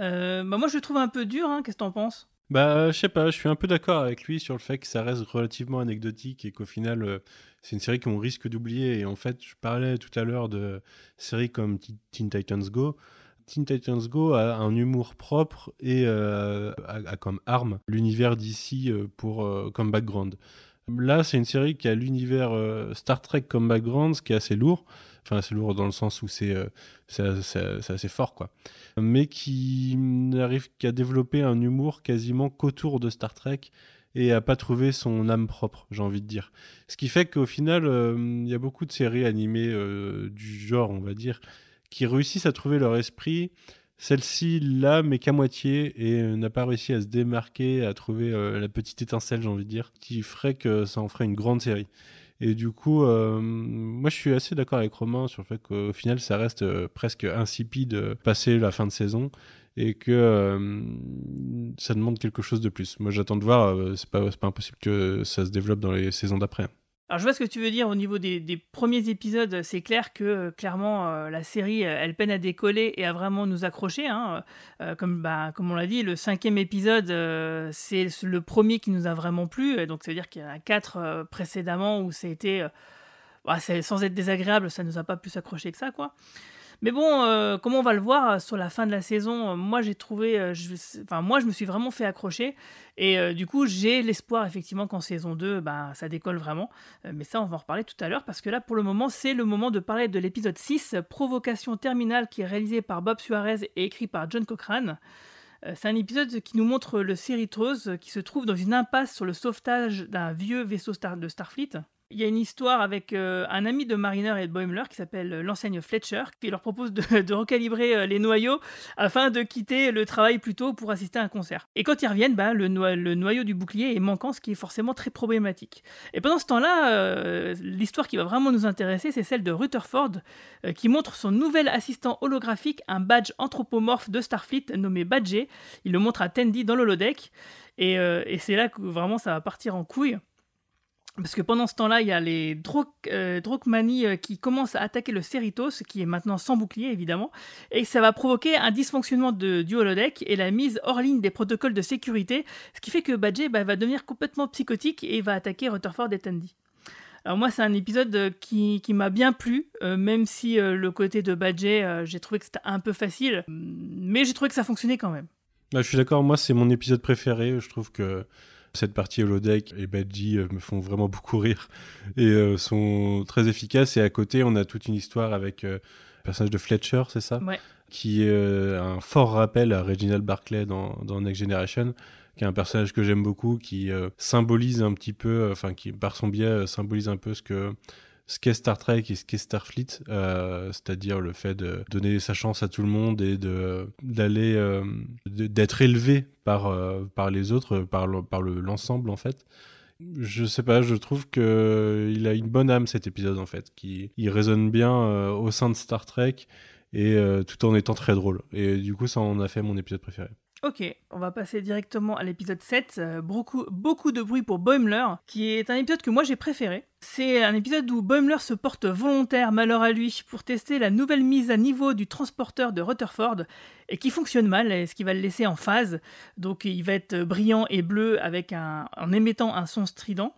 Euh, 0.00 0.42
bah 0.44 0.56
moi, 0.56 0.68
je 0.68 0.76
le 0.76 0.80
trouve 0.80 0.96
un 0.96 1.08
peu 1.08 1.26
dur, 1.26 1.48
hein, 1.48 1.62
qu'est-ce 1.62 1.76
que 1.76 1.80
t'en 1.80 1.92
penses? 1.92 2.28
Bah, 2.50 2.90
je 2.90 2.98
sais 2.98 3.08
pas, 3.08 3.30
je 3.30 3.36
suis 3.36 3.48
un 3.48 3.54
peu 3.54 3.66
d'accord 3.66 4.02
avec 4.02 4.24
lui 4.24 4.38
sur 4.38 4.54
le 4.54 4.58
fait 4.60 4.76
que 4.76 4.86
ça 4.86 5.02
reste 5.02 5.22
relativement 5.22 5.80
anecdotique 5.80 6.44
et 6.44 6.52
qu'au 6.52 6.66
final, 6.66 7.02
euh, 7.02 7.18
c'est 7.62 7.76
une 7.76 7.80
série 7.80 7.98
qu'on 7.98 8.18
risque 8.18 8.46
d'oublier. 8.48 8.98
Et 8.98 9.04
en 9.06 9.16
fait, 9.16 9.42
je 9.42 9.54
parlais 9.60 9.96
tout 9.96 10.10
à 10.18 10.24
l'heure 10.24 10.50
de 10.50 10.82
séries 11.16 11.50
comme 11.50 11.78
Teen 11.78 12.28
Titans 12.28 12.68
Go. 12.68 12.96
Teen 13.46 13.64
Titans 13.64 14.08
Go 14.08 14.34
a 14.34 14.56
un 14.56 14.74
humour 14.74 15.14
propre 15.14 15.72
et 15.80 16.04
euh, 16.06 16.72
a, 16.86 17.16
comme 17.16 17.40
arme 17.46 17.78
l'univers 17.88 18.36
d'ici 18.36 18.90
euh, 18.90 19.06
pour 19.16 19.44
euh, 19.44 19.70
comme 19.72 19.90
background. 19.90 20.36
Là, 20.88 21.22
c'est 21.22 21.36
une 21.36 21.44
série 21.44 21.76
qui 21.76 21.86
a 21.86 21.94
l'univers 21.94 22.50
Star 22.94 23.22
Trek 23.22 23.42
comme 23.42 23.68
background, 23.68 24.16
ce 24.16 24.22
qui 24.22 24.32
est 24.32 24.36
assez 24.36 24.56
lourd. 24.56 24.84
Enfin, 25.24 25.36
assez 25.36 25.54
lourd 25.54 25.76
dans 25.76 25.84
le 25.84 25.92
sens 25.92 26.22
où 26.22 26.28
c'est 26.28 26.56
assez 27.08 28.08
fort, 28.08 28.34
quoi. 28.34 28.50
Mais 28.96 29.26
qui 29.26 29.94
n'arrive 29.96 30.68
qu'à 30.80 30.90
développer 30.90 31.40
un 31.40 31.60
humour 31.60 32.02
quasiment 32.02 32.50
qu'autour 32.50 32.98
de 32.98 33.10
Star 33.10 33.32
Trek 33.32 33.60
et 34.16 34.32
a 34.32 34.40
pas 34.40 34.56
trouvé 34.56 34.90
son 34.90 35.28
âme 35.28 35.46
propre, 35.46 35.86
j'ai 35.92 36.02
envie 36.02 36.20
de 36.20 36.26
dire. 36.26 36.50
Ce 36.88 36.96
qui 36.96 37.08
fait 37.08 37.26
qu'au 37.26 37.46
final, 37.46 37.84
il 37.84 38.48
y 38.48 38.54
a 38.54 38.58
beaucoup 38.58 38.84
de 38.84 38.92
séries 38.92 39.24
animées 39.24 39.72
du 40.30 40.58
genre, 40.66 40.90
on 40.90 41.00
va 41.00 41.14
dire, 41.14 41.40
qui 41.92 42.06
réussissent 42.06 42.46
à 42.46 42.52
trouver 42.52 42.78
leur 42.78 42.96
esprit. 42.96 43.52
Celle-ci 43.98 44.58
là, 44.60 45.02
mais 45.02 45.20
qu'à 45.20 45.32
moitié, 45.32 45.92
et 45.96 46.22
n'a 46.36 46.50
pas 46.50 46.64
réussi 46.66 46.92
à 46.92 47.00
se 47.00 47.06
démarquer, 47.06 47.86
à 47.86 47.94
trouver 47.94 48.32
la 48.32 48.68
petite 48.68 49.00
étincelle, 49.00 49.42
j'ai 49.42 49.48
envie 49.48 49.64
de 49.64 49.70
dire, 49.70 49.92
qui 50.00 50.22
ferait 50.22 50.54
que 50.54 50.84
ça 50.86 51.00
en 51.00 51.08
ferait 51.08 51.24
une 51.24 51.34
grande 51.34 51.62
série. 51.62 51.86
Et 52.44 52.56
du 52.56 52.72
coup, 52.72 53.04
euh, 53.04 53.40
moi 53.40 54.10
je 54.10 54.16
suis 54.16 54.34
assez 54.34 54.56
d'accord 54.56 54.80
avec 54.80 54.92
Romain 54.92 55.28
sur 55.28 55.42
le 55.42 55.46
fait 55.46 55.62
qu'au 55.62 55.92
final 55.92 56.18
ça 56.18 56.36
reste 56.36 56.62
euh, 56.62 56.88
presque 56.92 57.22
insipide 57.22 58.16
passer 58.24 58.58
la 58.58 58.72
fin 58.72 58.84
de 58.84 58.90
saison 58.90 59.30
et 59.76 59.94
que 59.94 60.10
euh, 60.10 60.82
ça 61.78 61.94
demande 61.94 62.18
quelque 62.18 62.42
chose 62.42 62.60
de 62.60 62.68
plus. 62.68 62.98
Moi 62.98 63.12
j'attends 63.12 63.36
de 63.36 63.44
voir, 63.44 63.96
c'est 63.96 64.10
pas, 64.10 64.28
pas 64.32 64.48
impossible 64.48 64.76
que 64.80 65.22
ça 65.22 65.46
se 65.46 65.50
développe 65.50 65.78
dans 65.78 65.92
les 65.92 66.10
saisons 66.10 66.36
d'après. 66.38 66.68
Alors 67.12 67.18
je 67.18 67.24
vois 67.24 67.34
ce 67.34 67.40
que 67.40 67.44
tu 67.44 67.60
veux 67.60 67.70
dire 67.70 67.88
au 67.88 67.94
niveau 67.94 68.16
des, 68.16 68.64
premiers 68.72 69.10
épisodes. 69.10 69.60
C'est 69.60 69.82
clair 69.82 70.14
que 70.14 70.24
euh, 70.24 70.50
clairement 70.50 71.08
euh, 71.08 71.28
la 71.28 71.42
série 71.42 71.84
euh, 71.84 71.94
elle 72.00 72.14
peine 72.14 72.30
à 72.30 72.38
décoller 72.38 72.94
et 72.96 73.04
à 73.04 73.12
vraiment 73.12 73.46
nous 73.46 73.66
accrocher. 73.66 74.06
Hein. 74.06 74.42
comme, 74.96 75.20
bah, 75.20 75.52
comme 75.54 75.70
on 75.70 75.74
l'a 75.74 75.86
dit, 75.86 76.02
le 76.02 76.16
cinquième 76.16 76.56
épisode 76.56 77.08
c'est 77.70 78.06
le 78.22 78.40
premier 78.40 78.78
qui 78.78 78.90
nous 78.90 79.06
a 79.06 79.12
vraiment 79.12 79.46
plu. 79.46 79.86
donc 79.86 80.04
ça 80.04 80.10
veut 80.10 80.14
dire 80.14 80.30
qu'il 80.30 80.40
y 80.40 80.44
en 80.46 80.48
a 80.48 80.58
quatre 80.58 81.26
précédemment 81.30 82.00
où 82.00 82.12
été, 82.22 82.66
bah, 83.44 83.58
sans 83.60 84.02
être 84.04 84.14
désagréable, 84.14 84.70
ça 84.70 84.82
nous 84.82 84.96
a 84.96 85.04
pas 85.04 85.18
plus 85.18 85.36
accroché 85.36 85.70
que 85.70 85.76
ça 85.76 85.90
quoi. 85.90 86.14
Mais 86.82 86.90
bon, 86.90 87.22
euh, 87.22 87.58
comme 87.58 87.74
on 87.74 87.82
va 87.82 87.92
le 87.92 88.00
voir 88.00 88.28
euh, 88.28 88.38
sur 88.40 88.56
la 88.56 88.68
fin 88.68 88.86
de 88.86 88.90
la 88.90 89.02
saison, 89.02 89.50
euh, 89.50 89.56
moi 89.56 89.82
j'ai 89.82 89.94
trouvé, 89.94 90.52
enfin 91.04 91.22
moi 91.22 91.38
je 91.38 91.46
me 91.46 91.52
suis 91.52 91.64
vraiment 91.64 91.92
fait 91.92 92.04
accrocher 92.04 92.56
et 92.96 93.32
du 93.34 93.46
coup 93.46 93.66
j'ai 93.66 94.02
l'espoir 94.02 94.44
effectivement 94.44 94.88
qu'en 94.88 95.00
saison 95.00 95.34
2, 95.34 95.60
bah, 95.60 95.92
ça 95.94 96.08
décolle 96.08 96.36
vraiment. 96.36 96.68
mais 97.10 97.24
ça 97.24 97.40
on 97.40 97.46
va 97.46 97.54
en 97.54 97.58
reparler 97.60 97.84
tout 97.84 97.94
à 98.00 98.08
l'heure 98.08 98.24
parce 98.24 98.40
que 98.40 98.50
là 98.50 98.60
pour 98.60 98.76
le 98.76 98.82
moment 98.82 99.08
c'est 99.08 99.32
le 99.32 99.44
moment 99.44 99.70
de 99.70 99.78
parler 99.78 100.08
de 100.08 100.18
l'épisode 100.18 100.58
6, 100.58 100.96
Provocation 101.08 101.76
terminale, 101.76 102.28
qui 102.28 102.42
est 102.42 102.46
réalisé 102.46 102.82
par 102.82 103.00
Bob 103.00 103.20
Suarez 103.20 103.70
et 103.76 103.84
écrit 103.84 104.08
par 104.08 104.28
John 104.28 104.44
Cochrane. 104.44 104.98
C'est 105.74 105.88
un 105.88 105.94
épisode 105.94 106.40
qui 106.40 106.56
nous 106.56 106.64
montre 106.64 107.00
le 107.00 107.14
Cerritos 107.14 107.96
qui 108.00 108.10
se 108.10 108.18
trouve 108.18 108.44
dans 108.44 108.56
une 108.56 108.74
impasse 108.74 109.14
sur 109.14 109.24
le 109.24 109.32
sauvetage 109.32 110.08
d'un 110.08 110.32
vieux 110.32 110.62
vaisseau 110.62 110.92
de 110.92 111.28
Starfleet 111.28 111.70
il 112.12 112.20
y 112.20 112.24
a 112.24 112.26
une 112.26 112.38
histoire 112.38 112.80
avec 112.80 113.12
euh, 113.12 113.46
un 113.48 113.66
ami 113.66 113.86
de 113.86 113.94
Mariner 113.96 114.34
et 114.38 114.46
de 114.46 114.52
Boimler 114.52 114.82
qui 114.88 114.96
s'appelle 114.96 115.32
euh, 115.32 115.42
l'enseigne 115.42 115.80
Fletcher, 115.80 116.24
qui 116.40 116.50
leur 116.50 116.60
propose 116.60 116.92
de, 116.92 117.32
recalibrer 117.34 117.96
euh, 117.96 118.06
les 118.06 118.18
noyaux 118.18 118.60
afin 118.96 119.30
de 119.30 119.42
quitter 119.42 119.90
le 119.90 120.04
travail 120.04 120.38
plus 120.38 120.54
tôt 120.54 120.74
pour 120.74 120.90
assister 120.90 121.18
à 121.18 121.22
un 121.22 121.28
concert. 121.28 121.68
Et 121.74 121.82
quand 121.82 122.02
ils 122.02 122.06
reviennent, 122.06 122.34
bah, 122.34 122.52
le, 122.52 122.68
noyau 122.68 123.44
du 123.44 123.54
bouclier 123.54 123.96
est 123.96 124.00
manquant, 124.00 124.32
ce 124.32 124.40
qui 124.40 124.52
est 124.52 124.56
forcément 124.56 124.94
très 124.94 125.10
problématique. 125.10 125.82
Et 126.12 126.20
pendant 126.20 126.38
ce 126.38 126.46
temps-là, 126.46 127.54
l'histoire 127.54 128.06
qui 128.06 128.16
va 128.16 128.24
vraiment 128.24 128.52
nous 128.52 128.66
intéresser, 128.66 129.12
c'est 129.12 129.22
celle 129.22 129.42
de 129.42 129.50
Rutherford, 129.50 130.12
qui 130.74 130.88
montre 130.88 131.14
son 131.14 131.30
nouvel 131.30 131.68
assistant 131.68 132.18
holographique, 132.20 132.82
un 132.88 133.00
badge 133.00 133.32
anthropomorphe 133.38 134.10
de 134.10 134.20
Starfleet 134.20 134.66
nommé 134.76 135.04
Badger. 135.04 135.48
Il 135.84 135.92
le 135.92 135.98
montre 135.98 136.22
à 136.22 136.28
Tandy 136.28 136.64
dans 136.64 136.74
l'holodeck. 136.74 137.32
Et, 137.78 137.94
et 137.94 138.38
c'est 138.38 138.56
là 138.56 138.68
que 138.68 138.80
vraiment 138.80 139.18
ça 139.18 139.32
va 139.32 139.40
partir 139.40 139.74
en 139.74 139.84
couille. 139.84 140.18
Parce 141.16 141.34
que 141.34 141.42
pendant 141.42 141.66
ce 141.66 141.74
temps-là, 141.74 142.00
il 142.00 142.06
y 142.06 142.12
a 142.12 142.20
les 142.20 142.58
euh, 143.08 143.40
Drokmani 143.42 144.06
euh, 144.06 144.16
qui 144.16 144.38
commencent 144.38 144.74
à 144.74 144.80
attaquer 144.80 145.12
le 145.12 145.20
Cerritos, 145.20 145.82
qui 145.86 146.00
est 146.00 146.06
maintenant 146.06 146.38
sans 146.38 146.56
bouclier 146.56 146.90
évidemment, 146.90 147.30
et 147.70 147.84
ça 147.84 148.00
va 148.00 148.14
provoquer 148.14 148.56
un 148.56 148.70
dysfonctionnement 148.70 149.30
de, 149.30 149.60
du 149.60 149.74
holodeck 149.74 150.24
et 150.26 150.36
la 150.36 150.50
mise 150.50 150.80
hors 150.84 151.02
ligne 151.02 151.20
des 151.20 151.28
protocoles 151.28 151.74
de 151.74 151.82
sécurité, 151.82 152.46
ce 152.74 152.80
qui 152.80 152.90
fait 152.90 153.02
que 153.02 153.14
Badger 153.14 153.50
bah, 153.50 153.62
va 153.62 153.76
devenir 153.76 154.06
complètement 154.06 154.48
psychotique 154.48 155.04
et 155.04 155.20
va 155.20 155.34
attaquer 155.34 155.68
Rutherford 155.68 156.08
et 156.12 156.18
Tandy. 156.18 156.54
Alors 157.26 157.36
moi, 157.36 157.50
c'est 157.50 157.62
un 157.62 157.74
épisode 157.74 158.16
euh, 158.16 158.30
qui, 158.40 158.80
qui 158.80 158.94
m'a 158.94 159.10
bien 159.10 159.34
plu, 159.34 159.68
même 159.82 160.24
si 160.24 160.56
le 160.56 160.90
côté 160.90 161.22
de 161.22 161.34
Badger, 161.34 162.02
j'ai 162.04 162.20
trouvé 162.20 162.38
que 162.38 162.46
c'était 162.46 162.58
un 162.64 162.80
peu 162.80 162.94
facile, 162.94 163.44
mais 163.48 164.24
j'ai 164.24 164.32
trouvé 164.32 164.48
que 164.48 164.54
ça 164.54 164.64
fonctionnait 164.64 164.96
quand 164.96 165.10
même. 165.10 165.26
Bah, 165.72 165.82
je 165.82 165.88
suis 165.88 165.98
d'accord, 165.98 166.22
moi 166.22 166.36
c'est 166.36 166.54
mon 166.54 166.70
épisode 166.70 167.02
préféré, 167.02 167.58
je 167.60 167.68
trouve 167.68 167.92
que 167.92 168.26
cette 168.74 168.94
partie 168.94 169.22
holodeck 169.22 169.74
et 169.76 169.86
Badgie 169.86 170.38
euh, 170.38 170.48
me 170.50 170.58
font 170.58 170.80
vraiment 170.80 171.08
beaucoup 171.08 171.38
rire 171.38 171.68
et 172.16 172.26
euh, 172.26 172.56
sont 172.56 173.24
très 173.26 173.48
efficaces. 173.48 173.96
Et 173.96 174.00
à 174.00 174.10
côté, 174.10 174.42
on 174.44 174.56
a 174.56 174.64
toute 174.64 174.86
une 174.86 174.94
histoire 174.94 175.32
avec 175.32 175.64
euh, 175.64 175.74
le 175.74 176.22
personnage 176.24 176.50
de 176.50 176.58
Fletcher, 176.58 177.02
c'est 177.08 177.20
ça? 177.20 177.40
Qui 177.90 178.24
est 178.24 178.76
un 178.78 179.00
fort 179.00 179.32
rappel 179.32 179.74
à 179.74 179.82
Reginald 179.82 180.24
Barclay 180.24 180.64
dans, 180.64 180.98
dans 181.04 181.20
Next 181.20 181.40
Generation 181.40 181.94
qui 182.34 182.44
est 182.44 182.46
un 182.46 182.52
personnage 182.54 182.94
que 182.94 183.02
j'aime 183.02 183.22
beaucoup, 183.22 183.58
qui 183.58 183.90
symbolise 184.16 184.82
un 184.82 184.94
petit 184.94 185.12
peu, 185.12 185.50
enfin 185.52 185.74
qui 185.74 185.92
par 185.92 186.16
son 186.16 186.28
biais 186.28 186.66
symbolise 186.66 187.10
un 187.10 187.18
peu 187.18 187.34
ce 187.34 187.42
que 187.42 187.74
ce 188.26 188.38
qu'est 188.38 188.54
Star 188.54 188.78
Trek 188.78 189.04
et 189.08 189.14
ce 189.14 189.24
qu'est 189.24 189.38
Starfleet, 189.38 190.00
euh, 190.08 190.72
c'est-à-dire 190.72 191.20
le 191.20 191.32
fait 191.32 191.54
de 191.54 191.84
donner 191.90 192.18
sa 192.20 192.34
chance 192.34 192.62
à 192.62 192.68
tout 192.68 192.82
le 192.82 192.88
monde 192.88 193.20
et 193.20 193.36
d'aller 193.36 194.54
euh, 194.54 194.84
d'être 195.26 195.82
élevé 195.82 196.26
par 196.44 196.66
euh, 196.66 197.04
par 197.14 197.30
les 197.30 197.52
autres, 197.52 197.80
par 197.80 198.06
le, 198.06 198.60
l'ensemble 198.60 199.10
en 199.10 199.16
fait. 199.16 199.44
Je 200.18 200.44
sais 200.44 200.62
pas, 200.62 200.82
je 200.82 200.94
trouve 200.94 201.28
que 201.28 202.10
il 202.14 202.26
a 202.26 202.32
une 202.34 202.48
bonne 202.48 202.70
âme 202.70 202.86
cet 202.86 203.06
épisode 203.06 203.38
en 203.38 203.46
fait, 203.46 203.72
qui 203.76 204.10
il 204.16 204.30
résonne 204.30 204.70
bien 204.70 205.30
au 205.30 205.50
sein 205.50 205.68
de 205.68 205.74
Star 205.74 206.06
Trek 206.06 206.34
et 206.92 207.16
tout 207.46 207.64
en 207.64 207.74
étant 207.76 207.94
très 207.94 208.14
drôle. 208.14 208.42
Et 208.52 208.78
du 208.78 208.94
coup, 208.94 209.06
ça 209.06 209.20
en 209.20 209.38
a 209.40 209.46
fait 209.46 209.62
mon 209.62 209.76
épisode 209.76 210.00
préféré. 210.00 210.30
Ok, 210.64 210.84
on 211.10 211.18
va 211.18 211.32
passer 211.32 211.60
directement 211.60 212.16
à 212.16 212.22
l'épisode 212.22 212.62
7. 212.62 212.94
Euh, 212.98 213.20
beaucoup, 213.20 214.12
de 214.12 214.22
bruit 214.22 214.42
pour 214.42 214.60
Boimler, 214.60 215.06
qui 215.26 215.48
est 215.48 215.70
un 215.70 215.74
épisode 215.74 216.02
que 216.02 216.10
moi 216.10 216.22
j'ai 216.22 216.36
préféré. 216.36 216.86
C'est 217.00 217.42
un 217.42 217.52
épisode 217.52 217.90
où 217.90 218.00
Boimler 218.00 218.38
se 218.38 218.54
porte 218.54 218.84
volontaire, 218.84 219.50
malheur 219.50 219.82
à 219.82 219.90
lui, 219.90 220.22
pour 220.28 220.44
tester 220.44 220.78
la 220.78 220.90
nouvelle 220.90 221.24
mise 221.24 221.50
à 221.50 221.56
niveau 221.56 221.94
du 221.94 222.06
transporteur 222.06 222.72
de 222.72 222.80
Rutherford, 222.80 223.42
et 223.88 223.96
qui 223.96 224.10
fonctionne 224.10 224.46
mal, 224.46 224.86
ce 224.86 224.94
qui 224.94 225.02
va 225.02 225.14
le 225.14 225.20
laisser 225.20 225.48
en 225.48 225.56
phase. 225.56 226.00
Donc 226.36 226.64
il 226.64 226.84
va 226.84 226.92
être 226.92 227.24
brillant 227.24 227.66
et 227.68 227.82
bleu 227.82 228.22
avec 228.22 228.52
un, 228.52 228.88
en 228.96 229.10
émettant 229.10 229.56
un 229.56 229.66
son 229.66 229.84
strident 229.84 230.32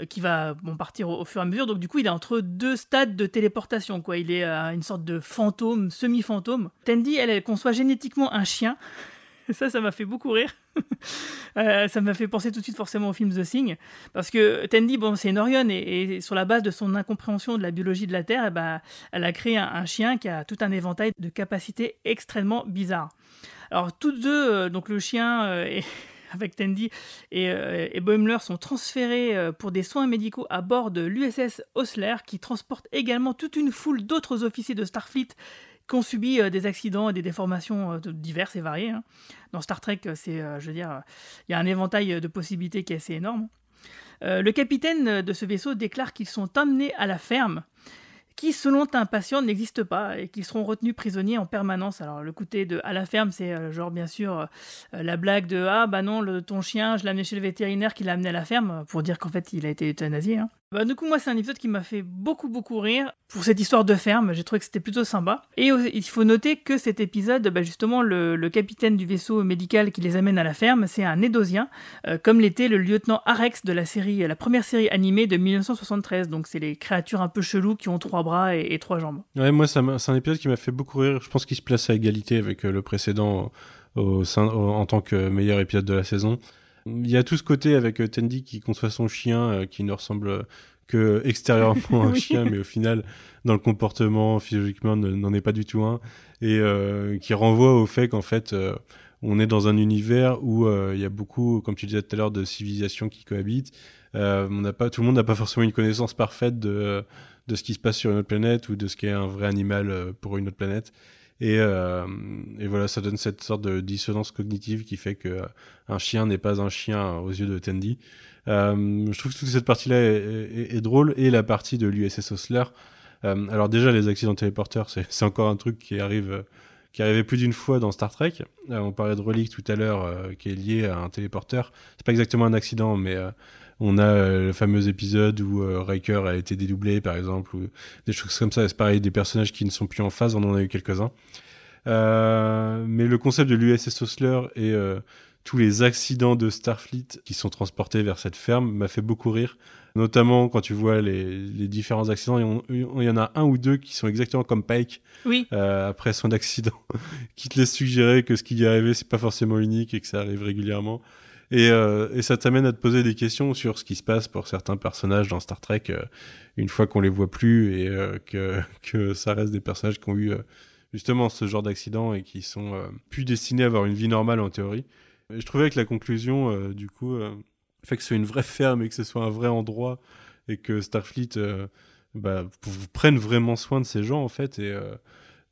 euh, 0.00 0.06
qui 0.06 0.20
va 0.20 0.54
bon, 0.54 0.76
partir 0.76 1.08
au, 1.08 1.24
fur 1.24 1.40
et 1.40 1.42
à 1.42 1.46
mesure. 1.46 1.66
Donc 1.68 1.78
du 1.78 1.86
coup, 1.86 2.00
il 2.00 2.06
est 2.06 2.08
entre 2.08 2.40
deux 2.40 2.74
stades 2.74 3.14
de 3.14 3.26
téléportation. 3.26 4.02
Quoi. 4.02 4.16
Il 4.16 4.32
est 4.32 4.42
une 4.44 4.82
sorte 4.82 5.04
de 5.04 5.20
fantôme, 5.20 5.92
semi-fantôme. 5.92 6.70
Tandy, 6.84 7.14
elle, 7.14 7.30
elle 7.30 7.44
conçoit 7.44 7.70
génétiquement 7.70 8.32
un 8.32 8.42
chien. 8.42 8.76
ça, 9.52 9.70
ça 9.70 9.80
m'a 9.80 9.90
fait 9.90 10.04
beaucoup 10.04 10.30
rire. 10.30 10.54
Euh, 11.56 11.88
ça 11.88 12.00
m'a 12.00 12.14
fait 12.14 12.28
penser 12.28 12.52
tout 12.52 12.60
de 12.60 12.64
suite 12.64 12.76
forcément 12.76 13.08
au 13.08 13.12
film 13.12 13.34
The 13.34 13.42
Thing. 13.42 13.76
Parce 14.12 14.30
que 14.30 14.66
Tandy, 14.66 14.96
bon, 14.96 15.16
c'est 15.16 15.30
une 15.30 15.38
Orion, 15.38 15.66
et, 15.70 16.20
sur 16.20 16.36
la 16.36 16.44
base 16.44 16.62
de 16.62 16.70
son 16.70 16.94
incompréhension 16.94 17.58
de 17.58 17.62
la 17.62 17.72
biologie 17.72 18.06
de 18.06 18.12
la 18.12 18.22
Terre, 18.22 18.44
eh 18.46 18.50
ben, 18.50 18.80
elle 19.10 19.24
a 19.24 19.32
créé 19.32 19.58
un, 19.58 19.84
chien 19.84 20.18
qui 20.18 20.28
a 20.28 20.44
tout 20.44 20.58
un 20.60 20.70
éventail 20.70 21.10
de 21.18 21.28
capacités 21.28 21.96
extrêmement 22.04 22.64
bizarres. 22.66 23.08
Alors, 23.72 23.98
toutes 23.98 24.20
deux, 24.20 24.52
euh, 24.52 24.68
donc 24.68 24.88
le 24.88 25.00
chien 25.00 25.46
euh, 25.46 25.80
avec 26.32 26.54
Tandy 26.54 26.90
et, 27.32 28.00
Boimler 28.00 28.38
sont 28.40 28.58
transférés 28.58 29.34
pour 29.58 29.72
des 29.72 29.82
soins 29.82 30.06
médicaux 30.06 30.46
à 30.50 30.60
bord 30.60 30.92
de 30.92 31.00
l'USS 31.00 31.62
Osler 31.74 32.16
qui 32.24 32.38
transporte 32.38 32.86
également 32.92 33.34
toute 33.34 33.56
une 33.56 33.72
foule 33.72 34.02
d'autres 34.02 34.44
officiers 34.44 34.76
de 34.76 34.84
Starfleet 34.84 35.28
qui 35.88 35.94
ont 35.94 36.02
subi 36.02 36.40
euh, 36.40 36.50
des 36.50 36.66
accidents 36.66 37.08
et 37.08 37.12
des 37.12 37.22
déformations 37.22 37.94
euh, 37.94 37.98
diverses 37.98 38.56
et 38.56 38.60
variées. 38.60 38.90
Hein. 38.90 39.02
Dans 39.52 39.60
Star 39.60 39.80
Trek, 39.80 40.00
euh, 40.06 40.14
c'est, 40.14 40.38
je 40.60 40.70
veux 40.70 40.76
il 40.76 40.78
y 41.48 41.54
a 41.54 41.58
un 41.58 41.66
éventail 41.66 42.20
de 42.20 42.28
possibilités 42.28 42.84
qui 42.84 42.92
est 42.92 42.96
assez 42.96 43.14
énorme. 43.14 43.48
le 44.20 44.50
capitaine 44.50 45.22
de 45.22 45.32
ce 45.32 45.46
vaisseau 45.46 45.74
déclare 45.74 46.12
qu'ils 46.12 46.28
sont 46.28 46.58
emmenés 46.58 46.92
à 46.94 47.06
la 47.06 47.18
ferme 47.18 47.62
qui, 48.38 48.52
selon 48.52 48.86
un 48.92 49.04
patient, 49.04 49.42
n'existe 49.42 49.82
pas 49.82 50.16
et 50.16 50.28
qui 50.28 50.44
seront 50.44 50.62
retenus 50.62 50.94
prisonniers 50.94 51.38
en 51.38 51.44
permanence. 51.44 52.00
Alors, 52.00 52.22
le 52.22 52.30
côté 52.30 52.66
de 52.66 52.80
à 52.84 52.92
la 52.92 53.04
ferme, 53.04 53.32
c'est 53.32 53.72
genre, 53.72 53.90
bien 53.90 54.06
sûr, 54.06 54.46
la 54.92 55.16
blague 55.16 55.46
de 55.46 55.66
Ah, 55.68 55.88
bah 55.88 56.02
non, 56.02 56.20
le, 56.20 56.40
ton 56.40 56.62
chien, 56.62 56.96
je 56.96 57.02
l'ai 57.02 57.10
amené 57.10 57.24
chez 57.24 57.34
le 57.34 57.42
vétérinaire 57.42 57.94
qui 57.94 58.04
l'a 58.04 58.12
amené 58.12 58.28
à 58.28 58.32
la 58.32 58.44
ferme, 58.44 58.84
pour 58.88 59.02
dire 59.02 59.18
qu'en 59.18 59.28
fait, 59.28 59.52
il 59.52 59.66
a 59.66 59.70
été 59.70 59.90
euthanasié. 59.90 60.38
Hein. 60.38 60.48
Bah, 60.70 60.84
du 60.84 60.94
coup, 60.94 61.06
moi, 61.06 61.18
c'est 61.18 61.30
un 61.30 61.36
épisode 61.36 61.56
qui 61.56 61.66
m'a 61.66 61.80
fait 61.80 62.02
beaucoup, 62.02 62.50
beaucoup 62.50 62.78
rire. 62.78 63.10
Pour 63.28 63.42
cette 63.42 63.58
histoire 63.58 63.86
de 63.86 63.94
ferme, 63.94 64.34
j'ai 64.34 64.44
trouvé 64.44 64.58
que 64.58 64.66
c'était 64.66 64.80
plutôt 64.80 65.02
sympa. 65.02 65.40
Et 65.56 65.68
il 65.68 66.02
faut 66.02 66.24
noter 66.24 66.56
que 66.56 66.76
cet 66.76 67.00
épisode, 67.00 67.48
bah, 67.48 67.62
justement, 67.62 68.02
le, 68.02 68.36
capitaine 68.50 68.98
du 68.98 69.06
vaisseau 69.06 69.42
médical 69.44 69.92
qui 69.92 70.02
les 70.02 70.16
amène 70.16 70.36
à 70.36 70.44
la 70.44 70.52
ferme, 70.52 70.86
c'est 70.86 71.04
un 71.04 71.22
Édosien, 71.22 71.70
euh, 72.06 72.18
comme 72.22 72.40
l'était 72.40 72.68
le 72.68 72.76
lieutenant 72.76 73.22
Arex 73.24 73.64
de 73.64 73.72
la 73.72 73.86
série, 73.86 74.18
la 74.26 74.36
première 74.36 74.64
série 74.64 74.90
animée 74.90 75.26
de 75.26 75.38
1973. 75.38 76.28
Donc, 76.28 76.46
c'est 76.46 76.58
les 76.58 76.76
créatures 76.76 77.22
un 77.22 77.28
peu 77.28 77.40
cheloues 77.40 77.76
qui 77.76 77.88
ont 77.88 77.98
trois 77.98 78.22
bras 78.22 78.27
et, 78.54 78.78
trois 78.78 78.98
jambes. 78.98 79.22
Ouais, 79.36 79.52
moi, 79.52 79.66
c'est 79.66 79.78
un 79.80 80.14
épisode 80.16 80.38
qui 80.38 80.48
m'a 80.48 80.56
fait 80.56 80.72
beaucoup 80.72 80.98
rire. 80.98 81.20
Je 81.22 81.28
pense 81.28 81.46
qu'il 81.46 81.56
se 81.56 81.62
place 81.62 81.90
à 81.90 81.94
égalité 81.94 82.36
avec 82.36 82.64
euh, 82.64 82.72
le 82.72 82.82
précédent 82.82 83.52
au 83.96 84.24
sein, 84.24 84.46
en 84.46 84.86
tant 84.86 85.00
que 85.00 85.28
meilleur 85.28 85.60
épisode 85.60 85.84
de 85.84 85.94
la 85.94 86.04
saison. 86.04 86.38
Il 86.86 87.10
y 87.10 87.16
a 87.16 87.22
tout 87.22 87.36
ce 87.36 87.42
côté 87.42 87.74
avec 87.74 88.00
euh, 88.00 88.08
Tandy 88.08 88.44
qui 88.44 88.60
conçoit 88.60 88.90
son 88.90 89.08
chien 89.08 89.50
euh, 89.50 89.66
qui 89.66 89.84
ne 89.84 89.92
ressemble 89.92 90.46
que 90.86 91.22
extérieurement 91.26 92.02
à 92.02 92.06
un 92.06 92.14
chien, 92.14 92.44
mais 92.44 92.58
au 92.58 92.64
final, 92.64 93.04
dans 93.44 93.52
le 93.52 93.58
comportement, 93.58 94.38
physiologiquement, 94.38 94.96
n'en 94.96 95.32
est 95.34 95.40
pas 95.40 95.52
du 95.52 95.64
tout 95.64 95.82
un, 95.82 96.00
et 96.40 96.58
euh, 96.58 97.18
qui 97.18 97.34
renvoie 97.34 97.80
au 97.80 97.86
fait 97.86 98.08
qu'en 98.08 98.22
fait, 98.22 98.54
on 99.22 99.38
est 99.38 99.46
dans 99.46 99.68
un 99.68 99.76
univers 99.76 100.42
où 100.42 100.66
il 100.92 100.98
y 100.98 101.04
a 101.04 101.10
beaucoup, 101.10 101.60
comme 101.60 101.74
tu 101.74 101.86
disais 101.86 102.02
tout 102.02 102.14
à 102.14 102.16
l'heure, 102.16 102.30
de 102.30 102.44
civilisations 102.44 103.08
qui 103.08 103.24
cohabitent. 103.24 103.72
on 104.14 104.48
n'a 104.48 104.72
pas, 104.72 104.88
tout 104.88 105.02
le 105.02 105.06
monde 105.06 105.16
n'a 105.16 105.24
pas 105.24 105.34
forcément 105.34 105.64
une 105.64 105.72
connaissance 105.72 106.14
parfaite 106.14 106.58
de, 106.58 107.04
de 107.48 107.56
ce 107.56 107.62
qui 107.62 107.74
se 107.74 107.78
passe 107.78 107.96
sur 107.96 108.10
une 108.10 108.18
autre 108.18 108.28
planète 108.28 108.68
ou 108.68 108.76
de 108.76 108.86
ce 108.86 108.96
qu'est 108.96 109.10
un 109.10 109.26
vrai 109.26 109.46
animal 109.46 110.12
pour 110.20 110.38
une 110.38 110.48
autre 110.48 110.56
planète. 110.56 110.92
Et, 111.40 111.54
et, 111.54 112.66
voilà, 112.66 112.88
ça 112.88 113.00
donne 113.00 113.16
cette 113.16 113.42
sorte 113.42 113.62
de 113.62 113.80
dissonance 113.80 114.32
cognitive 114.32 114.84
qui 114.84 114.96
fait 114.96 115.14
que 115.14 115.40
un 115.88 115.98
chien 115.98 116.26
n'est 116.26 116.38
pas 116.38 116.60
un 116.60 116.68
chien 116.68 117.16
aux 117.18 117.30
yeux 117.30 117.46
de 117.46 117.58
Tandy. 117.58 117.98
Euh, 118.48 119.06
je 119.10 119.18
trouve 119.18 119.32
que 119.32 119.38
toute 119.38 119.48
cette 119.48 119.64
partie-là 119.64 119.96
est, 119.96 120.80
drôle 120.80 121.14
et 121.16 121.30
la 121.30 121.42
partie 121.42 121.78
de 121.78 121.86
l'USS 121.86 122.32
Osler. 122.32 122.64
Euh, 123.24 123.46
alors 123.50 123.68
déjà, 123.68 123.92
les 123.92 124.08
accidents 124.08 124.34
téléporteurs, 124.34 124.88
c'est 124.90 125.24
encore 125.24 125.48
un 125.48 125.56
truc 125.56 125.78
qui 125.78 126.00
arrive, 126.00 126.32
euh, 126.32 126.42
qui 126.92 127.02
arrivait 127.02 127.24
plus 127.24 127.38
d'une 127.38 127.52
fois 127.52 127.78
dans 127.78 127.92
Star 127.92 128.10
Trek. 128.10 128.34
on 128.68 128.92
parlait 128.92 129.16
de 129.16 129.20
Relic 129.20 129.50
tout 129.50 129.64
à 129.70 129.76
l'heure, 129.76 130.36
qui 130.38 130.50
est 130.50 130.54
lié 130.54 130.86
à 130.86 130.98
un 130.98 131.10
téléporteur. 131.10 131.72
C'est 131.96 132.06
pas 132.06 132.12
exactement 132.12 132.46
un 132.46 132.54
accident, 132.54 132.96
mais 132.96 133.16
on 133.80 133.98
a 133.98 134.28
le 134.28 134.52
fameux 134.52 134.88
épisode 134.88 135.40
où 135.40 135.64
Riker 135.84 136.22
a 136.26 136.34
été 136.34 136.56
dédoublé, 136.56 137.00
par 137.00 137.16
exemple, 137.16 137.54
ou 137.56 137.68
des 138.06 138.12
choses 138.12 138.36
comme 138.38 138.52
ça. 138.52 138.66
C'est 138.68 138.76
pareil, 138.76 139.00
des 139.00 139.10
personnages 139.10 139.52
qui 139.52 139.64
ne 139.64 139.70
sont 139.70 139.86
plus 139.86 140.02
en 140.02 140.10
phase, 140.10 140.34
on 140.34 140.42
en 140.42 140.54
a 140.54 140.62
eu 140.62 140.68
quelques-uns. 140.68 141.10
mais 141.86 143.06
le 143.06 143.18
concept 143.18 143.48
de 143.48 143.54
l'USS 143.54 144.02
Osler 144.02 144.40
et 144.56 144.74
tous 145.48 145.56
les 145.56 145.82
accidents 145.82 146.36
de 146.36 146.50
Starfleet 146.50 147.22
qui 147.24 147.32
sont 147.32 147.48
transportés 147.48 148.02
vers 148.02 148.18
cette 148.18 148.36
ferme 148.36 148.70
m'a 148.70 148.86
fait 148.86 149.00
beaucoup 149.00 149.30
rire. 149.30 149.56
Notamment 149.96 150.50
quand 150.50 150.60
tu 150.60 150.74
vois 150.74 151.00
les, 151.00 151.68
différents 151.68 152.10
accidents, 152.10 152.62
il 152.68 153.02
y 153.02 153.08
en 153.08 153.16
a 153.16 153.32
un 153.34 153.44
ou 153.44 153.56
deux 153.56 153.78
qui 153.78 153.96
sont 153.96 154.08
exactement 154.08 154.44
comme 154.44 154.62
Pike 154.62 155.00
oui. 155.24 155.46
Euh, 155.54 155.88
après 155.88 156.12
son 156.12 156.32
accident, 156.32 156.78
qui 157.36 157.48
te 157.48 157.58
laisse 157.58 157.72
suggérer 157.72 158.24
que 158.24 158.36
ce 158.36 158.42
qui 158.42 158.56
y 158.56 158.64
est 158.64 158.66
arrivé, 158.66 158.92
c'est 158.92 159.08
pas 159.08 159.16
forcément 159.16 159.58
unique 159.58 159.94
et 159.94 160.00
que 160.00 160.06
ça 160.06 160.20
arrive 160.20 160.42
régulièrement. 160.42 161.00
Et, 161.50 161.70
euh, 161.70 162.20
ça 162.22 162.36
t'amène 162.36 162.66
à 162.66 162.72
te 162.72 162.78
poser 162.78 163.02
des 163.02 163.14
questions 163.14 163.54
sur 163.54 163.78
ce 163.78 163.84
qui 163.84 163.96
se 163.96 164.02
passe 164.02 164.28
pour 164.28 164.48
certains 164.48 164.76
personnages 164.76 165.28
dans 165.28 165.40
Star 165.40 165.60
Trek 165.60 165.84
euh, 165.90 166.02
une 166.56 166.68
fois 166.68 166.86
qu'on 166.86 167.00
les 167.00 167.08
voit 167.08 167.30
plus 167.30 167.80
et 167.80 167.90
que, 168.26 168.60
que 168.82 169.14
ça 169.14 169.34
reste 169.34 169.52
des 169.52 169.60
personnages 169.60 169.98
qui 169.98 170.10
ont 170.10 170.16
eu 170.16 170.32
justement 170.92 171.28
ce 171.28 171.46
genre 171.46 171.62
d'accident 171.62 172.14
et 172.14 172.22
qui 172.22 172.42
sont 172.42 172.74
plus 173.10 173.24
destinés 173.24 173.62
à 173.62 173.66
avoir 173.66 173.86
une 173.86 173.94
vie 173.94 174.08
normale 174.08 174.40
en 174.40 174.50
théorie. 174.50 174.84
Je 175.30 175.44
trouvais 175.44 175.68
que 175.68 175.78
la 175.78 175.84
conclusion, 175.84 176.50
euh, 176.50 176.72
du 176.72 176.88
coup, 176.88 177.14
euh, 177.14 177.34
fait 177.84 177.96
que 177.96 178.02
ce 178.02 178.08
soit 178.08 178.16
une 178.16 178.24
vraie 178.24 178.42
ferme 178.42 178.82
et 178.82 178.88
que 178.88 178.94
ce 178.94 179.04
soit 179.04 179.24
un 179.24 179.30
vrai 179.30 179.48
endroit 179.48 180.00
et 180.48 180.56
que 180.56 180.80
Starfleet 180.80 181.36
euh, 181.36 181.66
bah, 182.14 182.46
prenne 182.94 183.18
vraiment 183.18 183.54
soin 183.54 183.80
de 183.80 183.86
ces 183.86 184.02
gens, 184.02 184.22
en 184.22 184.28
fait, 184.28 184.58
et, 184.58 184.74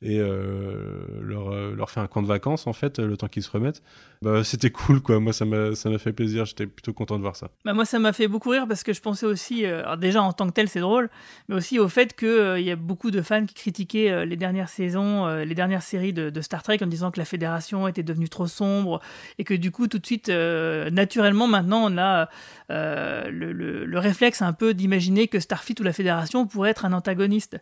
et 0.01 0.19
leur, 0.19 1.51
leur 1.75 1.89
fait 1.89 1.99
un 1.99 2.07
camp 2.07 2.21
de 2.21 2.27
vacances, 2.27 2.67
en 2.67 2.73
fait, 2.73 2.99
le 2.99 3.17
temps 3.17 3.27
qu'ils 3.27 3.43
se 3.43 3.51
remettent 3.51 3.81
bah, 4.21 4.43
c'était 4.43 4.71
cool 4.71 5.01
quoi. 5.01 5.19
Moi 5.19 5.33
ça 5.33 5.45
m'a 5.45 5.73
fait 5.75 6.13
plaisir. 6.13 6.45
J'étais 6.45 6.65
plutôt 6.65 6.93
content 6.93 7.17
de 7.17 7.21
voir 7.21 7.35
ça. 7.35 7.49
Bah, 7.65 7.73
moi 7.73 7.85
ça 7.85 7.99
m'a 7.99 8.13
fait 8.13 8.27
beaucoup 8.27 8.49
rire 8.49 8.65
parce 8.67 8.83
que 8.83 8.93
je 8.93 9.01
pensais 9.01 9.25
aussi, 9.25 9.65
euh, 9.65 9.95
déjà 9.95 10.21
en 10.21 10.33
tant 10.33 10.47
que 10.47 10.53
tel 10.53 10.69
c'est 10.69 10.79
drôle, 10.79 11.09
mais 11.47 11.55
aussi 11.55 11.79
au 11.79 11.87
fait 11.87 12.15
qu'il 12.15 12.27
euh, 12.27 12.59
il 12.59 12.65
y 12.65 12.71
a 12.71 12.75
beaucoup 12.75 13.11
de 13.11 13.21
fans 13.21 13.45
qui 13.45 13.53
critiquaient 13.53 14.09
euh, 14.09 14.25
les 14.25 14.35
dernières 14.35 14.69
saisons, 14.69 15.27
les 15.27 15.55
dernières 15.55 15.83
séries 15.83 16.13
de, 16.13 16.29
de, 16.29 16.41
Star 16.41 16.63
Trek 16.63 16.79
en 16.81 16.87
disant 16.87 17.11
que 17.11 17.19
la 17.19 17.25
Fédération 17.25 17.87
était 17.87 18.03
devenue 18.03 18.29
trop 18.29 18.47
sombre 18.47 19.01
et 19.37 19.43
que 19.43 19.53
du 19.53 19.71
coup 19.71 19.87
tout 19.87 19.99
de 19.99 20.05
suite 20.05 20.29
naturellement 20.29 21.47
maintenant 21.47 21.91
on 21.91 21.97
a 21.97 22.29
le, 22.69 23.51
le, 23.51 23.85
le, 23.85 23.99
réflexe 23.99 24.41
un 24.41 24.53
peu 24.53 24.73
d'imaginer 24.73 25.27
que 25.27 25.39
Starfleet 25.39 25.79
ou 25.79 25.83
la 25.83 25.93
Fédération 25.93 26.47
pourrait 26.47 26.71
être 26.71 26.85
un 26.85 26.93
antagoniste 26.93 27.57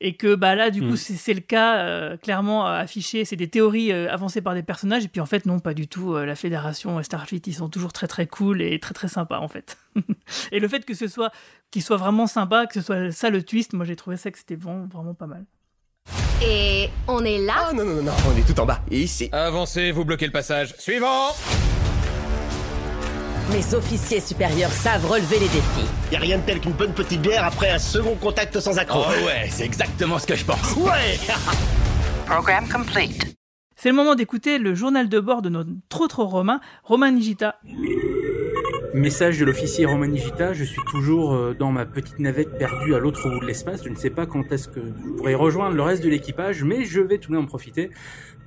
et 0.00 0.16
que 0.16 0.34
bah 0.34 0.54
là 0.54 0.70
du 0.70 0.80
coup 0.80 0.94
mm. 0.94 0.96
c'est 0.96 1.34
le 1.34 1.40
cas 1.40 2.16
clairement 2.18 2.66
affiché. 2.66 3.24
C'est 3.24 3.36
des 3.36 3.48
théories 3.48 3.92
avancées 3.92 4.40
par 4.40 4.54
des 4.54 4.62
personnages 4.62 5.04
et 5.04 5.08
puis 5.08 5.20
en 5.20 5.26
fait 5.26 5.46
non 5.46 5.60
pas 5.60 5.74
du 5.74 5.88
tout 5.88 6.14
euh, 6.14 6.26
la 6.26 6.34
fédération 6.34 7.02
Starfleet, 7.02 7.42
ils 7.46 7.54
sont 7.54 7.68
toujours 7.68 7.92
très 7.92 8.06
très 8.06 8.26
cool 8.26 8.62
et 8.62 8.78
très 8.80 8.94
très 8.94 9.08
sympas 9.08 9.38
en 9.38 9.48
fait. 9.48 9.78
et 10.52 10.60
le 10.60 10.68
fait 10.68 10.84
que 10.84 10.94
ce 10.94 11.08
soit 11.08 11.30
qu'ils 11.70 11.82
soient 11.82 11.96
vraiment 11.96 12.26
sympas, 12.26 12.66
que 12.66 12.74
ce 12.74 12.80
soit 12.80 13.12
ça 13.12 13.30
le 13.30 13.42
twist, 13.42 13.72
moi 13.72 13.84
j'ai 13.84 13.96
trouvé 13.96 14.16
ça 14.16 14.30
que 14.30 14.38
c'était 14.38 14.56
vraiment, 14.56 14.86
vraiment 14.86 15.14
pas 15.14 15.26
mal. 15.26 15.44
Et 16.42 16.90
on 17.08 17.24
est 17.24 17.38
là? 17.38 17.54
Ah 17.70 17.72
non, 17.72 17.84
non, 17.84 17.94
non, 17.94 18.02
non, 18.02 18.12
on 18.28 18.36
est 18.36 18.46
tout 18.46 18.60
en 18.60 18.66
bas. 18.66 18.80
Ici. 18.90 19.28
Avancez, 19.32 19.90
vous 19.90 20.04
bloquez 20.04 20.26
le 20.26 20.32
passage. 20.32 20.74
Suivant 20.78 21.30
Mes 23.52 23.74
officiers 23.74 24.20
supérieurs 24.20 24.72
savent 24.72 25.06
relever 25.06 25.38
les 25.38 25.46
défis. 25.46 25.88
Y 26.10 26.16
a 26.16 26.18
rien 26.18 26.38
de 26.38 26.42
tel 26.42 26.58
qu'une 26.58 26.72
bonne 26.72 26.92
petite 26.92 27.22
bière 27.22 27.44
après 27.44 27.70
un 27.70 27.78
second 27.78 28.16
contact 28.16 28.58
sans 28.58 28.76
accroc. 28.76 29.04
Oh 29.06 29.26
ouais, 29.26 29.48
c'est 29.50 29.64
exactement 29.64 30.18
ce 30.18 30.26
que 30.26 30.34
je 30.34 30.44
pense. 30.44 30.74
Ouais 30.74 31.16
Programme 32.26 32.68
complete. 32.68 33.36
C'est 33.76 33.90
le 33.90 33.94
moment 33.94 34.16
d'écouter 34.16 34.58
le 34.58 34.74
journal 34.74 35.08
de 35.08 35.20
bord 35.20 35.42
de 35.42 35.48
notre 35.48 36.00
autre 36.00 36.24
Romain, 36.24 36.60
Romain 36.82 37.12
Nigita. 37.12 37.60
Message 38.94 39.38
de 39.38 39.44
l'officier 39.44 39.86
Romain 39.86 40.08
Nigita, 40.08 40.52
je 40.52 40.64
suis 40.64 40.82
toujours 40.90 41.34
euh, 41.34 41.54
dans 41.56 41.70
ma 41.70 41.86
petite 41.86 42.18
navette 42.18 42.58
perdue 42.58 42.94
à 42.96 42.98
l'autre 42.98 43.28
bout 43.28 43.38
de 43.40 43.46
l'espace. 43.46 43.84
Je 43.84 43.90
ne 43.90 43.94
sais 43.94 44.10
pas 44.10 44.26
quand 44.26 44.50
est-ce 44.50 44.66
que 44.66 44.80
je 44.80 45.10
pourrai 45.18 45.36
rejoindre 45.36 45.76
le 45.76 45.82
reste 45.82 46.02
de 46.02 46.08
l'équipage, 46.08 46.64
mais 46.64 46.84
je 46.84 47.00
vais 47.00 47.18
tout 47.18 47.30
de 47.30 47.36
même 47.36 47.44
en 47.44 47.46
profiter 47.46 47.90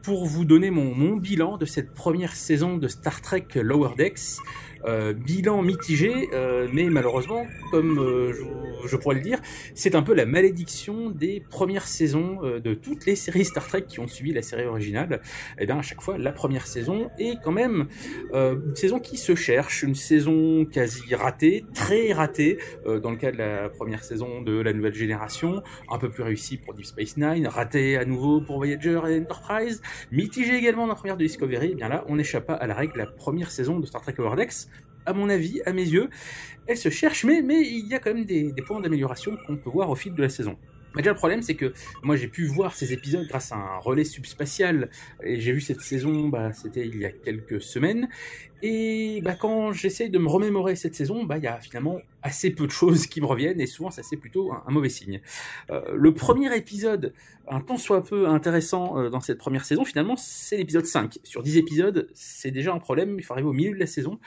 pour 0.02 0.26
vous 0.26 0.46
donner 0.46 0.72
mon, 0.72 0.96
mon 0.96 1.18
bilan 1.18 1.58
de 1.58 1.66
cette 1.66 1.94
première 1.94 2.36
saison 2.36 2.78
de 2.78 2.88
Star 2.88 3.22
Trek 3.22 3.48
Lower 3.56 3.92
Decks. 3.98 4.40
Euh, 4.86 5.14
bilan 5.14 5.62
mitigé, 5.62 6.30
euh, 6.34 6.68
mais 6.72 6.90
malheureusement, 6.90 7.46
comme 7.70 8.00
euh, 8.00 8.34
je, 8.86 8.96
pourrais 8.96 9.16
le 9.16 9.22
dire, 9.22 9.40
c'est 9.76 9.94
un 9.94 10.02
peu 10.02 10.14
la 10.14 10.26
malédiction 10.26 11.10
des 11.10 11.44
premières 11.50 11.88
saisons 11.88 12.40
de 12.42 12.74
toutes 12.74 13.06
les 13.06 13.16
séries 13.16 13.46
Star 13.46 13.68
Trek 13.68 13.84
qui 13.88 14.00
ont 14.00 14.08
suivi 14.08 14.32
la 14.32 14.42
série 14.42 14.66
originale. 14.66 15.22
Et 15.58 15.64
eh 15.64 15.66
bien 15.66 15.80
à 15.80 15.82
chaque 15.82 16.02
fois, 16.02 16.18
la 16.18 16.32
première 16.32 16.66
saison 16.66 17.10
est 17.18 17.36
quand 17.44 17.52
même 17.52 17.88
une 18.34 18.76
saison 18.76 19.00
qui 19.00 19.18
se 19.18 19.36
cherche, 19.36 19.84
une 19.84 19.96
saison 19.96 20.66
quasi 20.66 21.14
ratée, 21.14 21.66
très 21.74 22.14
ratée 22.14 22.58
dans 22.86 23.12
le 23.12 23.18
cas 23.18 23.32
de 23.32 23.38
la 23.38 23.70
première 23.70 24.04
saison 24.04 24.42
de 24.42 24.60
la 24.60 24.74
nouvelle 24.74 24.94
génération, 24.94 25.62
un 25.90 25.98
peu 25.98 26.10
plus 26.10 26.24
réussie 26.24 26.58
pour 26.58 26.74
Deep 26.74 26.86
Space 26.86 27.18
Nine, 27.18 27.48
ratée 27.48 27.98
à 27.98 28.06
nouveau 28.06 28.42
pour 28.42 28.58
Voyager 28.58 29.00
et 29.10 29.20
Enterprise, 29.20 29.82
mitigée 30.12 30.56
également 30.56 30.84
dans 30.84 30.94
la 30.94 30.96
première 30.96 31.18
de 31.18 31.24
Discovery. 31.24 31.68
Et 31.68 31.70
eh 31.74 31.76
bien 31.76 31.90
là, 31.90 32.06
on 32.08 32.16
n'échappe 32.16 32.46
pas 32.46 32.56
à 32.56 32.68
la 32.68 32.74
règle. 32.74 32.98
La 32.98 33.08
première 33.08 33.52
saison 33.52 33.80
de 33.80 33.86
Star 33.86 34.02
Trek 34.02 34.16
Lower 34.18 34.36
à 35.10 35.14
mon 35.14 35.30
avis, 35.30 35.62
à 35.66 35.74
mes 35.74 35.88
yeux, 35.88 36.10
elle 36.68 36.78
se 36.78 36.90
cherche, 36.90 37.26
mais, 37.26 37.40
il 37.40 37.88
y 37.88 37.96
a 37.96 38.00
quand 38.00 38.14
même 38.14 38.26
des, 38.26 38.54
points 38.66 38.80
d'amélioration 38.80 39.38
qu'on 39.48 39.58
peut 39.58 39.72
voir 39.72 39.90
au 39.90 39.96
fil 39.96 40.14
de 40.14 40.22
la 40.22 40.30
saison. 40.30 40.56
Mais 40.96 41.04
déjà 41.04 41.12
le 41.12 41.18
problème 41.18 41.44
c'est 41.44 41.54
que 41.54 41.72
moi 42.02 42.16
j'ai 42.16 42.28
pu 42.28 42.48
voir 42.48 42.74
ces 42.74 42.94
épisodes 42.94 43.28
grâce 43.28 43.52
à 43.52 43.58
un 43.58 43.78
relais 43.78 44.04
subspatial 44.04 44.90
et 45.24 45.40
j'ai 45.40 45.52
vu 45.52 45.62
cette 45.62 45.82
saison, 45.82 46.30
bah, 46.30 46.52
c'était 46.52 46.88
il 46.88 46.98
y 46.98 47.06
a 47.06 47.12
quelques 47.12 47.62
semaines 47.62 48.10
et 48.64 49.22
bah, 49.24 49.36
quand 49.36 49.72
j'essaye 49.72 50.10
de 50.10 50.18
me 50.18 50.28
remémorer 50.28 50.76
cette 50.76 50.96
saison, 50.96 51.26
bah, 51.26 51.38
il 51.38 51.44
y 51.44 51.48
a 51.48 51.60
finalement 51.60 52.00
assez 52.24 52.50
peu 52.50 52.66
de 52.66 52.72
choses 52.72 53.06
qui 53.06 53.22
me 53.22 53.28
reviennent 53.28 53.62
et 53.62 53.68
souvent 53.68 53.92
ça 53.92 54.02
c'est 54.02 54.18
plutôt 54.18 54.52
un, 54.52 54.72
mauvais 54.72 54.90
signe. 54.90 55.22
Euh, 55.70 55.96
le 55.96 56.12
premier 56.12 56.56
épisode, 56.58 57.14
un 57.48 57.62
tant 57.62 57.78
soit 57.78 58.04
peu 58.04 58.28
intéressant 58.28 58.98
euh, 58.98 59.10
dans 59.12 59.22
cette 59.22 59.38
première 59.38 59.66
saison, 59.66 59.86
finalement 59.86 60.16
c'est 60.16 60.58
l'épisode 60.58 60.88
5. 60.88 61.20
Sur 61.24 61.44
10 61.44 61.58
épisodes, 61.58 62.10
c'est 62.16 62.50
déjà 62.52 62.74
un 62.74 62.80
problème, 62.80 63.16
il 63.20 63.24
faut 63.24 63.34
arriver 63.34 63.50
au 63.50 63.54
milieu 63.54 63.76
de 63.76 63.80
la 63.80 63.86
saison 63.86 64.20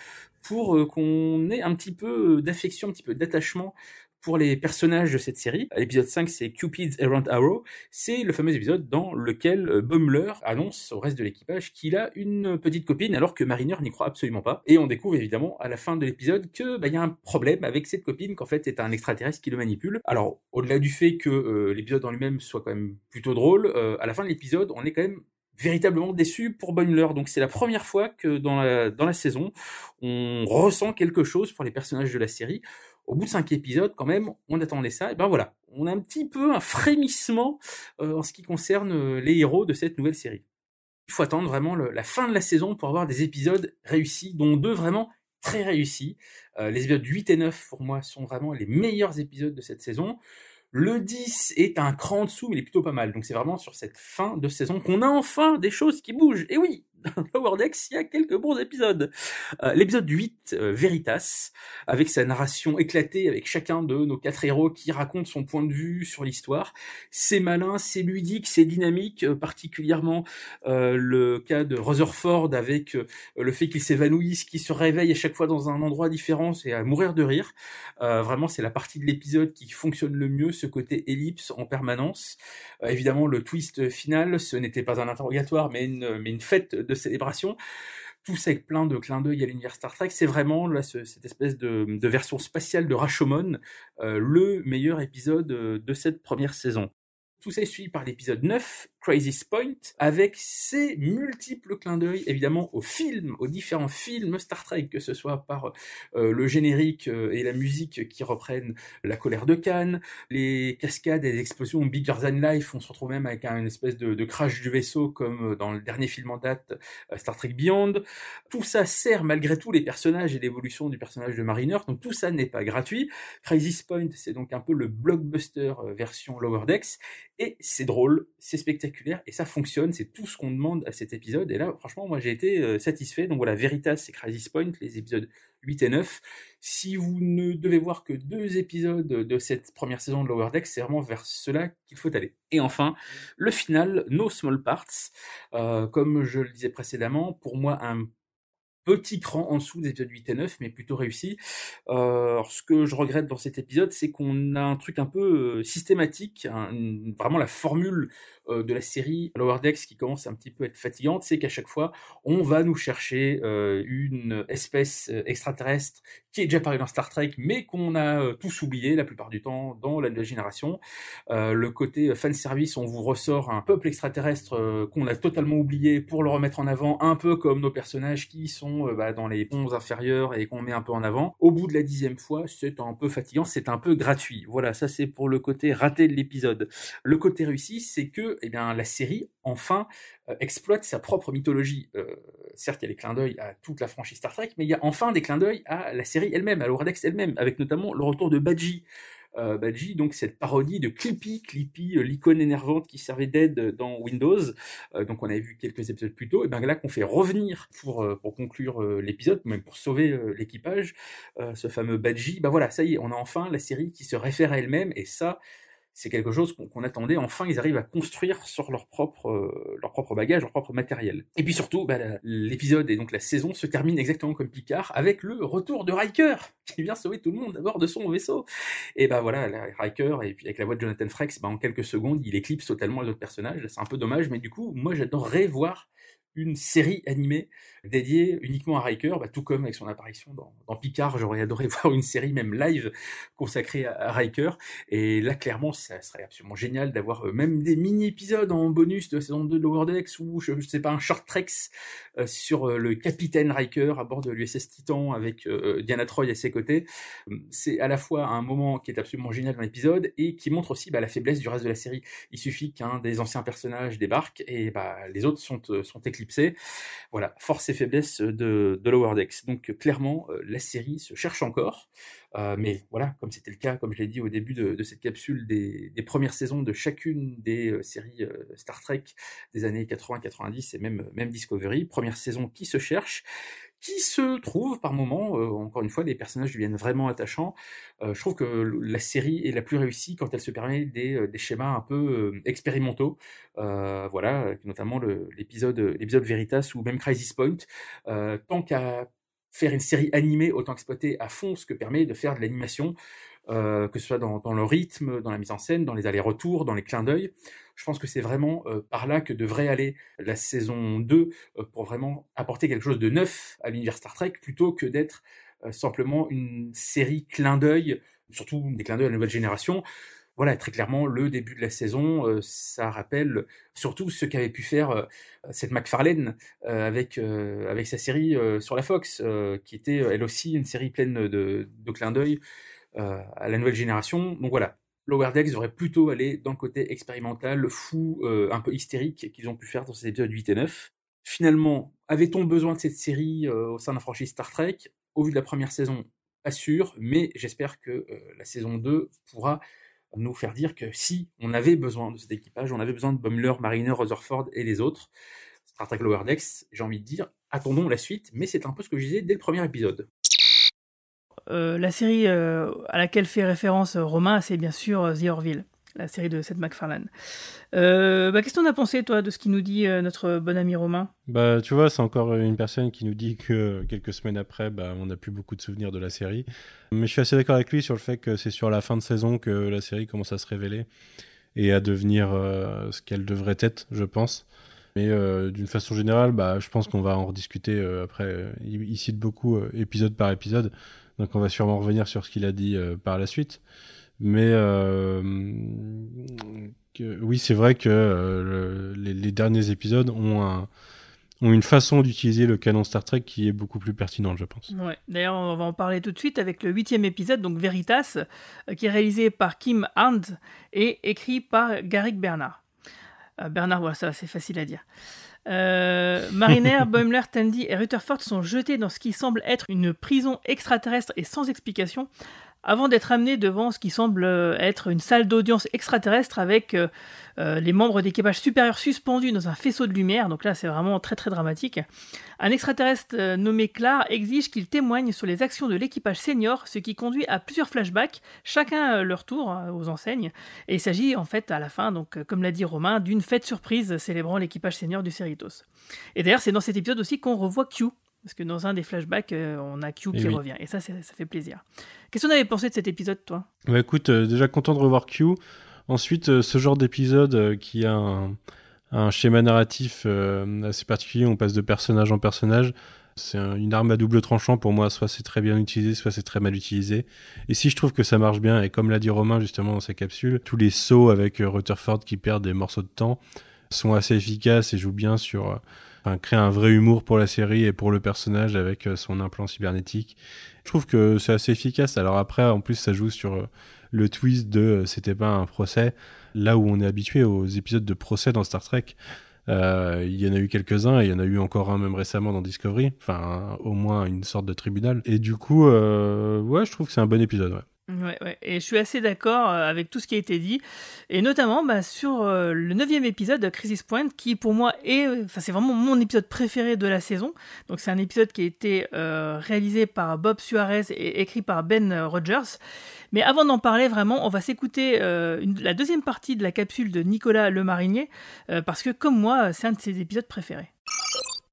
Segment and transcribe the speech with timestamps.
[0.42, 3.74] pour euh, qu'on ait un petit peu d'affection, un petit peu d'attachement
[4.22, 5.68] pour les personnages de cette série.
[5.76, 7.64] L'épisode 5, c'est Cupid's Errant Arrow.
[7.90, 12.10] C'est le fameux épisode dans lequel euh, Bumler annonce au reste de l'équipage qu'il a
[12.14, 14.62] une petite copine alors que Mariner n'y croit absolument pas.
[14.66, 17.18] Et on découvre évidemment à la fin de l'épisode que bah, il y a un
[17.24, 20.00] problème avec cette copine qu'en fait c'est un extraterrestre qui le manipule.
[20.04, 23.96] Alors au-delà du fait que euh, l'épisode en lui-même soit quand même plutôt drôle, euh,
[23.98, 25.20] à la fin de l'épisode on est quand même
[25.58, 27.08] véritablement déçu pour Bumler.
[27.14, 29.52] Donc c'est la première fois que dans la, dans la saison,
[30.00, 32.62] on ressent quelque chose pour les personnages de la série
[33.06, 35.12] au bout de cinq épisodes, quand même, on attendait ça.
[35.12, 37.58] Et ben voilà, on a un petit peu un frémissement
[38.00, 40.44] euh, en ce qui concerne euh, les héros de cette nouvelle série.
[41.08, 44.56] Il faut attendre vraiment la fin de la saison pour avoir des épisodes réussis, dont
[44.56, 45.10] deux vraiment
[45.42, 46.16] très réussis.
[46.58, 49.82] Euh, les épisodes 8 et 9, pour moi, sont vraiment les meilleurs épisodes de cette
[49.82, 50.18] saison.
[50.72, 53.12] Le 10 est un cran dessous, mais il est plutôt pas mal.
[53.12, 56.46] Donc c'est vraiment sur cette fin de saison qu'on a enfin des choses qui bougent.
[56.48, 56.86] Et oui,
[57.34, 59.10] Lower Decks, il y a quelques bons épisodes.
[59.62, 61.52] Euh, l'épisode 8, euh, Veritas,
[61.86, 65.72] avec sa narration éclatée, avec chacun de nos quatre héros qui raconte son point de
[65.72, 66.72] vue sur l'histoire.
[67.10, 70.24] C'est malin, c'est ludique, c'est dynamique, euh, particulièrement
[70.64, 72.96] le cas de Rutherford avec
[73.36, 76.72] le fait qu'il s'évanouisse, qu'il se réveille à chaque fois dans un endroit différent, c'est
[76.72, 77.52] à mourir de rire.
[78.00, 82.36] vraiment, c'est la partie de l'épisode qui fonctionne le mieux, ce côté ellipse en permanence.
[82.82, 86.91] évidemment, le twist final, ce n'était pas un interrogatoire, mais une, mais une fête de
[86.94, 87.56] célébration.
[88.24, 90.10] Tout ça avec plein de clins d'œil à l'univers Star Trek.
[90.10, 93.58] C'est vraiment là, cette espèce de, version spatiale de Rashomon,
[94.00, 96.90] euh, le meilleur épisode euh, de cette première saison.
[97.40, 102.72] Tout ça est suivi par l'épisode 9, Crazy Point, avec ses multiples clins d'œil, évidemment,
[102.72, 105.72] aux films, aux différents films Star Trek, que ce soit par
[106.14, 109.98] euh, le générique euh, et la musique qui reprennent La colère de Khan,
[110.30, 113.96] les cascades et les explosions Bigger Than Life, on se retrouve même avec une espèce
[113.96, 116.72] de, de, crash du vaisseau, comme dans le dernier film en date,
[117.10, 117.94] euh, Star Trek Beyond.
[118.50, 122.12] Tout ça sert malgré tout les personnages et l'évolution du personnage de Mariner, donc tout
[122.12, 123.10] ça n'est pas gratuit.
[123.42, 126.98] Crazy Point, c'est donc un peu le blockbuster version Lower Decks,
[127.40, 128.91] et c'est drôle, c'est spectaculaire
[129.26, 129.92] et ça fonctionne.
[129.92, 131.50] C'est tout ce qu'on demande à cet épisode.
[131.50, 133.26] Et là, franchement, moi j'ai été euh, satisfait.
[133.26, 135.28] Donc voilà, Veritas c'est Crisis Point, les épisodes
[135.62, 136.20] 8 et 9.
[136.60, 140.66] Si vous ne devez voir que deux épisodes de cette première saison de Lower Deck,
[140.66, 142.34] c'est vraiment vers cela qu'il faut aller.
[142.50, 142.94] Et enfin,
[143.36, 145.10] le final, No Small Parts.
[145.54, 148.08] Euh, comme je le disais précédemment, pour moi, un
[148.84, 151.36] petit cran en dessous des épisodes 8 et 9, mais plutôt réussi.
[151.88, 155.62] Euh, ce que je regrette dans cet épisode, c'est qu'on a un truc un peu
[155.62, 156.48] systématique,
[157.18, 158.10] vraiment la formule
[158.48, 161.38] euh, de la série Lower Decks qui commence un petit peu à être fatigante, c'est
[161.38, 161.92] qu'à chaque fois,
[162.24, 166.00] on va nous chercher euh, une espèce euh, extraterrestre
[166.32, 169.42] qui est déjà paru dans Star Trek, mais qu'on a tous oublié la plupart du
[169.42, 170.80] temps dans la nouvelle génération.
[171.28, 176.22] le côté fan service, on vous ressort un peuple extraterrestre qu'on a totalement oublié pour
[176.22, 179.74] le remettre en avant, un peu comme nos personnages qui sont bah, dans les ponts
[179.74, 181.36] inférieurs et qu'on met un peu en avant.
[181.38, 184.46] Au bout de la dixième fois, c'est un peu fatigant, c'est un peu gratuit.
[184.48, 186.70] Voilà, ça c'est pour le côté raté de l'épisode.
[187.04, 189.86] Le côté réussi, c'est que eh bien, la série, enfin,
[190.28, 191.90] euh, exploite sa propre mythologie.
[191.96, 192.16] Euh,
[192.54, 194.68] certes, il y a des clins d'œil à toute la franchise Star Trek, mais il
[194.68, 197.94] y a enfin des clins d'œil à la série elle-même, à l'Oradex elle-même, avec notamment
[197.94, 198.84] le retour de Badgie.
[199.38, 204.42] Euh, Badgie, donc cette parodie de Clippy, Clippy, l'icône énervante qui servait d'aide dans Windows.
[205.08, 206.44] donc on avait vu quelques épisodes plus tôt.
[206.44, 210.94] Et bien là qu'on fait revenir pour pour conclure l'épisode, même pour sauver l'équipage,
[211.54, 212.40] ce fameux Badgie.
[212.40, 214.92] Bah voilà, ça y est, on a enfin la série qui se réfère à elle-même.
[214.96, 215.40] Et ça,
[215.94, 217.16] c'est quelque chose qu'on attendait.
[217.16, 221.24] Enfin, ils arrivent à construire sur leur propre, euh, leur propre bagage, leur propre matériel.
[221.36, 225.22] Et puis surtout, bah, l'épisode et donc la saison se termine exactement comme Picard, avec
[225.22, 226.36] le retour de Riker,
[226.66, 228.46] qui vient sauver tout le monde à bord de son vaisseau.
[228.96, 231.84] Et bah voilà, Riker, et puis avec la voix de Jonathan Frakes, bah, en quelques
[231.84, 233.66] secondes, il éclipse totalement les autres personnages.
[233.68, 235.88] C'est un peu dommage, mais du coup, moi j'adorerais voir
[236.34, 237.48] une série animée
[237.84, 241.92] dédiée uniquement à Riker, bah, tout comme avec son apparition dans, Picard, j'aurais adoré voir
[241.92, 242.92] une série même live
[243.36, 244.50] consacrée à, Riker.
[244.88, 249.20] Et là, clairement, ça serait absolument génial d'avoir euh, même des mini-épisodes en bonus de
[249.20, 251.70] saison 2 de Lower Decks ou je, sais pas un short treks
[252.18, 255.48] euh, sur euh, le capitaine Riker à bord de l'USS Titan avec
[255.84, 256.86] Diana Troy à ses côtés.
[257.50, 260.70] C'est à la fois un moment qui est absolument génial dans l'épisode et qui montre
[260.70, 262.02] aussi bah, la faiblesse du reste de la série.
[262.30, 266.00] Il suffit qu'un des anciens personnages débarque et bah, les autres sont, sont
[267.10, 269.14] Voilà, force et faiblesse de, de Lower.
[269.46, 271.88] Donc clairement, la série se cherche encore.
[272.34, 275.00] Euh, mais voilà, comme c'était le cas, comme je l'ai dit au début de, cette
[275.00, 279.04] capsule, des, premières saisons de chacune des euh, séries euh, Star Trek
[279.54, 283.24] des années 80-90 et même, même Discovery, première saison qui se cherche,
[283.82, 287.54] qui se trouve par moments, encore une fois, les personnages deviennent vraiment attachants.
[288.00, 288.44] je trouve que
[288.80, 292.40] la série est la plus réussie quand elle se permet des, des schémas un peu
[292.44, 293.18] expérimentaux,
[293.56, 295.00] voilà, notamment
[295.36, 297.58] l'épisode l'épisode Veritas ou même Crisis Point.
[298.48, 299.08] tant qu'à
[299.52, 302.94] faire une série animée, autant exploiter à fond ce que permet de faire de l'animation,
[303.48, 306.06] euh, que ce soit dans, dans, le rythme, dans la mise en scène, dans les
[306.06, 307.32] allers-retours, dans les clins d'œil.
[307.82, 311.64] Je pense que c'est vraiment euh, par là que devrait aller la saison 2 euh,
[311.72, 315.22] pour vraiment apporter quelque chose de neuf à l'univers Star Trek, plutôt que d'être
[315.70, 319.84] simplement une série clin d'œil, surtout des clins d'œil à la nouvelle génération
[320.36, 324.62] voilà, très clairement, le début de la saison, euh, ça rappelle surtout ce qu'avait pu
[324.62, 325.02] faire euh,
[325.50, 326.36] cette McFarlane
[326.66, 329.22] euh, avec avec sa série sur la Fox,
[329.64, 332.40] qui était elle aussi une série pleine de, de clins d'œil
[332.94, 334.32] à la nouvelle génération.
[334.32, 339.32] Donc voilà, Lower Decks devrait plutôt aller dans le côté expérimental, fou, un peu hystérique
[339.32, 340.92] qu'ils ont pu faire dans ces épisodes 8 et 9.
[341.24, 344.78] Finalement, avait-on besoin de cette série au sein de la franchise Star Trek?
[345.14, 346.04] Au vu de la première saison,
[346.42, 348.06] pas sûr, mais j'espère que
[348.38, 349.60] la saison 2 pourra
[350.16, 353.18] nous faire dire que si on avait besoin de cet équipage, on avait besoin de
[353.18, 355.10] Bumler, Mariner, Rutherford et les autres.
[355.64, 358.82] Star Trek Lower Decks, j'ai envie de dire, attendons la suite, mais c'est un peu
[358.82, 360.08] ce que je disais dès le premier épisode.
[361.50, 365.64] Euh, la série euh, à laquelle fait référence Romain, c'est bien sûr The Orville,
[365.96, 367.08] la série de Seth MacFarlane.
[368.30, 370.76] bah, Qu'est-ce que tu as pensé, toi, de ce qu'il nous dit notre bon ami
[370.76, 371.08] Romain?
[371.28, 374.94] Bah, tu vois, c'est encore une personne qui nous dit que quelques semaines après, bah,
[374.98, 376.44] on n'a plus beaucoup de souvenirs de la série.
[376.92, 378.96] Mais je suis assez d'accord avec lui sur le fait que c'est sur la fin
[378.96, 380.86] de saison que la série commence à se révéler
[381.56, 382.30] et à devenir
[382.90, 384.46] ce qu'elle devrait être, je pense.
[384.96, 388.52] Mais euh, d'une façon générale, bah, je pense qu'on va en rediscuter euh, après.
[388.64, 390.70] Il, cite beaucoup euh, épisode par épisode,
[391.18, 393.60] donc on va sûrement revenir sur ce qu'il a dit par la suite.
[394.20, 394.52] Mais
[397.20, 400.68] oui, c'est vrai que les, derniers épisodes ont, un,
[401.42, 404.70] ont une façon d'utiliser le canon Star Trek qui est beaucoup plus pertinente, je pense.
[404.70, 404.96] Ouais.
[405.08, 408.18] D'ailleurs, on va en parler tout de suite avec le huitième épisode, donc Veritas,
[408.76, 410.34] qui est réalisé par Kim Arndt
[410.72, 412.62] et écrit par Garrick Bernard.
[413.40, 414.80] Euh, Bernard, voilà, ça c'est facile à dire.
[415.48, 420.38] Euh, Mariner, Boimler, Tandy et Rutherford sont jetés dans ce qui semble être une prison
[420.44, 422.08] extraterrestre et sans explication,
[422.64, 426.88] avant d'être amenés devant ce qui semble euh, être une salle d'audience extraterrestre avec euh,
[427.38, 430.28] euh, les membres d'équipage supérieur suspendus dans un faisceau de lumière.
[430.28, 431.80] Donc là, c'est vraiment très très dramatique.
[432.38, 436.94] Un extraterrestre nommé Clar exige qu'il témoigne sur les actions de l'équipage senior, ce qui
[436.94, 440.32] conduit à plusieurs flashbacks, chacun leur tour aux enseignes.
[440.66, 443.46] Et il s'agit en fait à la fin, donc comme l'a dit Romain, d'une fête
[443.46, 445.62] surprise célébrant l'équipage senior du Cerritos.
[446.16, 447.84] Et d'ailleurs, c'est dans cet épisode aussi qu'on revoit Q,
[448.22, 450.54] parce que dans un des flashbacks, euh, on a Q eh qui revient.
[450.60, 451.64] Et ça, ça fait plaisir.
[452.10, 453.46] Qu'est-ce qu'on avait pensé de cet épisode, toi?
[453.66, 455.34] Bah, Écoute, euh, déjà content de revoir Q.
[455.88, 457.94] Ensuite, euh, ce genre d'épisode qui a
[458.92, 460.06] un, schéma narratif
[460.64, 462.74] assez particulier, on passe de personnage en personnage.
[463.16, 464.90] C'est une arme à double tranchant pour moi.
[464.90, 467.06] Soit c'est très bien utilisé, soit c'est très mal utilisé.
[467.48, 469.80] Et si je trouve que ça marche bien, et comme l'a dit Romain justement dans
[469.80, 473.18] sa capsule, tous les sauts avec Rutherford qui perd des morceaux de temps
[473.70, 475.60] sont assez efficaces et jouent bien sur
[476.20, 479.46] créer un vrai humour pour la série et pour le personnage avec euh, son implant
[479.46, 480.16] cybernétique.
[480.64, 481.96] Je trouve que c'est assez efficace.
[481.96, 483.46] Alors après, en plus, ça joue sur euh,
[483.90, 485.94] le twist de euh, c'était pas un procès.
[486.34, 488.86] Là où on est habitué aux épisodes de procès dans Star Trek,
[489.48, 491.94] il y en a eu quelques-uns et il y en a eu encore un même
[491.94, 492.92] récemment dans Discovery.
[492.98, 495.02] Enfin, au moins une sorte de tribunal.
[495.04, 497.62] Et du coup, ouais, je trouve que c'est un bon épisode.
[498.00, 500.60] Ouais, ouais, et je suis assez d'accord euh, avec tout ce qui a été dit,
[501.10, 505.06] et notamment bah, sur euh, le neuvième épisode de Crisis Point, qui pour moi est,
[505.24, 507.34] enfin c'est vraiment mon épisode préféré de la saison.
[507.68, 511.64] Donc c'est un épisode qui a été euh, réalisé par Bob Suarez et écrit par
[511.64, 512.58] Ben Rogers.
[513.12, 517.02] Mais avant d'en parler vraiment, on va s'écouter la deuxième partie de la capsule de
[517.02, 518.08] Nicolas Le Marinier,
[518.64, 520.72] parce que comme moi, c'est un de ses épisodes préférés.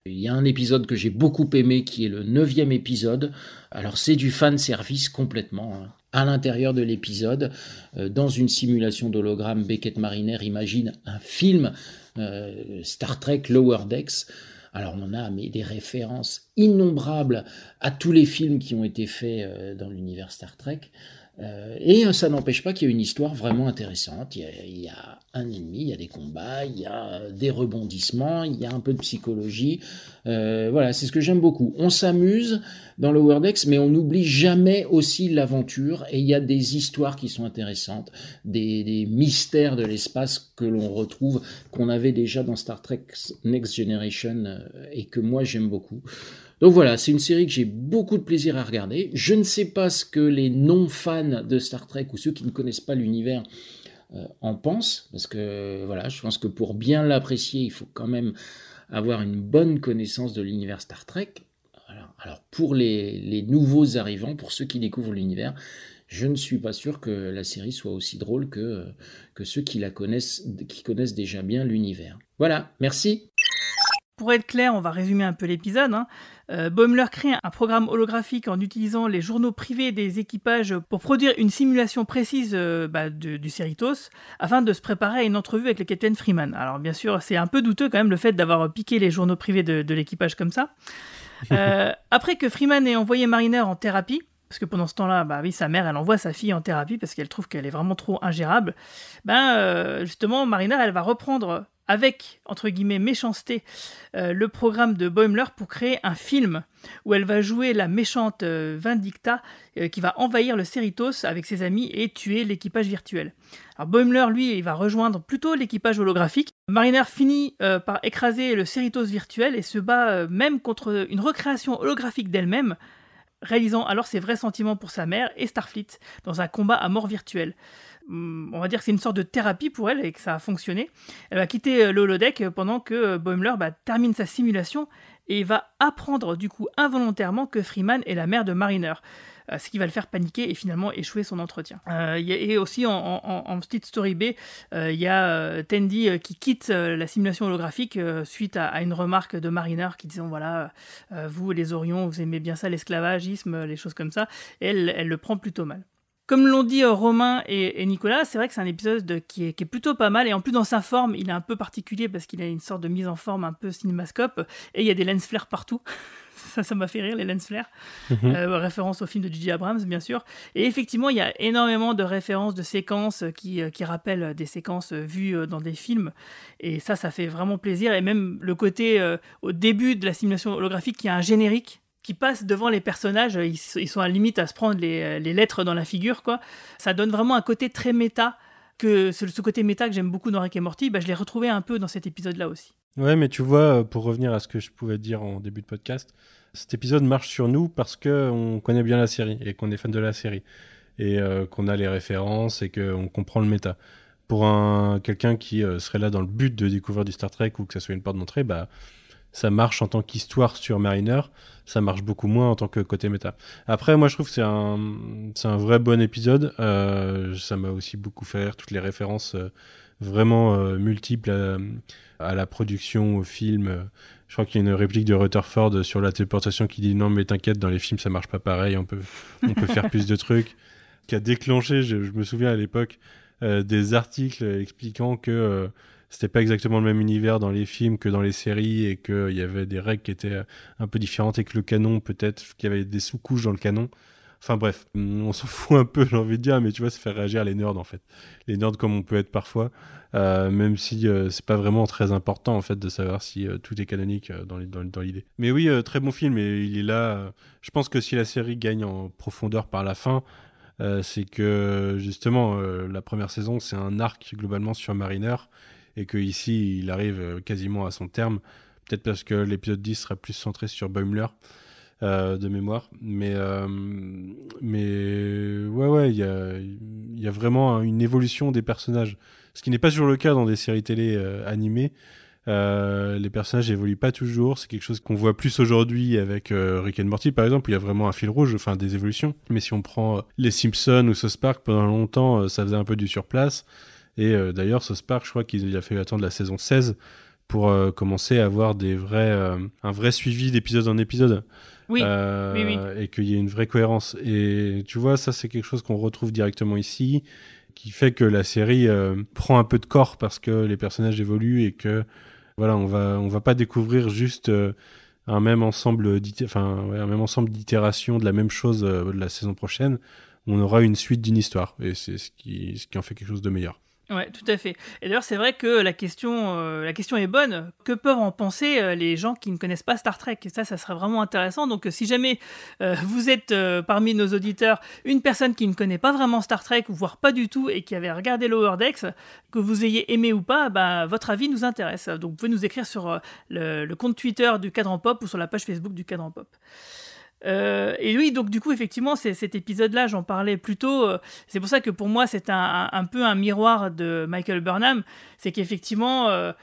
[0.05, 3.33] Il y a un épisode que j'ai beaucoup aimé qui est le neuvième épisode.
[3.71, 5.75] Alors c'est du fan service complètement.
[5.75, 7.51] Hein à l'intérieur de l'épisode.
[7.97, 11.73] Euh, dans une simulation d'hologramme, Beckett Mariner imagine un film
[12.17, 14.25] euh, Star Trek Lower Decks.
[14.73, 17.43] Alors on a des références innombrables
[17.79, 20.81] à tous les films qui ont été faits euh, dans l'univers Star Trek.
[21.79, 24.35] Et ça n'empêche pas qu'il y a une histoire vraiment intéressante.
[24.35, 28.43] il y, a, un ennemi, il y a des combats, il y a des rebondissements,
[28.43, 29.79] il y a un peu de psychologie.
[30.25, 31.73] Euh, voilà, c'est ce que j'aime beaucoup.
[31.77, 32.61] On s'amuse
[32.97, 37.15] dans le Wordex, mais on n'oublie jamais aussi l'aventure et il y a des histoires
[37.15, 38.11] qui sont intéressantes,
[38.43, 41.41] des, mystères de l'espace que l'on retrouve,
[41.71, 43.03] qu'on avait déjà dans Star Trek
[43.43, 44.59] Next Generation euh,
[44.91, 46.01] et que moi j'aime beaucoup.
[46.61, 49.11] Donc voilà, c'est une série que j'ai beaucoup de plaisir à regarder.
[49.13, 52.51] Je ne sais pas ce que les non-fans de Star Trek ou ceux qui ne
[52.51, 53.43] connaissent pas l'univers
[54.13, 58.07] euh, en pense, parce que voilà, je pense que pour bien l'apprécier, il faut quand
[58.07, 58.33] même
[58.89, 61.33] avoir une bonne connaissance de l'univers Star Trek.
[62.21, 65.53] Alors, pour les, nouveaux arrivants, pour ceux qui découvrent l'univers,
[66.07, 68.87] je ne suis pas sûr que la série soit aussi drôle que,
[69.35, 72.19] que ceux qui la connaissent, qui connaissent déjà bien l'univers.
[72.37, 73.29] Voilà, merci.
[74.17, 75.93] Pour être clair, on va résumer un peu l'épisode.
[75.93, 76.07] Hein.
[76.51, 76.69] Euh,
[77.11, 82.05] crée un programme holographique en utilisant les journaux privés des équipages pour produire une simulation
[82.05, 84.09] précise euh, bah, du Cerritos
[84.39, 86.53] afin de se préparer à une entrevue avec le capitaine Freeman.
[86.55, 89.35] Alors bien sûr, c'est un peu douteux quand même le fait d'avoir piqué les journaux
[89.35, 90.69] privés de, l'équipage comme ça.
[91.53, 95.39] Euh, après que Freeman ait envoyé Mariner en thérapie, parce que pendant ce temps-là, bah
[95.41, 97.95] oui, sa mère, elle envoie sa fille en thérapie parce qu'elle trouve qu'elle est vraiment
[97.95, 98.75] trop ingérable.
[99.23, 103.63] Ben, justement, Mariner, elle va reprendre avec, entre guillemets, méchanceté,
[104.15, 106.63] euh, le programme de Boimler pour créer un film
[107.03, 109.41] où elle va jouer la méchante euh, Vindicta
[109.77, 113.33] euh, qui va envahir le Cerritos avec ses amis et tuer l'équipage virtuel.
[113.75, 116.53] Alors Boimler, lui, il va rejoindre plutôt l'équipage holographique.
[116.67, 122.29] Mariner finit par écraser le Cerritos virtuel et se bat même contre une recréation holographique
[122.29, 122.75] d'elle-même,
[123.41, 125.87] réalisant alors ses vrais sentiments pour sa mère et Starfleet
[126.23, 127.55] dans un combat à mort virtuelle.
[128.09, 130.35] Hum, on va dire que c'est une sorte de thérapie pour elle et que ça
[130.35, 130.89] a fonctionné.
[131.29, 134.87] Elle va quitter le holodeck pendant que Boimler bah, termine sa simulation
[135.27, 138.93] et va apprendre du coup involontairement que Freeman est la mère de Mariner.
[139.51, 141.79] Euh, ce qui va le faire paniquer et finalement échouer son entretien.
[141.87, 144.23] Euh, et aussi en, en, petite story B,
[144.73, 149.49] euh, il y a Tandy qui quitte la simulation holographique suite à, une remarque de
[149.49, 150.71] Mariner qui disait voilà,
[151.27, 154.27] vous les Orions, vous aimez bien ça, l'esclavagisme, les choses comme ça.
[154.61, 155.83] Et elle le prend plutôt mal.
[156.29, 159.63] Comme l'ont dit Romain et, Nicolas, c'est vrai que c'est un épisode qui, est, qui,
[159.63, 160.27] est, plutôt pas mal.
[160.27, 162.59] Et en plus, dans sa forme, il est un peu particulier parce qu'il a une
[162.59, 164.47] sorte de mise en forme un peu cinémascope.
[164.75, 165.81] Et il y a des lens flares partout.
[166.35, 167.65] ça, ça m'a fait rire, les lens flares.
[168.11, 168.35] Mhm.
[168.35, 169.49] Euh, référence au film de J.J.
[169.49, 170.23] Abrams, bien sûr.
[170.53, 174.45] Et effectivement, il y a énormément de références, de séquences qui, euh, qui rappellent des
[174.45, 176.11] séquences vues euh, dans des films.
[176.59, 177.91] Et ça, ça fait vraiment plaisir.
[177.91, 179.03] Et même le côté,
[179.41, 181.81] au début de la simulation holographique, qui a un générique
[182.13, 185.63] qui devant les personnages, ils, sont à la limite à se prendre les, les, lettres
[185.63, 186.39] dans la figure, quoi.
[186.77, 188.37] Ça donne vraiment un côté très méta,
[188.79, 191.49] que ce, côté méta que j'aime beaucoup dans Rick et Morty, bah, je l'ai retrouvé
[191.49, 192.73] un peu dans cet épisode-là aussi.
[192.97, 195.67] Ouais, mais tu vois, pour revenir à ce que je pouvais dire en début de
[195.67, 196.15] podcast,
[196.53, 199.91] cet épisode marche sur nous parce qu'on connaît bien la série et qu'on est fan
[199.91, 200.41] de la série
[200.97, 203.77] et euh, qu'on a les références et qu'on comprend le méta.
[204.27, 207.53] Pour un quelqu'un qui euh, serait là dans le but de découvrir du Star Trek
[207.59, 208.69] ou que ça soit une porte d'entrée, bah
[209.31, 211.21] ça marche en tant qu'histoire sur Mariner,
[211.65, 213.35] ça marche beaucoup moins en tant que côté méta.
[213.67, 214.79] Après, moi je trouve que c'est un,
[215.35, 216.53] c'est un vrai bon épisode.
[216.59, 219.35] Euh, ça m'a aussi beaucoup fait rire, toutes les références
[220.01, 221.59] vraiment multiples
[222.19, 223.89] à, la production, au film
[224.29, 227.09] je crois qu'il y a une réplique de Rutherford sur la téléportation qui dit non
[227.09, 229.01] mais t'inquiète dans les films ça marche pas pareil on peut
[229.43, 230.55] on peut faire plus de trucs
[231.07, 232.99] qui a déclenché je, me souviens à l'époque
[233.41, 235.67] euh, des articles expliquant que euh,
[236.09, 239.31] c'était pas exactement le même univers dans les films que dans les séries et qu'il
[239.31, 240.41] y avait des règles qui étaient
[240.79, 243.57] un peu différentes et que le canon peut-être qu'il y avait des sous-couches dans le
[243.57, 243.89] canon
[244.41, 246.99] Enfin bref, on s'en fout un peu, j'ai envie de dire, mais tu vois, ça
[246.99, 248.01] fait réagir les nerds en fait.
[248.47, 249.71] Les nerds comme on peut être parfois,
[250.15, 253.57] euh, même si euh, c'est pas vraiment très important en fait de savoir si euh,
[253.57, 254.57] tout est canonique dans,
[255.01, 255.25] l'idée.
[255.37, 257.33] Mais oui, très bon film et il est là.
[257.61, 260.23] je pense que si la série gagne en profondeur par la fin,
[261.01, 265.35] c'est que justement la première saison c'est un arc globalement sur Mariner
[265.99, 268.39] et que ici il arrive quasiment à son terme.
[268.87, 271.27] Peut-être parce que l'épisode 10 sera plus centré sur Boimler.
[272.01, 272.89] Euh, de mémoire.
[273.01, 273.67] Mais, euh,
[274.61, 279.17] mais ouais, ouais, il y a, vraiment une évolution des personnages.
[279.53, 281.91] Ce qui n'est pas toujours le cas dans des séries télé euh, animées.
[282.47, 284.59] les personnages évoluent pas toujours.
[284.59, 287.69] C'est quelque chose qu'on voit plus aujourd'hui avec Rick and Morty, par exemple.
[287.69, 289.35] Il y a vraiment un fil rouge, enfin des évolutions.
[289.49, 292.95] Mais si on prend les Simpsons ou South Park, pendant longtemps, ça faisait un peu
[292.95, 293.65] du surplace.
[294.21, 296.97] Et d'ailleurs, South Park, je crois qu'il a fallu attendre la saison 16
[297.47, 299.31] pour commencer à avoir des vrais,
[299.81, 301.43] un vrai suivi d'épisode en épisode.
[301.89, 302.01] Oui.
[302.03, 304.15] Euh, et qu'il y ait une vraie cohérence.
[304.23, 307.23] Et tu vois, ça, c'est quelque chose qu'on retrouve directement ici,
[307.73, 311.19] qui fait que la série euh, prend un peu de corps parce que les personnages
[311.19, 312.05] évoluent et que,
[312.57, 314.73] voilà, on va, on va pas découvrir juste euh,
[315.25, 319.55] un même ensemble enfin, un même ensemble d'itérations de la même chose de la saison
[319.55, 319.97] prochaine.
[320.45, 321.75] On aura une suite d'une histoire.
[321.81, 323.79] Et c'est ce qui, ce qui en fait quelque chose de meilleur.
[324.09, 324.75] Ouais, tout à fait.
[325.01, 327.71] Et d'ailleurs, c'est vrai que la question, euh, la question est bonne.
[327.83, 330.39] Que peuvent en penser euh, les gens qui ne connaissent pas Star Trek?
[330.43, 331.67] Et ça, ça serait vraiment intéressant.
[331.67, 332.39] Donc, euh, si jamais
[332.79, 333.53] vous êtes
[333.85, 337.49] parmi nos auditeurs une personne qui ne connaît pas vraiment Star Trek, voire pas du
[337.49, 339.05] tout, et qui avait regardé Lower Decks,
[339.51, 342.09] que vous ayez aimé ou pas, bah, votre avis nous intéresse.
[342.09, 343.19] Donc, vous pouvez nous écrire sur
[343.49, 346.47] le, le compte Twitter du Cadran Pop ou sur la page Facebook du Cadran Pop.
[347.45, 351.07] Euh, et oui, donc du coup, effectivement, cet épisode-là, j'en parlais plus tôt.
[351.07, 351.17] Euh,
[351.47, 355.03] c'est pour ça que pour moi, c'est un, peu un miroir de Michael Burnham.
[355.37, 356.53] C'est qu'effectivement, euh,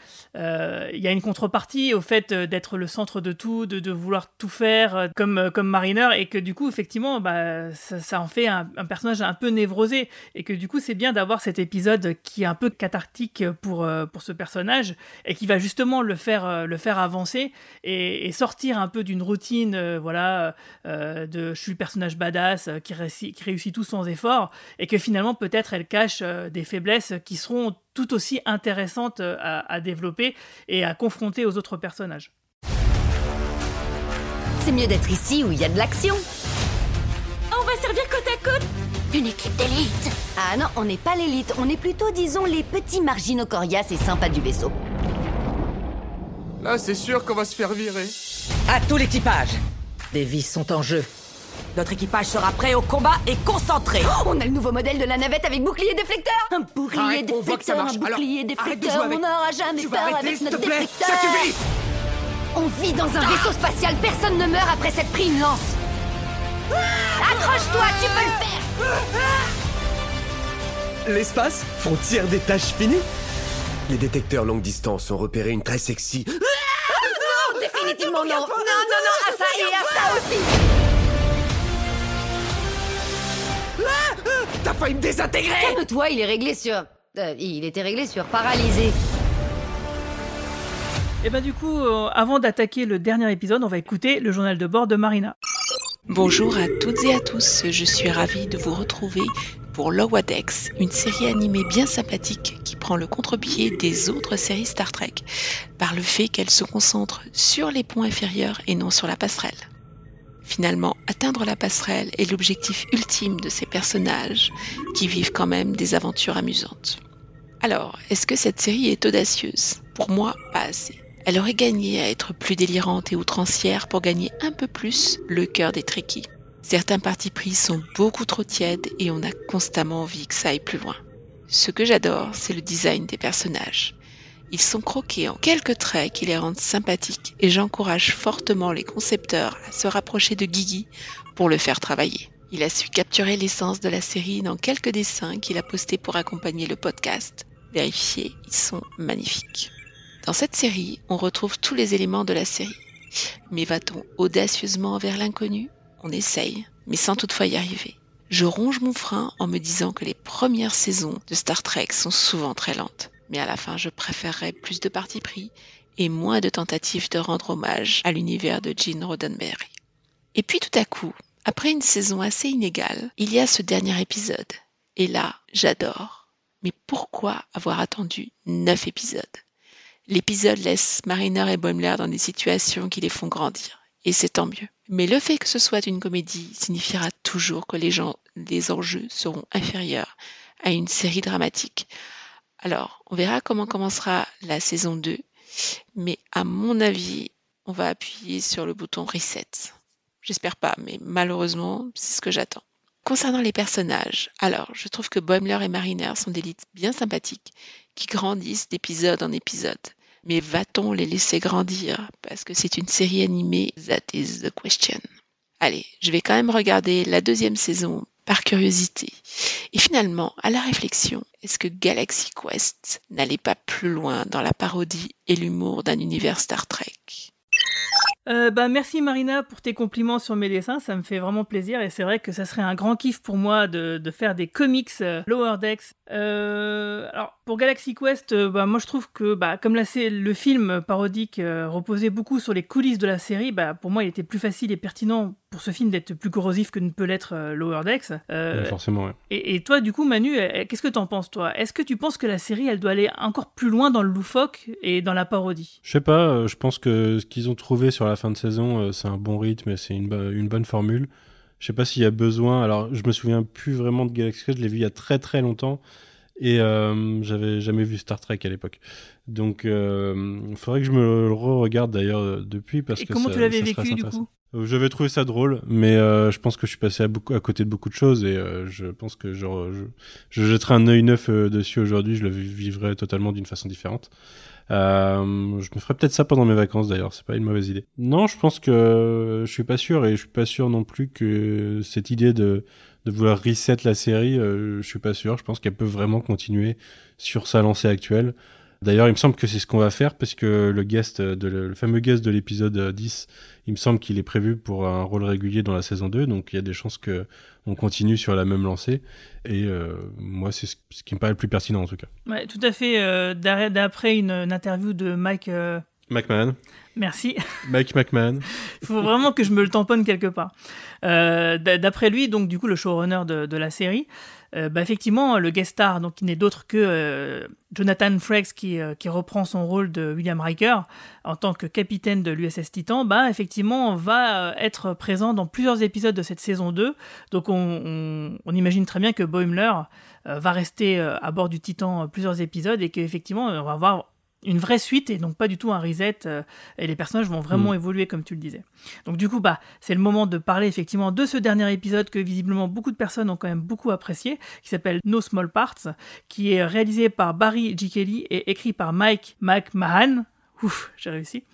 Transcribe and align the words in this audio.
il 0.93 1.01
y 1.01 1.09
a 1.09 1.11
une 1.11 1.23
contrepartie 1.23 1.95
au 1.95 2.03
fait 2.03 2.35
d'être 2.35 2.77
le 2.77 2.87
centre 2.87 3.21
de 3.23 3.33
tout, 3.33 3.65
de, 3.65 3.91
vouloir 3.91 4.31
tout 4.37 4.51
faire 4.51 5.09
comme, 5.17 5.51
comme 5.55 5.69
Mariner, 5.69 6.09
et 6.17 6.27
que 6.27 6.37
du 6.37 6.55
coup, 6.55 6.69
effectivement, 6.69 7.21
bah, 7.21 7.73
ça, 7.73 8.21
en 8.21 8.29
fait 8.29 8.49
un, 8.49 8.69
un, 8.77 8.85
personnage 8.85 9.23
un 9.23 9.35
peu 9.35 9.49
névrosé. 9.49 10.11
Et 10.35 10.43
que 10.43 10.53
du 10.53 10.69
coup, 10.69 10.81
c'est 10.81 10.95
bien 10.95 11.13
d'avoir 11.13 11.41
cet 11.41 11.59
épisode 11.59 12.17
qui 12.23 12.43
est 12.43 12.47
un 12.47 12.55
peu 12.55 12.69
cathartique 12.69 13.45
pour, 13.63 13.89
pour 14.13 14.23
ce 14.23 14.33
personnage, 14.33 14.95
et 15.25 15.35
qui 15.35 15.47
va 15.47 15.59
justement 15.59 16.03
le 16.03 16.15
faire, 16.15 16.67
le 16.67 16.77
faire 16.77 16.99
avancer 16.99 17.53
et, 17.83 18.27
et 18.27 18.33
sortir 18.33 18.79
un 18.79 18.89
peu 18.89 19.05
d'une 19.05 19.23
routine, 19.23 19.97
voilà 19.97 20.55
euh, 20.87 21.27
de 21.27 21.55
je 21.55 21.61
suis 21.61 21.73
le 21.73 21.77
personnage 21.77 22.17
badass 22.17 22.69
euh, 22.69 22.79
qui, 22.79 22.95
réussit, 22.95 23.35
qui 23.35 23.45
réussit 23.45 23.75
tout 23.75 23.85
sans 23.85 24.07
effort, 24.07 24.51
et 24.79 24.87
que 24.87 24.99
finalement 24.99 25.35
peut-être 25.35 25.75
elle 25.75 25.87
cache 25.87 26.21
euh, 26.23 26.51
des 26.51 26.65
faiblesses 26.65 27.15
qui 27.25 27.37
seront 27.37 27.75
tout 27.95 28.15
aussi 28.15 28.41
intéressantes 28.45 29.21
à, 29.21 29.81
développer 29.81 30.37
et 30.69 30.85
à 30.85 30.95
confronter 30.95 31.47
aux 31.47 31.57
autres 31.57 31.79
personnages. 31.79 32.31
C'est 34.61 34.73
mieux 34.73 34.87
d'être 34.87 35.11
ici 35.11 35.45
où 35.45 35.51
il 35.51 35.59
y 35.59 35.65
a 35.65 35.69
de 35.69 35.79
l'action. 35.79 36.15
On 37.51 37.65
va 37.65 37.73
servir 37.81 38.03
côte 38.11 38.27
à 38.27 38.45
côte 38.45 38.67
Une 39.15 39.27
équipe 39.27 39.57
d'élite 39.57 40.13
Ah 40.37 40.59
non, 40.59 40.67
on 40.77 40.85
n'est 40.85 40.99
pas 40.99 41.17
l'élite, 41.17 41.55
on 41.59 41.69
est 41.71 41.81
plutôt, 41.81 42.11
disons, 42.11 42.45
les 42.45 42.63
petits 42.63 43.01
marginaux 43.01 43.47
coriaces 43.47 43.93
et 43.93 43.97
sympas 43.97 44.29
du 44.29 44.43
vaisseau. 44.43 44.71
Là, 46.63 46.79
c'est 46.79 46.95
sûr 46.95 47.25
qu'on 47.25 47.35
va 47.35 47.45
se 47.45 47.55
faire 47.55 47.73
virer. 47.73 48.07
À 48.69 48.81
tout 48.81 48.97
l'équipage 48.97 49.51
des 50.17 50.25
vies 50.25 50.41
sont 50.41 50.73
en 50.73 50.81
jeu. 50.81 51.05
Notre 51.77 51.93
équipage 51.93 52.25
sera 52.25 52.51
prêt 52.53 52.73
au 52.73 52.81
combat 52.81 53.17
et 53.27 53.37
concentré. 53.45 54.01
Oh, 54.03 54.23
on 54.25 54.41
a 54.41 54.47
le 54.47 54.51
nouveau 54.51 54.73
modèle 54.73 54.97
de 54.99 55.05
la 55.05 55.19
navette 55.19 55.45
avec 55.45 55.63
bouclier 55.63 55.93
déflecteur. 55.93 56.33
Un 56.53 56.61
bouclier 56.75 57.23
déflecteur, 57.23 57.81
un 57.81 57.93
bouclier 57.93 58.45
déflecteur. 58.45 59.09
On 59.13 59.19
n'aura 59.19 59.51
jamais 59.55 59.87
peur 59.87 60.17
avec 60.19 60.41
notre 60.41 60.57
déflecteur. 60.57 61.07
Ça 61.07 61.21
suffit 61.21 61.55
On 62.57 62.67
vit 62.81 62.95
dans 62.95 63.15
un 63.15 63.29
vaisseau 63.29 63.53
spatial. 63.53 63.95
Personne 64.01 64.39
ne 64.39 64.47
meurt 64.47 64.67
après 64.73 64.91
cette 64.91 65.13
pris 65.13 65.27
une 65.27 65.39
lance. 65.39 65.77
Accroche-toi, 66.71 67.85
tu 68.01 68.09
peux 68.09 68.25
le 68.25 68.37
faire. 68.41 68.63
L'espace 71.09 71.63
Frontière 71.81 72.27
des 72.29 72.39
tâches 72.39 72.73
finies 72.73 73.03
Les 73.91 73.99
détecteurs 73.99 74.47
longue 74.47 74.63
distance 74.63 75.11
ont 75.11 75.19
repéré 75.19 75.51
une 75.51 75.63
très 75.63 75.77
sexy... 75.77 76.25
définitivement 77.61 78.25
non. 78.25 78.41
Non, 78.41 78.47
non, 78.49 79.01
non, 79.07 79.17
à 79.29 79.33
ça 79.37 79.45
et 79.59 79.75
à 79.75 79.85
ça 79.95 80.17
aussi. 80.17 80.41
T'as 84.65 84.75
failli 84.75 84.95
me 84.95 85.01
désintégrer 85.01 85.55
Calme-toi, 85.75 86.09
il 86.11 86.21
est 86.21 86.27
réglé 86.27 86.55
sur... 86.55 86.75
euh, 87.19 87.35
il 87.39 87.65
était 87.65 87.83
réglé 87.83 88.07
sur 88.07 88.25
paralysé. 88.25 88.93
Et 91.25 91.31
bah 91.31 91.41
du 91.41 91.53
coup, 91.53 91.81
euh, 91.81 92.09
avant 92.13 92.39
d'attaquer 92.39 92.85
le 92.85 92.99
dernier 92.99 93.31
épisode, 93.33 93.63
on 93.65 93.69
va 93.69 93.79
écouter 93.79 94.21
le 94.21 94.33
journal 94.33 94.59
de 94.59 94.67
bord 94.67 94.87
de 94.87 94.97
Marina. 94.97 95.37
Bonjour 96.09 96.57
à 96.57 96.69
toutes 96.81 97.03
et 97.05 97.15
à 97.15 97.21
tous, 97.21 97.63
je 97.69 97.85
suis 97.85 98.11
ravie 98.11 98.47
de 98.47 98.57
vous 98.59 98.73
retrouver 98.75 99.23
pour 99.77 99.93
Lower 99.93 100.23
Decks, 100.23 100.73
une 100.81 100.91
série 100.91 101.27
animée 101.27 101.63
bien 101.63 101.85
sympathique 101.85 102.57
qui 102.65 102.77
prend 102.77 102.97
le 102.97 103.07
contre-pied 103.07 103.71
des 103.77 104.09
autres 104.09 104.37
séries 104.37 104.65
Star 104.65 104.91
Trek 104.91 105.13
par 105.77 105.95
le 105.95 106.01
fait 106.01 106.29
qu'elle 106.29 106.49
se 106.49 106.65
concentre 106.65 107.21
sur 107.35 107.71
les 107.71 107.85
ponts 107.85 108.03
inférieurs 108.03 108.59
et 108.67 108.75
non 108.75 108.91
sur 108.91 109.07
la 109.07 109.17
passerelle. 109.17 109.69
Finalement, 110.43 110.97
atteindre 111.07 111.45
la 111.45 111.57
passerelle 111.57 112.11
est 112.17 112.31
l'objectif 112.31 112.87
ultime 112.91 113.39
de 113.39 113.51
ces 113.51 113.67
personnages 113.67 114.51
qui 114.95 115.09
vivent 115.09 115.33
quand 115.33 115.47
même 115.47 115.77
des 115.77 115.95
aventures 115.95 116.39
amusantes. 116.39 116.99
Alors, 117.61 117.99
est-ce 118.09 118.27
que 118.27 118.35
cette 118.35 118.63
série 118.63 118.89
est 118.89 119.05
audacieuse? 119.05 119.75
Pour 119.95 120.09
moi, 120.09 120.37
pas 120.55 120.63
assez. 120.63 120.99
Elle 121.27 121.39
aurait 121.39 121.53
gagné 121.53 122.01
à 122.01 122.09
être 122.09 122.33
plus 122.33 122.57
délirante 122.57 123.13
et 123.13 123.17
outrancière 123.17 123.89
pour 123.89 124.01
gagner 124.01 124.31
un 124.41 124.53
peu 124.53 124.69
plus 124.69 125.19
le 125.29 125.45
cœur 125.45 125.73
des 125.73 125.83
Trekkies. 125.83 126.25
Certains 126.69 126.99
partis 126.99 127.31
pris 127.31 127.55
sont 127.55 127.81
beaucoup 127.95 128.25
trop 128.25 128.43
tièdes 128.43 128.89
et 128.99 129.13
on 129.13 129.23
a 129.23 129.31
constamment 129.47 130.03
envie 130.03 130.27
que 130.27 130.35
ça 130.35 130.49
aille 130.49 130.59
plus 130.59 130.81
loin. 130.81 130.97
Ce 131.47 131.71
que 131.71 131.85
j'adore, 131.85 132.31
c'est 132.35 132.55
le 132.55 132.61
design 132.61 133.07
des 133.07 133.19
personnages. 133.19 133.95
Ils 134.51 134.61
sont 134.61 134.81
croqués 134.81 135.29
en 135.29 135.37
quelques 135.37 135.79
traits 135.79 136.13
qui 136.13 136.27
les 136.27 136.37
rendent 136.37 136.59
sympathiques 136.59 137.37
et 137.39 137.51
j'encourage 137.51 138.13
fortement 138.13 138.73
les 138.73 138.83
concepteurs 138.83 139.57
à 139.69 139.71
se 139.71 139.87
rapprocher 139.87 140.35
de 140.35 140.45
Guigui 140.45 140.89
pour 141.37 141.49
le 141.49 141.57
faire 141.57 141.79
travailler. 141.79 142.31
Il 142.51 142.65
a 142.65 142.69
su 142.69 142.89
capturer 142.89 143.37
l'essence 143.37 143.79
de 143.79 143.89
la 143.89 144.01
série 144.01 144.43
dans 144.43 144.57
quelques 144.57 144.91
dessins 144.91 145.39
qu'il 145.39 145.59
a 145.59 145.63
postés 145.63 145.99
pour 145.99 146.17
accompagner 146.17 146.67
le 146.67 146.75
podcast. 146.75 147.47
Vérifiez, 147.75 148.33
ils 148.45 148.53
sont 148.53 148.83
magnifiques. 148.99 149.71
Dans 150.27 150.33
cette 150.33 150.57
série, 150.57 150.99
on 151.09 151.17
retrouve 151.17 151.61
tous 151.61 151.77
les 151.77 151.95
éléments 151.95 152.25
de 152.25 152.33
la 152.33 152.45
série. 152.45 152.75
Mais 153.53 153.65
va-t-on 153.65 154.03
audacieusement 154.19 154.99
vers 154.99 155.17
l'inconnu? 155.17 155.71
Essaye, 156.11 156.67
mais 156.87 156.97
sans 156.97 157.17
toutefois 157.17 157.47
y 157.47 157.57
arriver. 157.57 157.97
Je 158.29 158.45
ronge 158.45 158.81
mon 158.81 158.93
frein 158.93 159.33
en 159.39 159.47
me 159.47 159.59
disant 159.59 159.93
que 159.93 160.05
les 160.05 160.15
premières 160.15 160.75
saisons 160.75 161.19
de 161.29 161.35
Star 161.35 161.63
Trek 161.63 161.89
sont 161.93 162.11
souvent 162.11 162.55
très 162.55 162.75
lentes. 162.75 163.11
Mais 163.31 163.39
à 163.39 163.47
la 163.47 163.57
fin, 163.57 163.77
je 163.77 163.89
préférerais 163.89 164.53
plus 164.53 164.81
de 164.81 164.89
parti 164.89 165.21
pris 165.21 165.51
et 165.99 166.09
moins 166.09 166.41
de 166.41 166.49
tentatives 166.49 167.09
de 167.11 167.19
rendre 167.19 167.51
hommage 167.51 168.03
à 168.05 168.13
l'univers 168.13 168.61
de 168.61 168.75
Gene 168.77 169.05
Roddenberry. 169.05 169.71
Et 170.35 170.43
puis 170.43 170.61
tout 170.61 170.77
à 170.79 170.85
coup, 170.85 171.15
après 171.45 171.71
une 171.71 171.83
saison 171.83 172.21
assez 172.21 172.49
inégale, 172.49 173.11
il 173.17 173.33
y 173.33 173.39
a 173.39 173.47
ce 173.47 173.63
dernier 173.63 174.01
épisode. 174.01 174.53
Et 174.97 175.07
là, 175.07 175.37
j'adore. 175.53 176.29
Mais 176.63 176.73
pourquoi 176.87 177.45
avoir 177.55 177.81
attendu 177.81 178.33
neuf 178.47 178.89
épisodes? 178.89 179.23
L'épisode 180.09 180.59
laisse 180.59 181.01
Mariner 181.07 181.53
et 181.53 181.57
Boimler 181.57 181.95
dans 181.99 182.09
des 182.09 182.19
situations 182.19 182.89
qui 182.89 183.01
les 183.01 183.09
font 183.09 183.29
grandir. 183.29 183.81
Et 184.07 184.13
c'est 184.13 184.29
tant 184.29 184.47
mieux. 184.47 184.69
Mais 184.89 185.09
le 185.09 185.19
fait 185.19 185.37
que 185.37 185.49
ce 185.49 185.59
soit 185.59 185.85
une 185.87 185.99
comédie 185.99 186.55
signifiera 186.55 187.11
toujours 187.25 187.67
que 187.67 187.77
les, 187.77 187.91
gens, 187.91 188.17
enjeux 188.71 189.07
seront 189.11 189.45
inférieurs 189.51 190.17
à 190.63 190.71
une 190.71 190.87
série 190.87 191.21
dramatique. 191.21 191.89
Alors, 192.61 193.03
on 193.07 193.17
verra 193.17 193.41
comment 193.41 193.67
commencera 193.67 194.27
la 194.43 194.61
saison 194.61 194.95
2. 194.95 195.19
Mais 195.97 196.19
à 196.31 196.45
mon 196.45 196.81
avis, 196.81 197.33
on 197.65 197.73
va 197.73 197.89
appuyer 197.89 198.41
sur 198.41 198.65
le 198.65 198.75
bouton 198.75 199.05
reset. 199.05 199.49
J'espère 200.23 200.55
pas, 200.55 200.77
mais 200.79 200.99
malheureusement, 201.01 201.91
c'est 201.97 202.17
ce 202.17 202.21
que 202.21 202.31
j'attends. 202.31 202.63
Concernant 203.03 203.41
les 203.41 203.53
personnages, 203.53 204.31
alors 204.39 204.71
je 204.73 204.87
trouve 204.87 205.09
que 205.09 205.21
Boimler 205.21 205.59
et 205.63 205.69
Mariner 205.69 206.13
sont 206.15 206.31
des 206.31 206.43
leads 206.43 206.65
bien 206.75 206.93
sympathiques 206.93 207.53
qui 207.97 208.07
grandissent 208.07 208.69
d'épisode 208.69 209.25
en 209.25 209.33
épisode. 209.33 209.79
Mais 210.29 210.41
va-t-on 210.41 210.93
les 210.93 211.07
laisser 211.07 211.39
grandir? 211.39 212.11
Parce 212.21 212.43
que 212.43 212.53
c'est 212.53 212.79
une 212.79 212.89
série 212.89 213.23
animée, 213.23 213.73
that 213.87 214.03
is 214.13 214.41
the 214.41 214.51
question. 214.51 214.99
Allez, 215.61 215.87
je 216.03 216.11
vais 216.11 216.21
quand 216.21 216.35
même 216.35 216.51
regarder 216.51 217.05
la 217.05 217.21
deuxième 217.21 217.55
saison 217.55 218.05
par 218.25 218.43
curiosité. 218.43 219.13
Et 219.73 219.79
finalement, 219.79 220.35
à 220.43 220.51
la 220.51 220.61
réflexion, 220.61 221.23
est-ce 221.43 221.61
que 221.61 221.69
Galaxy 221.69 222.31
Quest 222.35 223.01
n'allait 223.09 223.39
pas 223.39 223.55
plus 223.55 223.91
loin 223.91 224.25
dans 224.27 224.43
la 224.43 224.53
parodie 224.53 225.15
et 225.29 225.37
l'humour 225.37 225.85
d'un 225.85 226.01
univers 226.01 226.41
Star 226.41 226.67
Trek? 226.67 226.96
Euh, 228.29 228.51
bah, 228.51 228.69
merci 228.69 229.03
Marina 229.03 229.43
pour 229.43 229.61
tes 229.61 229.73
compliments 229.73 230.19
sur 230.19 230.35
mes 230.35 230.49
dessins, 230.49 230.81
ça 230.81 230.97
me 230.97 231.03
fait 231.03 231.19
vraiment 231.21 231.45
plaisir 231.45 231.81
et 231.81 231.91
c'est 231.91 232.03
vrai 232.03 232.19
que 232.19 232.33
ça 232.33 232.45
serait 232.45 232.63
un 232.63 232.75
grand 232.75 232.97
kiff 232.97 233.23
pour 233.23 233.37
moi 233.37 233.69
de, 233.69 233.99
de 233.99 234.11
faire 234.11 234.35
des 234.35 234.49
comics 234.49 234.91
euh, 235.01 235.23
Lower 235.27 235.59
Decks. 235.59 235.95
Euh, 236.11 237.09
alors 237.13 237.39
pour 237.45 237.57
Galaxy 237.57 237.95
Quest, 237.95 238.35
bah, 238.35 238.67
moi 238.67 238.81
je 238.81 238.87
trouve 238.87 239.11
que 239.13 239.35
bah, 239.35 239.57
comme 239.57 239.77
la, 239.77 239.85
le 239.95 240.35
film 240.35 240.83
parodique 240.87 241.41
reposait 241.41 242.11
beaucoup 242.11 242.41
sur 242.41 242.53
les 242.53 242.65
coulisses 242.65 242.99
de 242.99 243.07
la 243.07 243.19
série, 243.19 243.53
bah, 243.53 243.75
pour 243.75 243.91
moi 243.91 244.03
il 244.03 244.09
était 244.09 244.25
plus 244.25 244.41
facile 244.41 244.73
et 244.73 244.77
pertinent 244.77 245.35
pour 245.57 245.63
ce 245.63 245.71
film 245.71 245.89
d'être 245.89 246.13
plus 246.13 246.29
corrosif 246.29 246.71
que 246.71 246.79
ne 246.79 246.91
peut 246.91 247.05
l'être 247.05 247.31
euh, 247.33 247.55
Lower 247.55 247.81
Decks. 247.83 248.11
Ouais, 248.29 248.65
forcément, 248.67 249.07
ouais. 249.07 249.13
Et, 249.31 249.55
et, 249.55 249.63
toi 249.63 249.81
du 249.81 249.91
coup 249.91 250.05
Manu, 250.05 250.37
qu'est-ce 250.69 250.83
que 250.83 250.89
t'en 250.89 251.07
penses 251.07 251.31
toi? 251.31 251.57
Est-ce 251.57 251.73
que 251.73 251.81
tu 251.81 251.97
penses 251.97 252.19
que 252.19 252.27
la 252.27 252.37
série 252.37 252.69
elle 252.69 252.79
doit 252.79 252.91
aller 252.91 253.09
encore 253.17 253.53
plus 253.53 253.71
loin 253.71 253.91
dans 253.91 254.03
le 254.03 254.11
loufoque 254.11 254.69
et 254.83 255.01
dans 255.01 255.15
la 255.15 255.25
parodie? 255.25 255.81
Je 255.83 255.93
sais 255.93 256.03
pas, 256.03 256.47
je 256.47 256.57
pense 256.57 256.77
que 256.79 257.21
ce 257.21 257.25
qu'ils 257.25 257.49
ont 257.49 257.55
trouvé 257.55 257.91
sur 257.91 258.05
la 258.05 258.17
fin 258.17 258.31
de 258.31 258.37
saison, 258.37 258.93
c'est 258.93 259.09
un 259.09 259.17
bon 259.17 259.39
rythme 259.39 259.71
et 259.71 259.79
c'est 259.79 259.95
une, 259.95 260.13
une 260.13 260.49
bonne 260.49 260.67
formule. 260.67 261.09
Je 261.59 261.69
sais 261.69 261.73
pas 261.73 261.87
s'il 261.87 262.03
y 262.03 262.07
a 262.07 262.11
besoin. 262.11 262.63
Alors, 262.63 262.95
je 262.95 263.03
me 263.07 263.13
souviens 263.13 263.43
plus 263.43 263.73
vraiment 263.73 264.05
de 264.05 264.13
Galaxy 264.13 264.45
Quest. 264.45 264.59
Je 264.59 264.63
l'ai 264.63 264.69
vu 264.69 264.77
il 264.77 264.83
y 264.83 264.85
a 264.85 264.91
très 264.91 265.19
très 265.19 265.41
longtemps 265.41 265.81
et 266.39 266.61
euh, 266.61 267.23
j'avais 267.23 267.63
jamais 267.63 267.85
vu 267.85 267.97
Star 267.97 268.21
Trek 268.21 268.41
à 268.45 268.49
l'époque. 268.51 268.79
Donc, 269.27 269.63
il 269.65 269.71
euh, 269.71 270.55
faudrait 270.55 270.81
que 270.81 270.87
je 270.87 270.93
me 270.93 271.29
le 271.29 271.33
re-regarde 271.33 271.91
d'ailleurs 271.91 272.45
depuis 272.45 272.83
parce 272.83 273.01
et 273.01 273.07
que 273.07 273.15
comment 273.15 273.29
ça, 273.29 273.35
tu 273.35 273.41
l'avais 273.41 273.63
vécu 273.63 273.95
du 273.95 274.05
coup? 274.05 274.29
J'avais 274.55 274.89
trouvé 274.89 275.09
ça 275.09 275.25
drôle, 275.25 275.61
mais 275.67 275.97
euh, 275.97 276.31
je 276.31 276.39
pense 276.41 276.57
que 276.57 276.67
je 276.67 276.71
suis 276.71 276.79
passé 276.79 277.03
à, 277.03 277.07
à 277.35 277.41
côté 277.41 277.65
de 277.65 277.69
beaucoup 277.69 277.89
de 277.89 277.95
choses 277.95 278.25
et 278.25 278.37
euh, 278.37 278.67
je 278.67 278.87
pense 278.87 279.15
que 279.15 279.35
je, 279.35 279.45
je, 279.45 279.85
je 280.31 280.45
jetterai 280.45 280.75
un 280.75 280.87
œil 280.87 281.03
neuf 281.03 281.29
euh, 281.29 281.51
dessus 281.51 281.81
aujourd'hui. 281.81 282.17
Je 282.17 282.23
le 282.23 282.31
vivrai 282.31 282.97
totalement 282.97 283.33
d'une 283.33 283.45
façon 283.45 283.69
différente. 283.69 284.09
Euh, 284.71 285.61
je 285.61 285.69
me 285.75 285.81
ferai 285.81 285.95
peut-être 285.95 286.13
ça 286.13 286.25
pendant 286.25 286.45
mes 286.45 286.55
vacances 286.55 286.89
d'ailleurs, 286.89 287.13
c'est 287.13 287.25
pas 287.25 287.37
une 287.37 287.45
mauvaise 287.45 287.69
idée. 287.69 287.85
Non, 287.99 288.27
je 288.27 288.39
pense 288.39 288.59
que 288.59 289.45
je 289.47 289.53
suis 289.53 289.65
pas 289.65 289.77
sûr 289.77 290.07
et 290.07 290.13
je 290.13 290.21
suis 290.23 290.29
pas 290.29 290.47
sûr 290.47 290.71
non 290.71 290.85
plus 290.85 291.09
que 291.09 291.81
cette 291.83 292.11
idée 292.11 292.33
de, 292.33 292.65
de 293.05 293.11
vouloir 293.11 293.41
reset 293.43 293.77
la 293.85 293.95
série, 293.95 294.39
euh, 294.39 294.81
je 294.81 294.87
suis 294.87 294.99
pas 294.99 295.15
sûr. 295.15 295.37
Je 295.39 295.45
pense 295.45 295.61
qu'elle 295.61 295.77
peut 295.77 295.85
vraiment 295.85 296.21
continuer 296.21 296.77
sur 297.19 297.47
sa 297.47 297.63
lancée 297.63 297.89
actuelle. 297.89 298.35
D'ailleurs, 298.83 299.09
il 299.09 299.13
me 299.13 299.17
semble 299.17 299.35
que 299.35 299.47
c'est 299.47 299.59
ce 299.59 299.67
qu'on 299.67 299.79
va 299.79 299.91
faire 299.91 300.15
parce 300.15 300.35
que 300.35 300.71
le 300.75 300.83
guest, 300.83 301.21
de 301.21 301.49
le, 301.49 301.69
le 301.69 301.75
fameux 301.75 302.01
guest 302.01 302.25
de 302.25 302.31
l'épisode 302.31 302.93
10, 302.93 303.27
il 303.67 303.73
me 303.73 303.77
semble 303.77 303.99
qu'il 303.99 304.19
est 304.19 304.23
prévu 304.23 304.57
pour 304.57 304.87
un 304.87 305.03
rôle 305.03 305.25
régulier 305.25 305.63
dans 305.63 305.75
la 305.75 305.83
saison 305.83 306.09
2, 306.09 306.27
donc 306.27 306.53
il 306.53 306.57
y 306.57 306.59
a 306.59 306.63
des 306.63 306.73
chances 306.73 306.99
que 306.99 307.27
on 307.67 307.75
continue 307.75 308.17
sur 308.17 308.35
la 308.35 308.45
même 308.45 308.63
lancée. 308.63 309.03
Et 309.45 309.65
euh, 309.65 309.97
moi, 310.19 310.53
c'est 310.53 310.67
ce, 310.67 310.77
ce, 310.91 311.03
qui 311.03 311.15
me 311.15 311.21
paraît 311.21 311.33
le 311.33 311.37
plus 311.37 311.49
pertinent 311.49 311.83
en 311.83 311.87
tout 311.87 311.97
cas. 311.97 312.07
Ouais, 312.27 312.47
tout 312.47 312.61
à 312.63 312.73
fait. 312.73 313.01
Euh, 313.01 313.35
D'après 313.35 314.17
une, 314.17 314.31
une, 314.31 314.53
interview 314.53 314.93
de 314.93 315.15
Mike. 315.15 315.49
Euh... 315.49 315.81
McMahon. 316.09 316.55
Merci. 316.95 317.37
Mike 317.69 317.95
McMahon. 317.97 318.39
Il 318.83 318.87
faut 318.87 319.03
vraiment 319.03 319.33
que 319.33 319.43
je 319.43 319.51
me 319.51 319.63
le 319.63 319.69
tamponne 319.69 320.05
quelque 320.05 320.29
part. 320.29 320.53
Euh, 321.05 321.59
D'après 321.59 322.11
lui, 322.11 322.29
donc 322.29 322.49
du 322.49 322.59
coup, 322.61 322.69
le 322.69 322.77
showrunner 322.77 323.23
de, 323.27 323.47
de 323.47 323.57
la 323.57 323.71
série, 323.71 324.07
euh, 324.57 324.69
bah, 324.71 324.81
effectivement, 324.81 325.39
le 325.39 325.51
guest 325.51 325.73
star, 325.73 326.01
donc 326.01 326.15
qui 326.15 326.25
n'est 326.25 326.37
d'autre 326.37 326.67
que 326.67 326.79
euh, 326.79 327.47
Jonathan 327.73 328.19
Frakes, 328.19 328.55
qui, 328.55 328.81
euh, 328.81 328.95
qui, 328.95 329.11
reprend 329.11 329.45
son 329.45 329.67
rôle 329.67 329.93
de 329.93 330.15
William 330.15 330.41
Riker 330.41 330.81
en 331.25 331.37
tant 331.37 331.53
que 331.53 331.67
capitaine 331.67 332.23
de 332.23 332.31
l'USS 332.31 332.73
Titan, 332.73 333.05
bah, 333.05 333.29
effectivement, 333.29 333.95
va 333.97 334.55
être 334.57 334.95
présent 334.95 335.35
dans 335.35 335.47
plusieurs 335.47 335.83
épisodes 335.83 336.15
de 336.15 336.23
cette 336.23 336.41
saison 336.41 336.73
2. 336.73 336.95
Donc, 337.33 337.49
on, 337.49 338.39
imagine 338.51 338.87
très 338.87 339.01
bien 339.01 339.13
que 339.13 339.23
Boimler 339.23 339.73
va 340.25 340.53
rester 340.53 340.99
à 340.99 341.31
bord 341.31 341.49
du 341.49 341.61
Titan 341.61 342.09
plusieurs 342.09 342.41
épisodes 342.41 342.81
et 342.81 342.91
qu'effectivement, 342.91 343.47
on 343.47 343.63
va 343.63 343.73
avoir 343.73 344.07
une 344.47 344.59
vraie 344.59 344.79
suite 344.79 345.11
et 345.11 345.19
donc 345.19 345.37
pas 345.37 345.49
du 345.49 345.59
tout 345.59 345.73
un 345.73 345.79
reset 345.79 346.19
euh, 346.27 346.43
et 346.79 346.87
les 346.87 346.97
personnages 346.97 347.29
vont 347.29 347.41
vraiment 347.41 347.73
mmh. 347.73 347.77
évoluer 347.77 348.07
comme 348.07 348.23
tu 348.23 348.35
le 348.35 348.41
disais. 348.41 348.63
Donc 349.05 349.17
du 349.17 349.29
coup 349.29 349.41
bah 349.41 349.61
c'est 349.81 349.95
le 349.95 350.01
moment 350.01 350.27
de 350.27 350.39
parler 350.39 350.69
effectivement 350.69 351.13
de 351.13 351.27
ce 351.27 351.37
dernier 351.37 351.71
épisode 351.73 352.09
que 352.09 352.19
visiblement 352.19 352.69
beaucoup 352.69 352.93
de 352.93 352.97
personnes 352.97 353.29
ont 353.29 353.37
quand 353.37 353.49
même 353.49 353.61
beaucoup 353.61 353.91
apprécié 353.91 354.39
qui 354.63 354.69
s'appelle 354.69 355.01
No 355.05 355.21
Small 355.21 355.51
Parts 355.51 355.95
qui 356.29 356.53
est 356.53 356.65
réalisé 356.65 357.09
par 357.11 357.35
Barry 357.35 357.77
G. 357.77 357.89
Kelly 357.89 358.21
et 358.31 358.51
écrit 358.51 358.73
par 358.73 358.93
Mike 358.93 359.37
McMahon. 359.41 360.25
Ouf, 360.63 360.91
j'ai 360.97 361.11
réussi. 361.11 361.45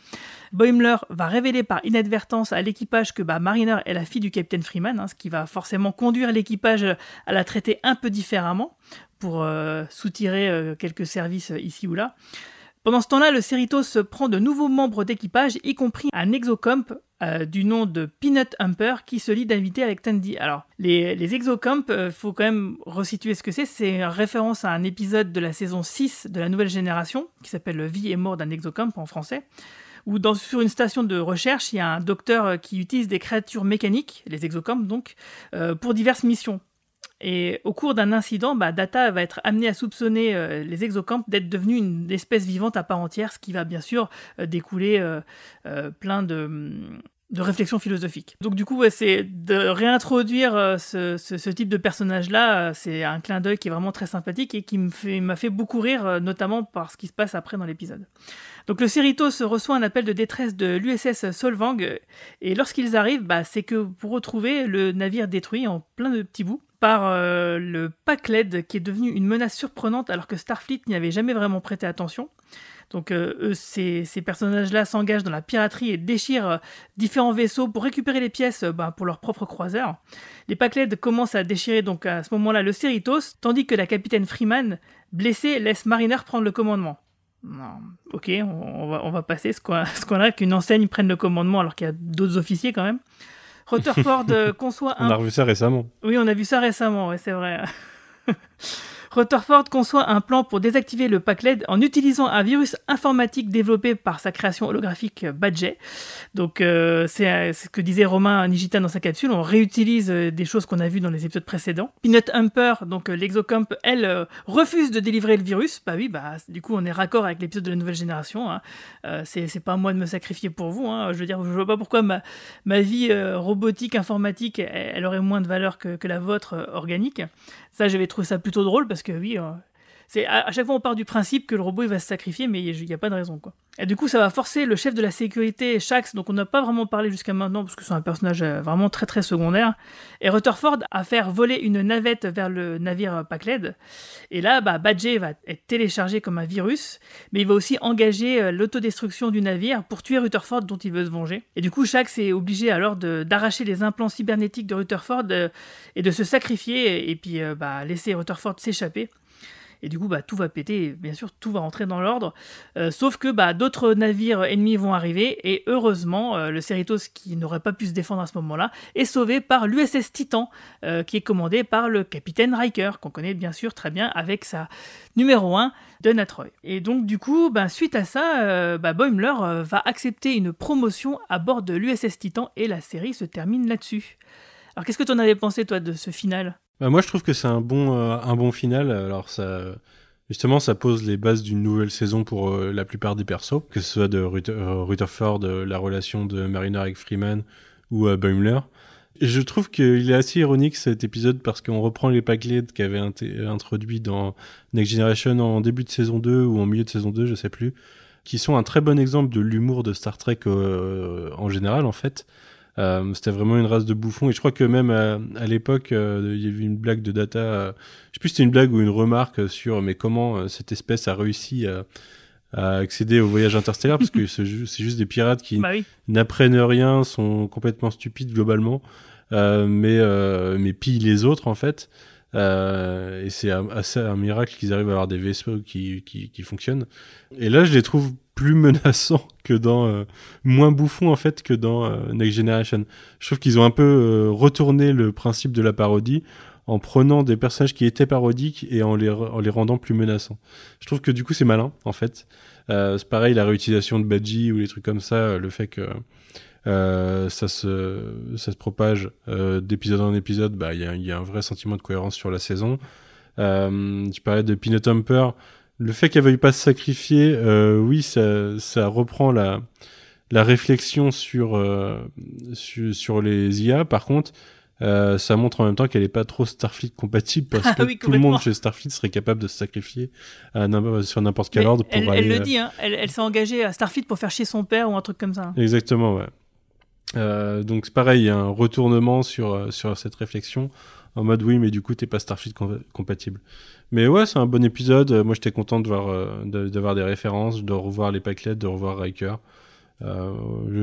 Boimler 0.52 0.96
va 1.08 1.26
révéler 1.26 1.64
par 1.64 1.80
inadvertance 1.82 2.52
à 2.52 2.62
l'équipage 2.62 3.12
que 3.12 3.22
bah, 3.24 3.40
Mariner 3.40 3.78
est 3.84 3.94
la 3.94 4.04
fille 4.04 4.20
du 4.20 4.30
capitaine 4.30 4.62
Freeman, 4.62 5.00
hein, 5.00 5.08
ce 5.08 5.16
qui 5.16 5.28
va 5.28 5.46
forcément 5.46 5.90
conduire 5.90 6.30
l'équipage 6.30 6.84
à 6.84 7.32
la 7.32 7.42
traiter 7.42 7.80
un 7.82 7.96
peu 7.96 8.10
différemment 8.10 8.76
pour 9.18 9.44
soutirer 9.88 10.74
quelques 10.78 11.06
services 11.06 11.52
ici 11.56 11.86
ou 11.86 11.94
là. 11.94 12.14
Pendant 12.84 13.00
ce 13.00 13.06
temps-là, 13.08 13.30
le 13.30 13.40
Cerritos 13.40 14.02
prend 14.10 14.28
de 14.28 14.40
nouveaux 14.40 14.68
membres 14.68 15.04
d'équipage, 15.04 15.56
y 15.62 15.76
compris 15.76 16.08
un 16.12 16.32
exocomp 16.32 16.92
euh, 17.22 17.44
du 17.44 17.64
nom 17.64 17.86
de 17.86 18.06
Peanut 18.06 18.56
Humper 18.58 19.04
qui 19.06 19.20
se 19.20 19.30
lie 19.30 19.46
d'inviter 19.46 19.84
avec 19.84 20.02
Tandy. 20.02 20.36
Alors, 20.38 20.64
les, 20.80 21.14
les 21.14 21.34
exocamps, 21.36 21.84
il 21.88 21.94
euh, 21.94 22.10
faut 22.10 22.32
quand 22.32 22.42
même 22.42 22.76
resituer 22.84 23.36
ce 23.36 23.44
que 23.44 23.52
c'est. 23.52 23.66
C'est 23.66 23.94
une 23.94 24.02
référence 24.02 24.64
à 24.64 24.70
un 24.70 24.82
épisode 24.82 25.32
de 25.32 25.38
la 25.38 25.52
saison 25.52 25.84
6 25.84 26.26
de 26.28 26.40
la 26.40 26.48
nouvelle 26.48 26.68
génération 26.68 27.28
qui 27.44 27.50
s'appelle 27.50 27.86
Vie 27.86 28.10
et 28.10 28.16
mort 28.16 28.36
d'un 28.36 28.50
exocamp 28.50 28.90
en 28.96 29.06
français. 29.06 29.46
Où 30.04 30.18
sur 30.34 30.60
une 30.60 30.68
station 30.68 31.04
de 31.04 31.16
recherche, 31.16 31.72
il 31.72 31.76
y 31.76 31.80
a 31.80 31.86
un 31.86 32.00
docteur 32.00 32.46
euh, 32.46 32.56
qui 32.56 32.80
utilise 32.80 33.06
des 33.06 33.20
créatures 33.20 33.62
mécaniques, 33.62 34.24
les 34.26 34.44
exocamps 34.44 34.74
donc, 34.74 35.14
pour 35.80 35.94
diverses 35.94 36.24
missions. 36.24 36.60
Et 37.22 37.60
au 37.64 37.72
cours 37.72 37.94
d'un 37.94 38.12
incident, 38.12 38.54
bah, 38.54 38.72
Data 38.72 39.10
va 39.10 39.22
être 39.22 39.40
amené 39.44 39.68
à 39.68 39.74
soupçonner 39.74 40.64
les 40.64 40.84
exocamps 40.84 41.24
d'être 41.28 41.48
devenus 41.48 41.78
une 41.78 42.10
espèce 42.10 42.44
vivante 42.44 42.76
à 42.76 42.82
part 42.82 42.98
entière, 42.98 43.32
ce 43.32 43.38
qui 43.38 43.52
va 43.52 43.64
bien 43.64 43.80
sûr 43.80 44.10
découler 44.38 45.02
plein 46.00 46.22
de, 46.22 47.00
de 47.32 47.40
réflexion 47.40 47.78
philosophique. 47.78 48.36
Donc 48.40 48.54
du 48.54 48.64
coup, 48.64 48.84
c'est 48.90 49.24
de 49.24 49.56
réintroduire 49.56 50.54
euh, 50.54 50.76
ce, 50.76 51.50
type 51.50 51.68
de 51.68 51.78
personnage-là, 51.78 52.68
euh, 52.68 52.72
c'est 52.74 53.04
un 53.04 53.20
clin 53.20 53.40
d'œil 53.40 53.56
qui 53.56 53.68
est 53.68 53.70
vraiment 53.70 53.92
très 53.92 54.06
sympathique 54.06 54.54
et 54.54 54.62
qui 54.62 54.76
m'a 54.78 54.90
fait, 54.90 55.22
fait, 55.36 55.50
beaucoup 55.50 55.80
rire, 55.80 56.06
euh, 56.06 56.20
notamment 56.20 56.62
par 56.62 56.90
ce 56.90 56.98
qui 56.98 57.06
se 57.06 57.12
passe 57.12 57.34
après 57.34 57.56
dans 57.56 57.64
l'épisode. 57.64 58.06
Donc 58.66 58.80
le 58.80 58.88
Cerritos 58.88 59.46
reçoit 59.46 59.76
un 59.76 59.82
appel 59.82 60.04
de 60.04 60.12
détresse 60.12 60.56
de 60.56 60.76
l'USS 60.76 61.30
Solvang, 61.30 61.78
et 62.40 62.54
lorsqu'ils 62.54 62.96
arrivent, 62.96 63.22
bah, 63.22 63.44
c'est 63.44 63.62
que 63.62 63.84
pour 63.84 64.10
retrouver 64.10 64.66
le 64.66 64.92
navire 64.92 65.28
détruit 65.28 65.66
en 65.66 65.86
plein 65.96 66.10
de 66.10 66.22
petits 66.22 66.44
bouts 66.44 66.62
par 66.80 67.12
le 67.14 67.92
Pacled 68.04 68.66
qui 68.66 68.78
est 68.78 68.80
devenu 68.80 69.10
une 69.10 69.24
menace 69.24 69.56
surprenante 69.56 70.10
alors 70.10 70.26
que 70.26 70.34
Starfleet 70.34 70.82
n'y 70.88 70.96
avait 70.96 71.12
jamais 71.12 71.32
vraiment 71.32 71.60
prêté 71.60 71.86
attention. 71.86 72.28
Donc 72.92 73.10
euh, 73.10 73.54
ces, 73.54 74.04
personnages-là 74.24 74.84
s'engagent 74.84 75.24
dans 75.24 75.30
la 75.30 75.42
piraterie 75.42 75.90
et 75.90 75.96
déchirent 75.96 76.46
euh, 76.46 76.58
différents 76.98 77.32
vaisseaux 77.32 77.66
pour 77.66 77.82
récupérer 77.82 78.20
les 78.20 78.28
pièces 78.28 78.64
euh, 78.64 78.72
bah, 78.72 78.92
pour 78.94 79.06
leurs 79.06 79.18
propres 79.18 79.46
croiseurs. 79.46 79.96
Les 80.48 80.56
Pacled 80.56 80.94
commencent 81.00 81.34
à 81.34 81.42
déchirer 81.42 81.80
donc 81.82 82.04
à 82.04 82.22
ce 82.22 82.32
moment-là 82.34 82.62
le 82.62 82.72
Cerritos, 82.72 83.36
tandis 83.40 83.66
que 83.66 83.74
la 83.74 83.86
capitaine 83.86 84.26
Freeman, 84.26 84.78
blessée, 85.12 85.58
laisse 85.58 85.86
Mariner 85.86 86.18
prendre 86.24 86.44
le 86.44 86.52
commandement. 86.52 86.98
Ok, 88.12 88.30
on, 88.42 88.88
va, 88.88 89.04
on 89.04 89.10
va 89.10 89.22
passer 89.22 89.52
ce 89.52 89.60
qu'on 89.60 90.20
a 90.20 90.30
qu'une 90.32 90.52
enseigne 90.52 90.88
prenne 90.88 91.08
le 91.08 91.16
commandement 91.16 91.60
alors 91.60 91.74
qu'il 91.74 91.86
y 91.86 91.90
a 91.90 91.92
d'autres 91.92 92.38
officiers 92.38 92.72
quand 92.72 92.84
même. 92.84 92.98
Rutherford 93.66 94.26
conçoit 94.58 95.00
un... 95.02 95.08
On 95.08 95.10
a 95.10 95.16
revu 95.16 95.30
ça 95.30 95.44
récemment. 95.44 95.86
Oui, 96.02 96.16
on 96.18 96.26
a 96.26 96.34
vu 96.34 96.44
ça 96.44 96.60
récemment, 96.60 97.08
ouais, 97.08 97.18
c'est 97.18 97.32
vrai. 97.32 97.62
Rutherford 99.14 99.64
conçoit 99.64 100.08
un 100.08 100.22
plan 100.22 100.42
pour 100.42 100.60
désactiver 100.60 101.06
le 101.06 101.20
Pacled 101.20 101.64
en 101.68 101.82
utilisant 101.82 102.26
un 102.26 102.42
virus 102.42 102.76
informatique 102.88 103.50
développé 103.50 103.94
par 103.94 104.20
sa 104.20 104.32
création 104.32 104.68
holographique 104.68 105.26
Badger. 105.26 105.76
Donc 106.34 106.62
euh, 106.62 107.06
c'est 107.08 107.52
ce 107.52 107.68
que 107.68 107.82
disait 107.82 108.06
Romain 108.06 108.48
Nigita 108.48 108.80
dans 108.80 108.88
sa 108.88 109.00
capsule, 109.00 109.30
on 109.30 109.42
réutilise 109.42 110.10
euh, 110.10 110.30
des 110.30 110.46
choses 110.46 110.64
qu'on 110.64 110.78
a 110.78 110.88
vues 110.88 111.00
dans 111.00 111.10
les 111.10 111.26
épisodes 111.26 111.44
précédents. 111.44 111.92
Peanut 112.02 112.30
Humper, 112.32 112.86
donc 112.86 113.10
euh, 113.10 113.14
l'exocamp, 113.14 113.66
elle 113.82 114.26
refuse 114.46 114.90
de 114.90 115.00
délivrer 115.00 115.36
le 115.36 115.42
virus. 115.42 115.82
Bah 115.84 115.92
oui, 115.94 116.08
bah 116.08 116.36
du 116.48 116.62
coup 116.62 116.74
on 116.74 116.84
est 116.86 116.92
raccord 116.92 117.26
avec 117.26 117.42
l'épisode 117.42 117.64
de 117.64 117.70
la 117.70 117.76
nouvelle 117.76 117.94
génération. 117.94 118.50
Hein. 118.50 118.62
c'est 119.24 119.60
pas 119.60 119.74
à 119.74 119.76
moi 119.76 119.92
de 119.92 119.98
me 119.98 120.06
sacrifier 120.06 120.48
pour 120.48 120.70
vous. 120.70 120.86
Hein. 120.86 121.12
Je 121.12 121.18
veux 121.18 121.26
dire, 121.26 121.44
je 121.44 121.50
vois 121.50 121.66
pas 121.66 121.76
pourquoi 121.76 122.00
ma, 122.00 122.80
vie 122.80 123.12
robotique, 123.34 123.94
informatique, 123.94 124.58
elle, 124.58 125.04
aurait 125.04 125.20
moins 125.20 125.42
de 125.42 125.48
valeur 125.48 125.76
que 125.76 126.08
la 126.08 126.18
vôtre 126.18 126.68
organique. 126.72 127.22
Ça, 127.72 127.88
j'avais 127.88 128.06
trouvé 128.06 128.26
ça 128.26 128.38
plutôt 128.38 128.64
drôle 128.64 128.86
parce 128.86 129.02
que 129.02 129.12
oui, 129.12 129.38
euh, 129.38 129.52
c'est 130.12 130.26
à, 130.26 130.52
chaque 130.52 130.66
fois 130.66 130.74
on 130.74 130.80
part 130.80 130.94
du 130.94 131.06
principe 131.06 131.46
que 131.46 131.54
le 131.54 131.62
robot 131.62 131.84
il 131.84 131.88
va 131.88 131.98
se 131.98 132.06
sacrifier, 132.06 132.46
mais 132.46 132.62
il 132.62 132.84
n'y 132.84 132.92
a, 132.92 132.98
pas 132.98 133.08
de 133.08 133.14
raison 133.14 133.38
quoi. 133.38 133.54
Et 133.78 133.86
du 133.86 133.96
coup, 133.96 134.08
ça 134.08 134.18
va 134.18 134.28
forcer 134.28 134.66
le 134.66 134.76
chef 134.76 134.92
de 134.92 135.00
la 135.00 135.10
sécurité, 135.10 135.80
Shax, 135.80 136.14
donc 136.14 136.28
on 136.28 136.34
n'a 136.34 136.44
pas 136.44 136.60
vraiment 136.60 136.84
parlé 136.84 137.10
jusqu'à 137.10 137.32
maintenant 137.32 137.64
parce 137.64 137.74
que 137.74 137.82
c'est 137.82 137.94
un 137.94 138.02
personnage 138.02 138.42
euh, 138.42 138.60
vraiment 138.60 138.90
très 138.90 139.06
très 139.06 139.22
secondaire, 139.22 139.72
et 140.20 140.28
Rutherford 140.28 140.80
à 140.90 141.02
faire 141.04 141.30
voler 141.30 141.54
une 141.54 141.80
navette 141.80 142.26
vers 142.26 142.50
le 142.50 142.76
navire 142.76 143.24
Pacled. 143.30 143.74
Et 144.30 144.42
là, 144.42 144.60
bah, 144.60 144.76
Badger 144.76 145.16
va 145.16 145.30
être 145.46 145.66
téléchargé 145.66 146.20
comme 146.20 146.36
un 146.36 146.44
virus, 146.44 147.00
mais 147.32 147.40
il 147.40 147.46
va 147.46 147.54
aussi 147.54 147.78
engager 147.80 148.42
euh, 148.42 148.52
l'autodestruction 148.52 149.30
du 149.30 149.40
navire 149.40 149.82
pour 149.82 150.02
tuer 150.02 150.18
Rutherford 150.18 150.64
dont 150.64 150.76
il 150.76 150.92
veut 150.92 151.06
se 151.06 151.10
venger. 151.10 151.42
Et 151.56 151.62
du 151.62 151.70
coup, 151.70 151.86
Shax 151.86 152.18
est 152.18 152.34
obligé 152.34 152.70
alors 152.70 152.96
d'arracher 152.96 153.64
les 153.64 153.82
implants 153.82 154.10
cybernétiques 154.10 154.66
de 154.66 154.74
Rutherford 154.74 155.24
et 155.96 156.02
de 156.02 156.10
se 156.10 156.24
sacrifier 156.24 157.10
et, 157.10 157.16
puis 157.16 157.40
bah, 157.56 157.86
laisser 157.86 158.12
Rutherford 158.12 158.56
s'échapper. 158.58 159.08
Et 159.82 159.88
du 159.88 159.98
coup, 159.98 160.06
bah, 160.06 160.22
tout 160.22 160.36
va 160.36 160.48
péter, 160.48 160.90
bien 160.92 161.12
sûr, 161.12 161.32
tout 161.32 161.50
va 161.50 161.60
rentrer 161.60 161.86
dans 161.86 162.00
l'ordre. 162.00 162.34
Euh, 162.76 162.92
sauf 162.92 163.16
que 163.16 163.30
bah, 163.30 163.52
d'autres 163.52 163.94
navires 163.94 164.44
ennemis 164.44 164.76
vont 164.76 164.94
arriver, 164.94 165.38
et 165.50 165.64
heureusement, 165.66 166.36
euh, 166.36 166.50
le 166.50 166.60
Cerritos, 166.60 167.08
qui 167.12 167.36
n'aurait 167.36 167.60
pas 167.60 167.72
pu 167.72 167.86
se 167.86 167.92
défendre 167.92 168.22
à 168.22 168.26
ce 168.26 168.38
moment-là, 168.38 168.70
est 168.94 169.04
sauvé 169.04 169.40
par 169.40 169.66
l'USS 169.66 170.12
Titan, 170.12 170.50
euh, 170.84 171.02
qui 171.02 171.16
est 171.16 171.20
commandé 171.20 171.64
par 171.64 171.88
le 171.88 172.04
capitaine 172.04 172.54
Riker, 172.54 172.92
qu'on 173.00 173.10
connaît 173.10 173.34
bien 173.34 173.50
sûr 173.50 173.74
très 173.74 173.90
bien 173.90 174.06
avec 174.14 174.44
sa 174.44 174.68
numéro 175.16 175.56
1 175.56 175.72
de. 176.00 176.12
Et 176.62 176.80
donc, 176.80 177.06
du 177.06 177.18
coup, 177.18 177.50
bah, 177.50 177.68
suite 177.68 177.94
à 177.94 178.04
ça, 178.04 178.76
Boimler 178.78 179.32
va 179.62 179.82
accepter 179.84 180.36
une 180.36 180.52
promotion 180.52 181.18
à 181.28 181.38
bord 181.38 181.62
de 181.62 181.74
l'USS 181.74 182.18
Titan, 182.18 182.50
et 182.56 182.68
la 182.68 182.80
série 182.80 183.14
se 183.14 183.24
termine 183.24 183.68
là-dessus. 183.68 184.18
Alors, 184.76 184.84
qu'est-ce 184.84 184.98
que 184.98 185.04
tu 185.04 185.12
en 185.12 185.18
avais 185.18 185.34
pensé, 185.34 185.64
toi, 185.64 185.80
de 185.80 185.92
ce 185.92 186.10
final? 186.10 186.58
Bah, 186.82 186.90
moi, 186.90 187.00
je 187.00 187.06
trouve 187.06 187.22
que 187.22 187.32
c'est 187.32 187.46
un 187.46 187.60
bon, 187.60 187.96
euh, 187.96 188.16
un 188.24 188.34
bon 188.34 188.50
final. 188.50 188.90
Alors, 188.90 189.28
ça, 189.28 189.60
justement, 190.28 190.58
ça 190.58 190.74
pose 190.74 191.04
les 191.04 191.16
bases 191.16 191.44
d'une 191.44 191.62
nouvelle 191.62 191.92
saison 191.92 192.24
pour 192.24 192.50
euh, 192.50 192.72
la 192.72 192.84
plupart 192.84 193.14
des 193.14 193.24
persos, 193.24 193.62
que 193.70 193.80
ce 193.80 193.88
soit 193.88 194.08
de 194.08 194.18
euh, 194.18 194.82
Rutherford, 194.82 195.38
la 195.44 195.78
relation 195.78 196.26
de 196.26 196.44
Mariner 196.46 196.78
avec 196.78 196.96
Freeman 196.96 197.44
ou 197.92 198.08
Boimler. 198.16 198.58
Et 199.20 199.28
je 199.28 199.40
trouve 199.42 199.70
qu'il 199.70 200.10
est 200.10 200.14
assez 200.14 200.40
ironique 200.40 200.74
cet 200.74 201.04
épisode 201.04 201.38
parce 201.40 201.60
qu'on 201.60 201.80
reprend 201.80 202.08
les 202.08 202.20
Packled 202.20 202.72
qui 202.72 202.82
avaient 202.82 202.98
introduits 202.98 204.00
dans 204.00 204.34
Next 204.72 204.90
Generation 204.90 205.38
en 205.38 205.60
début 205.60 205.84
de 205.84 205.90
saison 205.90 206.18
2 206.18 206.42
ou 206.42 206.58
en 206.58 206.66
milieu 206.66 206.82
de 206.82 206.90
saison 206.90 207.10
2, 207.10 207.26
je 207.26 207.36
sais 207.36 207.50
plus, 207.50 207.74
qui 208.24 208.38
sont 208.38 208.56
un 208.56 208.64
très 208.64 208.80
bon 208.80 208.98
exemple 208.98 209.32
de 209.32 209.40
l'humour 209.40 209.84
de 209.84 209.92
Star 209.92 210.18
Trek 210.18 210.40
en 210.46 211.48
général 211.48 211.86
en 211.86 211.92
fait. 211.92 212.26
Euh, 212.78 213.12
c'était 213.14 213.30
vraiment 213.30 213.58
une 213.58 213.66
race 213.66 213.84
de 213.84 213.94
bouffons. 213.94 214.30
Et 214.30 214.32
je 214.32 214.38
crois 214.38 214.52
que 214.52 214.64
même 214.64 214.90
à, 214.90 215.46
l'époque, 215.46 215.92
euh, 215.92 216.34
il 216.36 216.44
y 216.44 216.48
avait 216.48 216.64
une 216.64 216.76
blague 216.76 217.02
de 217.02 217.12
Data. 217.12 217.38
Euh, 217.38 217.72
je 218.10 218.16
sais 218.16 218.20
plus 218.20 218.28
si 218.30 218.34
c'était 218.36 218.44
une 218.44 218.50
blague 218.50 218.72
ou 218.72 218.80
une 218.80 218.88
remarque 218.88 219.48
sur 219.48 219.82
mais 219.82 219.94
comment 219.94 220.48
cette 220.48 220.72
espèce 220.72 221.08
a 221.08 221.14
réussi 221.14 221.66
à, 221.66 221.84
accéder 222.54 223.20
au 223.20 223.28
voyage 223.28 223.56
interstellaire 223.56 223.96
parce 223.96 224.10
que 224.10 224.26
c'est 224.26 224.44
juste 224.44 224.98
des 224.98 225.06
pirates 225.06 225.42
qui 225.42 225.58
bah 225.58 225.72
n'apprennent 226.06 226.58
rien, 226.58 227.02
sont 227.02 227.48
complètement 227.48 227.90
stupides 227.90 228.32
globalement, 228.32 228.82
mais 229.30 229.98
mais 230.58 230.72
pillent 230.74 230.98
les 230.98 231.24
autres 231.24 231.48
en 231.48 231.54
fait. 231.54 231.88
Et 232.34 233.30
c'est 233.30 233.50
assez 233.50 234.00
un 234.00 234.16
miracle 234.16 234.54
qu'ils 234.58 234.72
arrivent 234.72 234.88
à 234.88 234.92
avoir 234.92 235.08
des 235.08 235.18
vaisseaux 235.18 235.58
qui, 235.58 236.02
qui, 236.02 236.42
fonctionnent. 236.42 236.86
Et 237.38 237.48
là, 237.48 237.64
je 237.64 237.72
les 237.72 237.82
trouve 237.82 238.12
plus 238.34 238.54
menaçant 238.54 239.26
que 239.44 239.54
dans 239.54 239.86
euh, 239.86 240.04
moins 240.44 240.72
bouffon 240.72 241.10
en 241.10 241.16
fait 241.16 241.42
que 241.42 241.54
dans 241.54 241.84
euh, 241.84 242.12
Next 242.12 242.36
Generation. 242.36 242.84
Je 243.18 243.26
trouve 243.26 243.38
qu'ils 243.38 243.58
ont 243.58 243.64
un 243.64 243.70
peu 243.70 243.82
euh, 243.82 244.30
retourné 244.30 244.92
le 244.92 245.12
principe 245.12 245.52
de 245.52 245.62
la 245.62 245.72
parodie 245.72 246.22
en 246.66 246.78
prenant 246.78 247.24
des 247.24 247.36
personnages 247.36 247.74
qui 247.74 247.84
étaient 247.84 248.06
parodiques 248.06 248.66
et 248.70 248.82
en 248.82 248.94
les, 248.94 249.10
en 249.10 249.40
les 249.40 249.50
rendant 249.50 249.78
plus 249.78 249.94
menaçants. 249.94 250.38
Je 250.80 250.86
trouve 250.86 251.00
que 251.00 251.10
du 251.10 251.24
coup 251.24 251.34
c'est 251.34 251.44
malin 251.44 251.72
en 251.84 251.92
fait. 251.92 252.28
c'est 252.68 253.08
pareil 253.08 253.34
la 253.34 253.44
réutilisation 253.44 253.98
de 253.98 254.04
Badgie 254.04 254.52
ou 254.52 254.58
les 254.58 254.68
trucs 254.68 254.84
comme 254.84 255.00
ça, 255.00 255.38
le 255.38 255.50
fait 255.50 255.66
que 255.66 255.88
ça 256.64 257.48
se 257.48 258.14
ça 258.36 258.52
se 258.52 258.56
propage 258.56 259.10
d'épisode 259.26 260.00
en 260.00 260.14
épisode, 260.14 260.54
bah 260.54 260.74
il 260.74 260.80
y, 260.80 261.06
y, 261.06 261.12
a 261.12 261.18
un 261.18 261.22
vrai 261.22 261.42
sentiment 261.42 261.76
de 261.76 261.82
cohérence 261.82 262.14
sur 262.14 262.30
la 262.30 262.38
saison. 262.38 262.78
tu 263.36 264.20
parlais 264.22 264.42
de 264.42 264.54
Peanut 264.54 264.86
Humper 264.86 265.30
le 265.82 265.92
fait 265.92 266.08
qu'elle 266.08 266.22
veuille 266.22 266.36
pas 266.36 266.52
se 266.52 266.60
sacrifier, 266.60 267.34
euh, 267.34 267.78
oui, 267.78 268.02
ça, 268.02 268.58
ça, 268.58 268.86
reprend 268.86 269.32
la, 269.32 269.60
la 270.30 270.44
réflexion 270.44 271.10
sur, 271.10 271.56
euh, 271.56 271.98
sur, 272.52 272.94
sur, 272.94 273.20
les 273.20 273.62
IA. 273.62 273.84
Par 273.84 274.04
contre, 274.04 274.32
euh, 274.80 275.18
ça 275.18 275.36
montre 275.36 275.60
en 275.60 275.64
même 275.64 275.74
temps 275.74 275.88
qu'elle 275.88 276.02
est 276.02 276.08
pas 276.08 276.24
trop 276.24 276.46
Starfleet 276.46 276.92
compatible 276.96 277.48
parce 277.48 277.66
ah 277.66 277.74
que 277.74 277.98
tout 277.98 278.10
le 278.10 278.18
monde 278.18 278.40
chez 278.40 278.52
Starfleet 278.54 278.90
serait 278.90 279.10
capable 279.10 279.40
de 279.40 279.48
se 279.48 279.56
sacrifier 279.56 280.10
à 280.54 280.66
sur 281.02 281.20
n'importe 281.20 281.52
quel 281.52 281.66
ordre 281.66 281.84
pour 281.84 281.94
elle, 281.94 282.08
aller. 282.08 282.18
Elle 282.18 282.28
le 282.28 282.40
dit, 282.40 282.58
hein, 282.58 282.70
elle, 282.78 282.94
elle 282.94 283.10
s'est 283.10 283.20
engagée 283.20 283.64
à 283.64 283.72
Starfleet 283.72 284.02
pour 284.02 284.18
faire 284.18 284.30
chier 284.30 284.44
son 284.44 284.64
père 284.64 284.90
ou 284.90 284.96
un 284.96 285.02
truc 285.02 285.18
comme 285.18 285.34
ça. 285.34 285.52
Exactement, 285.56 286.14
ouais. 286.14 286.26
Donc 287.14 287.86
c'est 287.86 287.94
pareil, 287.94 288.22
il 288.22 288.26
y 288.26 288.30
a 288.30 288.36
un 288.36 288.48
retournement 288.48 289.22
sur, 289.22 289.72
sur 289.72 289.96
cette 289.96 290.14
réflexion 290.14 290.70
en 291.14 291.24
mode 291.24 291.42
oui, 291.42 291.58
mais 291.58 291.70
du 291.70 291.82
coup, 291.82 291.94
t'es 291.94 292.06
pas 292.06 292.18
Starfleet 292.18 292.54
compatible. 292.92 293.40
Mais 293.90 294.06
ouais, 294.06 294.24
c'est 294.24 294.38
un 294.38 294.46
bon 294.46 294.64
épisode. 294.64 295.12
Moi, 295.12 295.34
j'étais 295.34 295.52
content 295.52 295.82
euh, 295.86 296.44
d'avoir 296.68 296.94
des 296.94 297.02
références, 297.02 297.62
de 297.62 297.72
revoir 297.72 298.10
les 298.12 298.20
Packlets, 298.20 298.54
de 298.54 298.66
revoir 298.66 298.98
Riker. 298.98 299.34
Euh, 300.00 300.32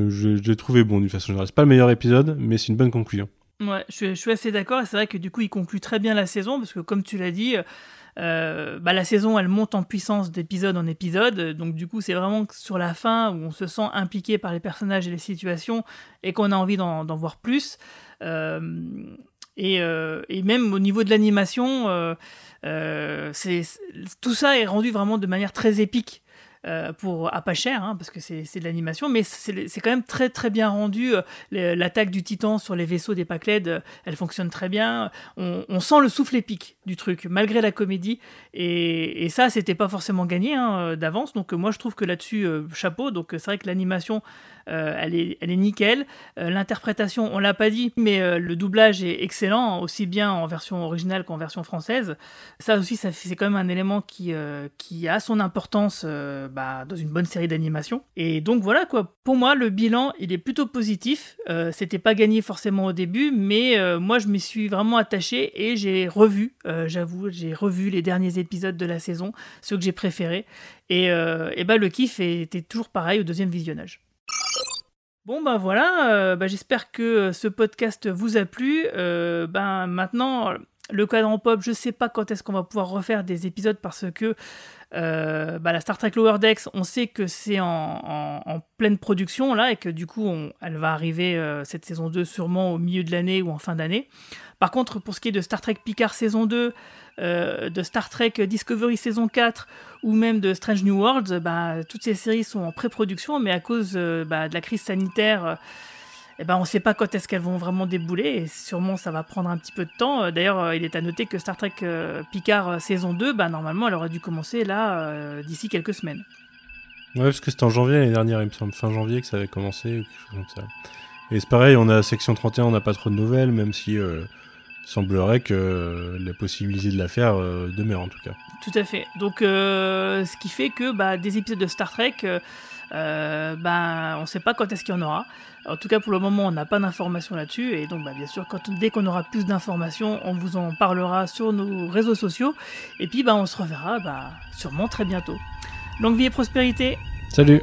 je, 0.10 0.30
l'ai 0.30 0.56
trouvé 0.56 0.84
bon 0.84 1.00
d'une 1.00 1.10
façon 1.10 1.28
générale. 1.28 1.48
C'est 1.48 1.56
pas 1.56 1.64
le 1.64 1.70
meilleur 1.70 1.90
épisode, 1.90 2.38
mais 2.40 2.58
c'est 2.58 2.68
une 2.68 2.76
bonne 2.76 2.92
conclusion. 2.92 3.28
Ouais, 3.60 3.84
je 3.90 4.14
suis, 4.14 4.32
assez 4.32 4.52
d'accord. 4.52 4.82
C'est 4.86 4.96
vrai 4.96 5.08
que 5.08 5.18
du 5.18 5.32
coup, 5.32 5.42
il 5.42 5.50
conclut 5.50 5.82
très 5.82 6.00
bien 6.00 6.14
la 6.14 6.28
saison 6.28 6.60
parce 6.60 6.72
que, 6.72 6.80
comme 6.80 7.04
tu 7.04 7.18
l'as 7.18 7.32
dit, 7.32 7.56
bah, 8.16 8.94
la 8.94 9.04
saison, 9.04 9.40
elle 9.40 9.48
monte 9.48 9.76
en 9.76 9.84
puissance 9.84 10.32
d'épisode 10.32 10.78
en 10.78 10.88
épisode. 10.88 11.56
Donc 11.58 11.76
du 11.76 11.88
coup, 11.88 12.02
c'est 12.02 12.14
vraiment 12.14 12.46
sur 12.52 12.78
la 12.78 12.94
fin 12.94 13.32
où 13.32 13.46
on 13.46 13.52
se 13.52 13.68
sent 13.68 13.88
impliqué 13.94 14.38
par 14.38 14.54
les 14.54 14.60
personnages 14.60 15.08
et 15.08 15.12
les 15.12 15.18
situations 15.18 15.84
et 16.24 16.34
qu'on 16.34 16.52
a 16.52 16.56
envie 16.56 16.78
d'en 16.78 17.16
voir 17.16 17.38
plus. 17.38 17.78
Et, 18.22 19.76
et, 19.76 20.44
même 20.44 20.74
au 20.74 20.80
niveau 20.80 21.04
de 21.04 21.10
l'animation, 21.10 22.16
tout 22.62 24.34
ça 24.34 24.60
est 24.60 24.66
rendu 24.66 24.92
vraiment 24.92 25.18
de 25.18 25.28
manière 25.28 25.54
très 25.54 25.82
épique. 25.82 26.24
Euh, 26.68 26.92
pour 26.92 27.34
à 27.34 27.42
pas 27.42 27.54
cher, 27.54 27.86
hein, 27.86 27.96
parce 27.96 28.10
que 28.10 28.20
c'est 28.20 28.60
de 28.60 28.66
l'animation, 28.66 29.08
mais 29.08 29.24
c'est 29.24 29.80
quand 29.80 29.92
même 29.92 30.04
très 30.04 30.30
très 30.30 30.50
bien 30.50 30.68
rendu. 30.68 31.14
Euh, 31.16 31.22
l'attaque 31.76 32.10
du 32.10 32.22
titan 32.22 32.58
sur 32.58 32.76
les 32.76 32.84
vaisseaux 32.84 33.14
des 33.14 33.24
Pacled, 33.24 33.66
euh, 33.70 33.80
elle 34.04 34.18
fonctionne 34.18 34.50
très 34.50 34.68
bien. 34.68 35.10
On, 35.38 35.80
sent 35.80 36.02
le 36.02 36.10
souffle 36.10 36.36
épique 36.36 36.76
du 36.86 36.98
truc, 36.98 37.28
malgré 37.30 37.62
la 37.62 37.72
comédie. 37.72 38.20
Et, 38.54 39.24
et 39.24 39.30
ça, 39.30 39.50
c'était 39.50 39.74
pas 39.74 39.88
forcément 39.88 40.26
gagné 40.26 40.54
hein, 40.54 40.98
d'avance. 40.98 41.32
Donc 41.32 41.54
moi, 41.54 41.72
je 41.72 41.80
trouve 41.80 41.96
que 41.96 42.04
là-dessus, 42.04 42.46
chapeau. 42.74 43.10
Donc 43.12 43.30
c'est 43.32 43.46
vrai 43.46 43.58
que 43.58 43.66
l'animation 43.68 44.22
elle, 44.68 45.16
est, 45.16 45.38
elle 45.42 45.50
est 45.50 45.56
nickel. 45.56 46.06
L'interprétation, 46.38 47.34
on 47.34 47.40
l'a 47.40 47.56
pas 47.56 47.72
dit, 47.72 47.92
mais 47.96 48.38
le 48.38 48.56
doublage 48.56 49.04
est 49.04 49.24
excellent, 49.24 49.80
aussi 49.80 50.06
bien 50.06 50.32
en 50.32 50.46
version 50.46 50.84
originale 50.84 51.24
qu'en 51.24 51.38
version 51.38 51.64
française. 51.64 52.18
Ça 52.60 52.78
aussi, 52.78 52.96
ça, 52.96 53.12
c'est 53.12 53.36
quand 53.36 53.50
même 53.50 53.56
un 53.56 53.70
élément 53.70 54.02
qui, 54.02 54.34
qui 54.78 55.08
a 55.08 55.20
son 55.20 55.40
importance 55.40 56.06
bah, 56.52 56.86
dans 56.86 56.96
une 56.96 57.10
bonne 57.10 57.26
série 57.26 57.48
d'animation. 57.48 58.04
Et 58.16 58.42
donc 58.42 58.64
voilà 58.64 58.86
quoi. 58.86 59.16
Pour 59.24 59.36
moi, 59.36 59.56
le 59.56 59.70
bilan, 59.70 60.14
il 60.20 60.32
est 60.32 60.38
plutôt 60.38 60.66
positif. 60.66 61.38
C'était 61.72 62.00
pas 62.00 62.14
gagné 62.14 62.42
forcément 62.42 62.86
au 62.86 62.94
début, 62.94 63.32
mais 63.32 63.78
moi, 64.00 64.20
je 64.20 64.28
m'y 64.28 64.40
suis 64.40 64.68
vraiment 64.68 64.98
attaché 64.98 65.70
et 65.70 65.76
j'ai 65.78 66.08
revu, 66.08 66.56
j'avoue, 66.86 67.30
j'ai 67.30 67.54
revu 67.54 67.90
les 67.90 68.02
derniers 68.02 68.40
épisodes 68.40 68.78
de 68.78 68.86
la 68.86 69.00
saison, 69.00 69.34
ceux 69.62 69.78
que 69.78 69.84
j'ai 69.84 69.92
préférés. 69.92 70.46
Et, 70.90 71.10
bah, 71.66 71.78
le 71.78 71.90
kiff 71.90 72.20
était 72.20 72.62
toujours 72.62 72.90
pareil 72.90 73.20
au 73.20 73.24
deuxième 73.24 73.50
visionnage. 73.50 74.02
Bon 75.30 75.44
ben 75.44 75.58
voilà, 75.58 76.12
euh, 76.12 76.36
bah, 76.36 76.48
j'espère 76.48 76.92
que 76.92 77.04
euh, 77.04 77.34
ce 77.34 77.48
podcast 77.48 78.10
vous 78.10 78.36
a 78.36 78.46
plu. 78.46 78.88
Euh, 78.96 79.46
ben 79.46 79.86
maintenant, 79.86 80.56
le 80.92 81.06
cadran 81.06 81.40
pop, 81.40 81.62
je 81.62 81.72
sais 81.72 81.92
pas 81.92 82.10
quand 82.10 82.32
est-ce 82.32 82.44
qu'on 82.44 82.54
va 82.54 82.64
pouvoir 82.64 82.90
refaire 82.90 83.24
des 83.24 83.48
épisodes 83.48 83.78
parce 83.82 84.06
que 84.14 84.36
bah, 84.92 85.72
la 85.72 85.82
Star 85.82 85.98
Trek 85.98 86.12
Lower 86.16 86.40
Decks, 86.40 86.62
on 86.74 86.84
sait 86.84 87.08
que 87.08 87.28
c'est 87.28 87.60
en, 87.60 88.64
pleine 88.78 88.98
production 88.98 89.54
là 89.54 89.72
et 89.72 89.76
que 89.76 89.90
du 89.90 90.08
coup 90.08 90.28
elle 90.62 90.78
va 90.78 90.94
arriver 90.94 91.40
cette 91.64 91.86
saison 91.86 92.10
2 92.10 92.26
sûrement 92.26 92.74
au 92.74 92.80
milieu 92.80 93.04
de 93.04 93.12
l'année 93.12 93.42
ou 93.42 93.52
en 93.52 93.60
fin 93.60 93.76
d'année. 93.76 94.10
Par 94.60 94.72
contre, 94.72 95.00
pour 95.00 95.16
ce 95.16 95.22
qui 95.22 95.30
est 95.30 95.32
de 95.32 95.42
Star 95.42 95.62
Trek 95.62 95.78
Picard 95.86 96.14
saison 96.14 96.46
2, 96.46 96.74
euh, 97.20 97.70
de 97.70 97.84
Star 97.84 98.10
Trek 98.10 98.32
Discovery 98.48 98.96
saison 98.96 99.28
4 99.28 99.68
ou 100.04 100.14
même 100.14 100.40
de 100.40 100.54
Strange 100.54 100.84
New 100.84 100.98
Worlds, 101.00 101.40
bah, 101.40 101.84
toutes 101.88 102.04
ces 102.04 102.14
séries 102.14 102.46
sont 102.46 102.62
en 102.62 102.72
pré-production, 102.72 103.40
mais 103.40 103.52
à 103.52 103.60
cause 103.60 103.94
euh, 103.96 104.24
bah, 104.24 104.48
de 104.48 104.54
la 104.54 104.62
crise 104.62 104.82
sanitaire, 104.82 105.46
euh, 105.46 105.56
eh 106.40 106.46
ben, 106.46 106.56
on 106.58 106.62
ne 106.62 106.66
sait 106.66 106.80
pas 106.80 106.94
quand 106.94 107.14
est-ce 107.14 107.28
qu'elles 107.28 107.42
vont 107.42 107.58
vraiment 107.58 107.86
débouler, 107.86 108.30
et 108.30 108.48
sûrement 108.48 108.98
ça 108.98 109.12
va 109.12 109.24
prendre 109.24 109.50
un 109.50 109.58
petit 109.58 109.72
peu 109.72 109.86
de 109.86 109.92
temps. 109.98 110.32
D'ailleurs, 110.32 110.74
il 110.74 110.84
est 110.84 110.96
à 110.96 111.02
noter 111.02 111.26
que 111.26 111.38
Star 111.38 111.58
Trek 111.58 111.74
Picard 112.32 112.82
saison 112.82 113.14
2, 113.14 113.34
bah, 113.34 113.50
normalement, 113.50 113.88
elle 113.88 113.94
aurait 113.94 114.10
dû 114.10 114.20
commencer 114.20 114.64
là 114.64 115.42
d'ici 115.44 115.70
quelques 115.70 115.94
semaines. 115.94 116.24
Ouais, 117.16 117.24
parce 117.24 117.40
que 117.40 117.52
c'était 117.52 117.64
en 117.64 117.70
janvier 117.70 118.00
l'année 118.00 118.14
dernière, 118.14 118.42
il 118.42 118.46
me 118.46 118.52
semble, 118.52 118.74
fin 118.74 118.92
janvier 118.92 119.20
que 119.22 119.28
ça 119.28 119.38
avait 119.38 119.48
commencé, 119.48 120.00
ou 120.00 120.04
quelque 120.04 120.20
chose 120.20 120.30
comme 120.32 120.64
ça. 120.64 120.68
Et 121.32 121.40
c'est 121.40 121.50
pareil, 121.50 121.76
on 121.76 121.90
a 121.90 122.02
section 122.04 122.34
31, 122.34 122.66
on 122.66 122.72
n'a 122.72 122.82
pas 122.82 122.94
trop 122.94 123.10
de 123.10 123.16
nouvelles, 123.16 123.52
même 123.52 123.74
si 123.74 123.98
semblerait 124.90 125.40
que 125.40 126.18
la 126.20 126.34
possibilité 126.34 126.90
de 126.90 126.98
la 126.98 127.08
faire 127.08 127.36
euh, 127.36 127.70
demeure 127.76 128.02
en 128.02 128.08
tout 128.08 128.18
cas. 128.24 128.32
Tout 128.64 128.78
à 128.78 128.84
fait. 128.84 129.06
Donc, 129.20 129.42
euh, 129.42 130.26
ce 130.26 130.36
qui 130.38 130.50
fait 130.50 130.70
que 130.70 130.92
bah, 130.92 131.16
des 131.18 131.38
épisodes 131.38 131.60
de 131.60 131.68
Star 131.68 131.92
Trek, 131.92 132.16
euh, 132.94 133.56
bah, 133.56 134.16
on 134.18 134.22
ne 134.22 134.26
sait 134.26 134.40
pas 134.40 134.54
quand 134.54 134.72
est-ce 134.72 134.84
qu'il 134.84 134.94
y 134.94 134.98
en 134.98 135.02
aura. 135.02 135.26
En 135.66 135.76
tout 135.76 135.88
cas, 135.88 136.00
pour 136.00 136.12
le 136.12 136.20
moment, 136.20 136.48
on 136.48 136.52
n'a 136.52 136.66
pas 136.66 136.80
d'informations 136.80 137.36
là-dessus. 137.36 137.74
Et 137.74 137.88
donc, 137.88 138.04
bah, 138.04 138.12
bien 138.16 138.28
sûr, 138.28 138.46
quand, 138.50 138.70
dès 138.80 138.90
qu'on 138.90 139.06
aura 139.06 139.24
plus 139.24 139.46
d'informations, 139.46 140.20
on 140.24 140.34
vous 140.34 140.58
en 140.58 140.74
parlera 140.74 141.28
sur 141.28 141.54
nos 141.54 141.88
réseaux 141.88 142.16
sociaux. 142.16 142.56
Et 143.00 143.08
puis, 143.08 143.24
bah, 143.24 143.36
on 143.36 143.46
se 143.46 143.58
reverra 143.58 144.00
bah, 144.00 144.32
sûrement 144.52 144.88
très 144.88 145.06
bientôt. 145.06 145.38
Longue 146.00 146.18
vie 146.18 146.26
et 146.26 146.30
prospérité. 146.30 146.98
Salut 147.30 147.62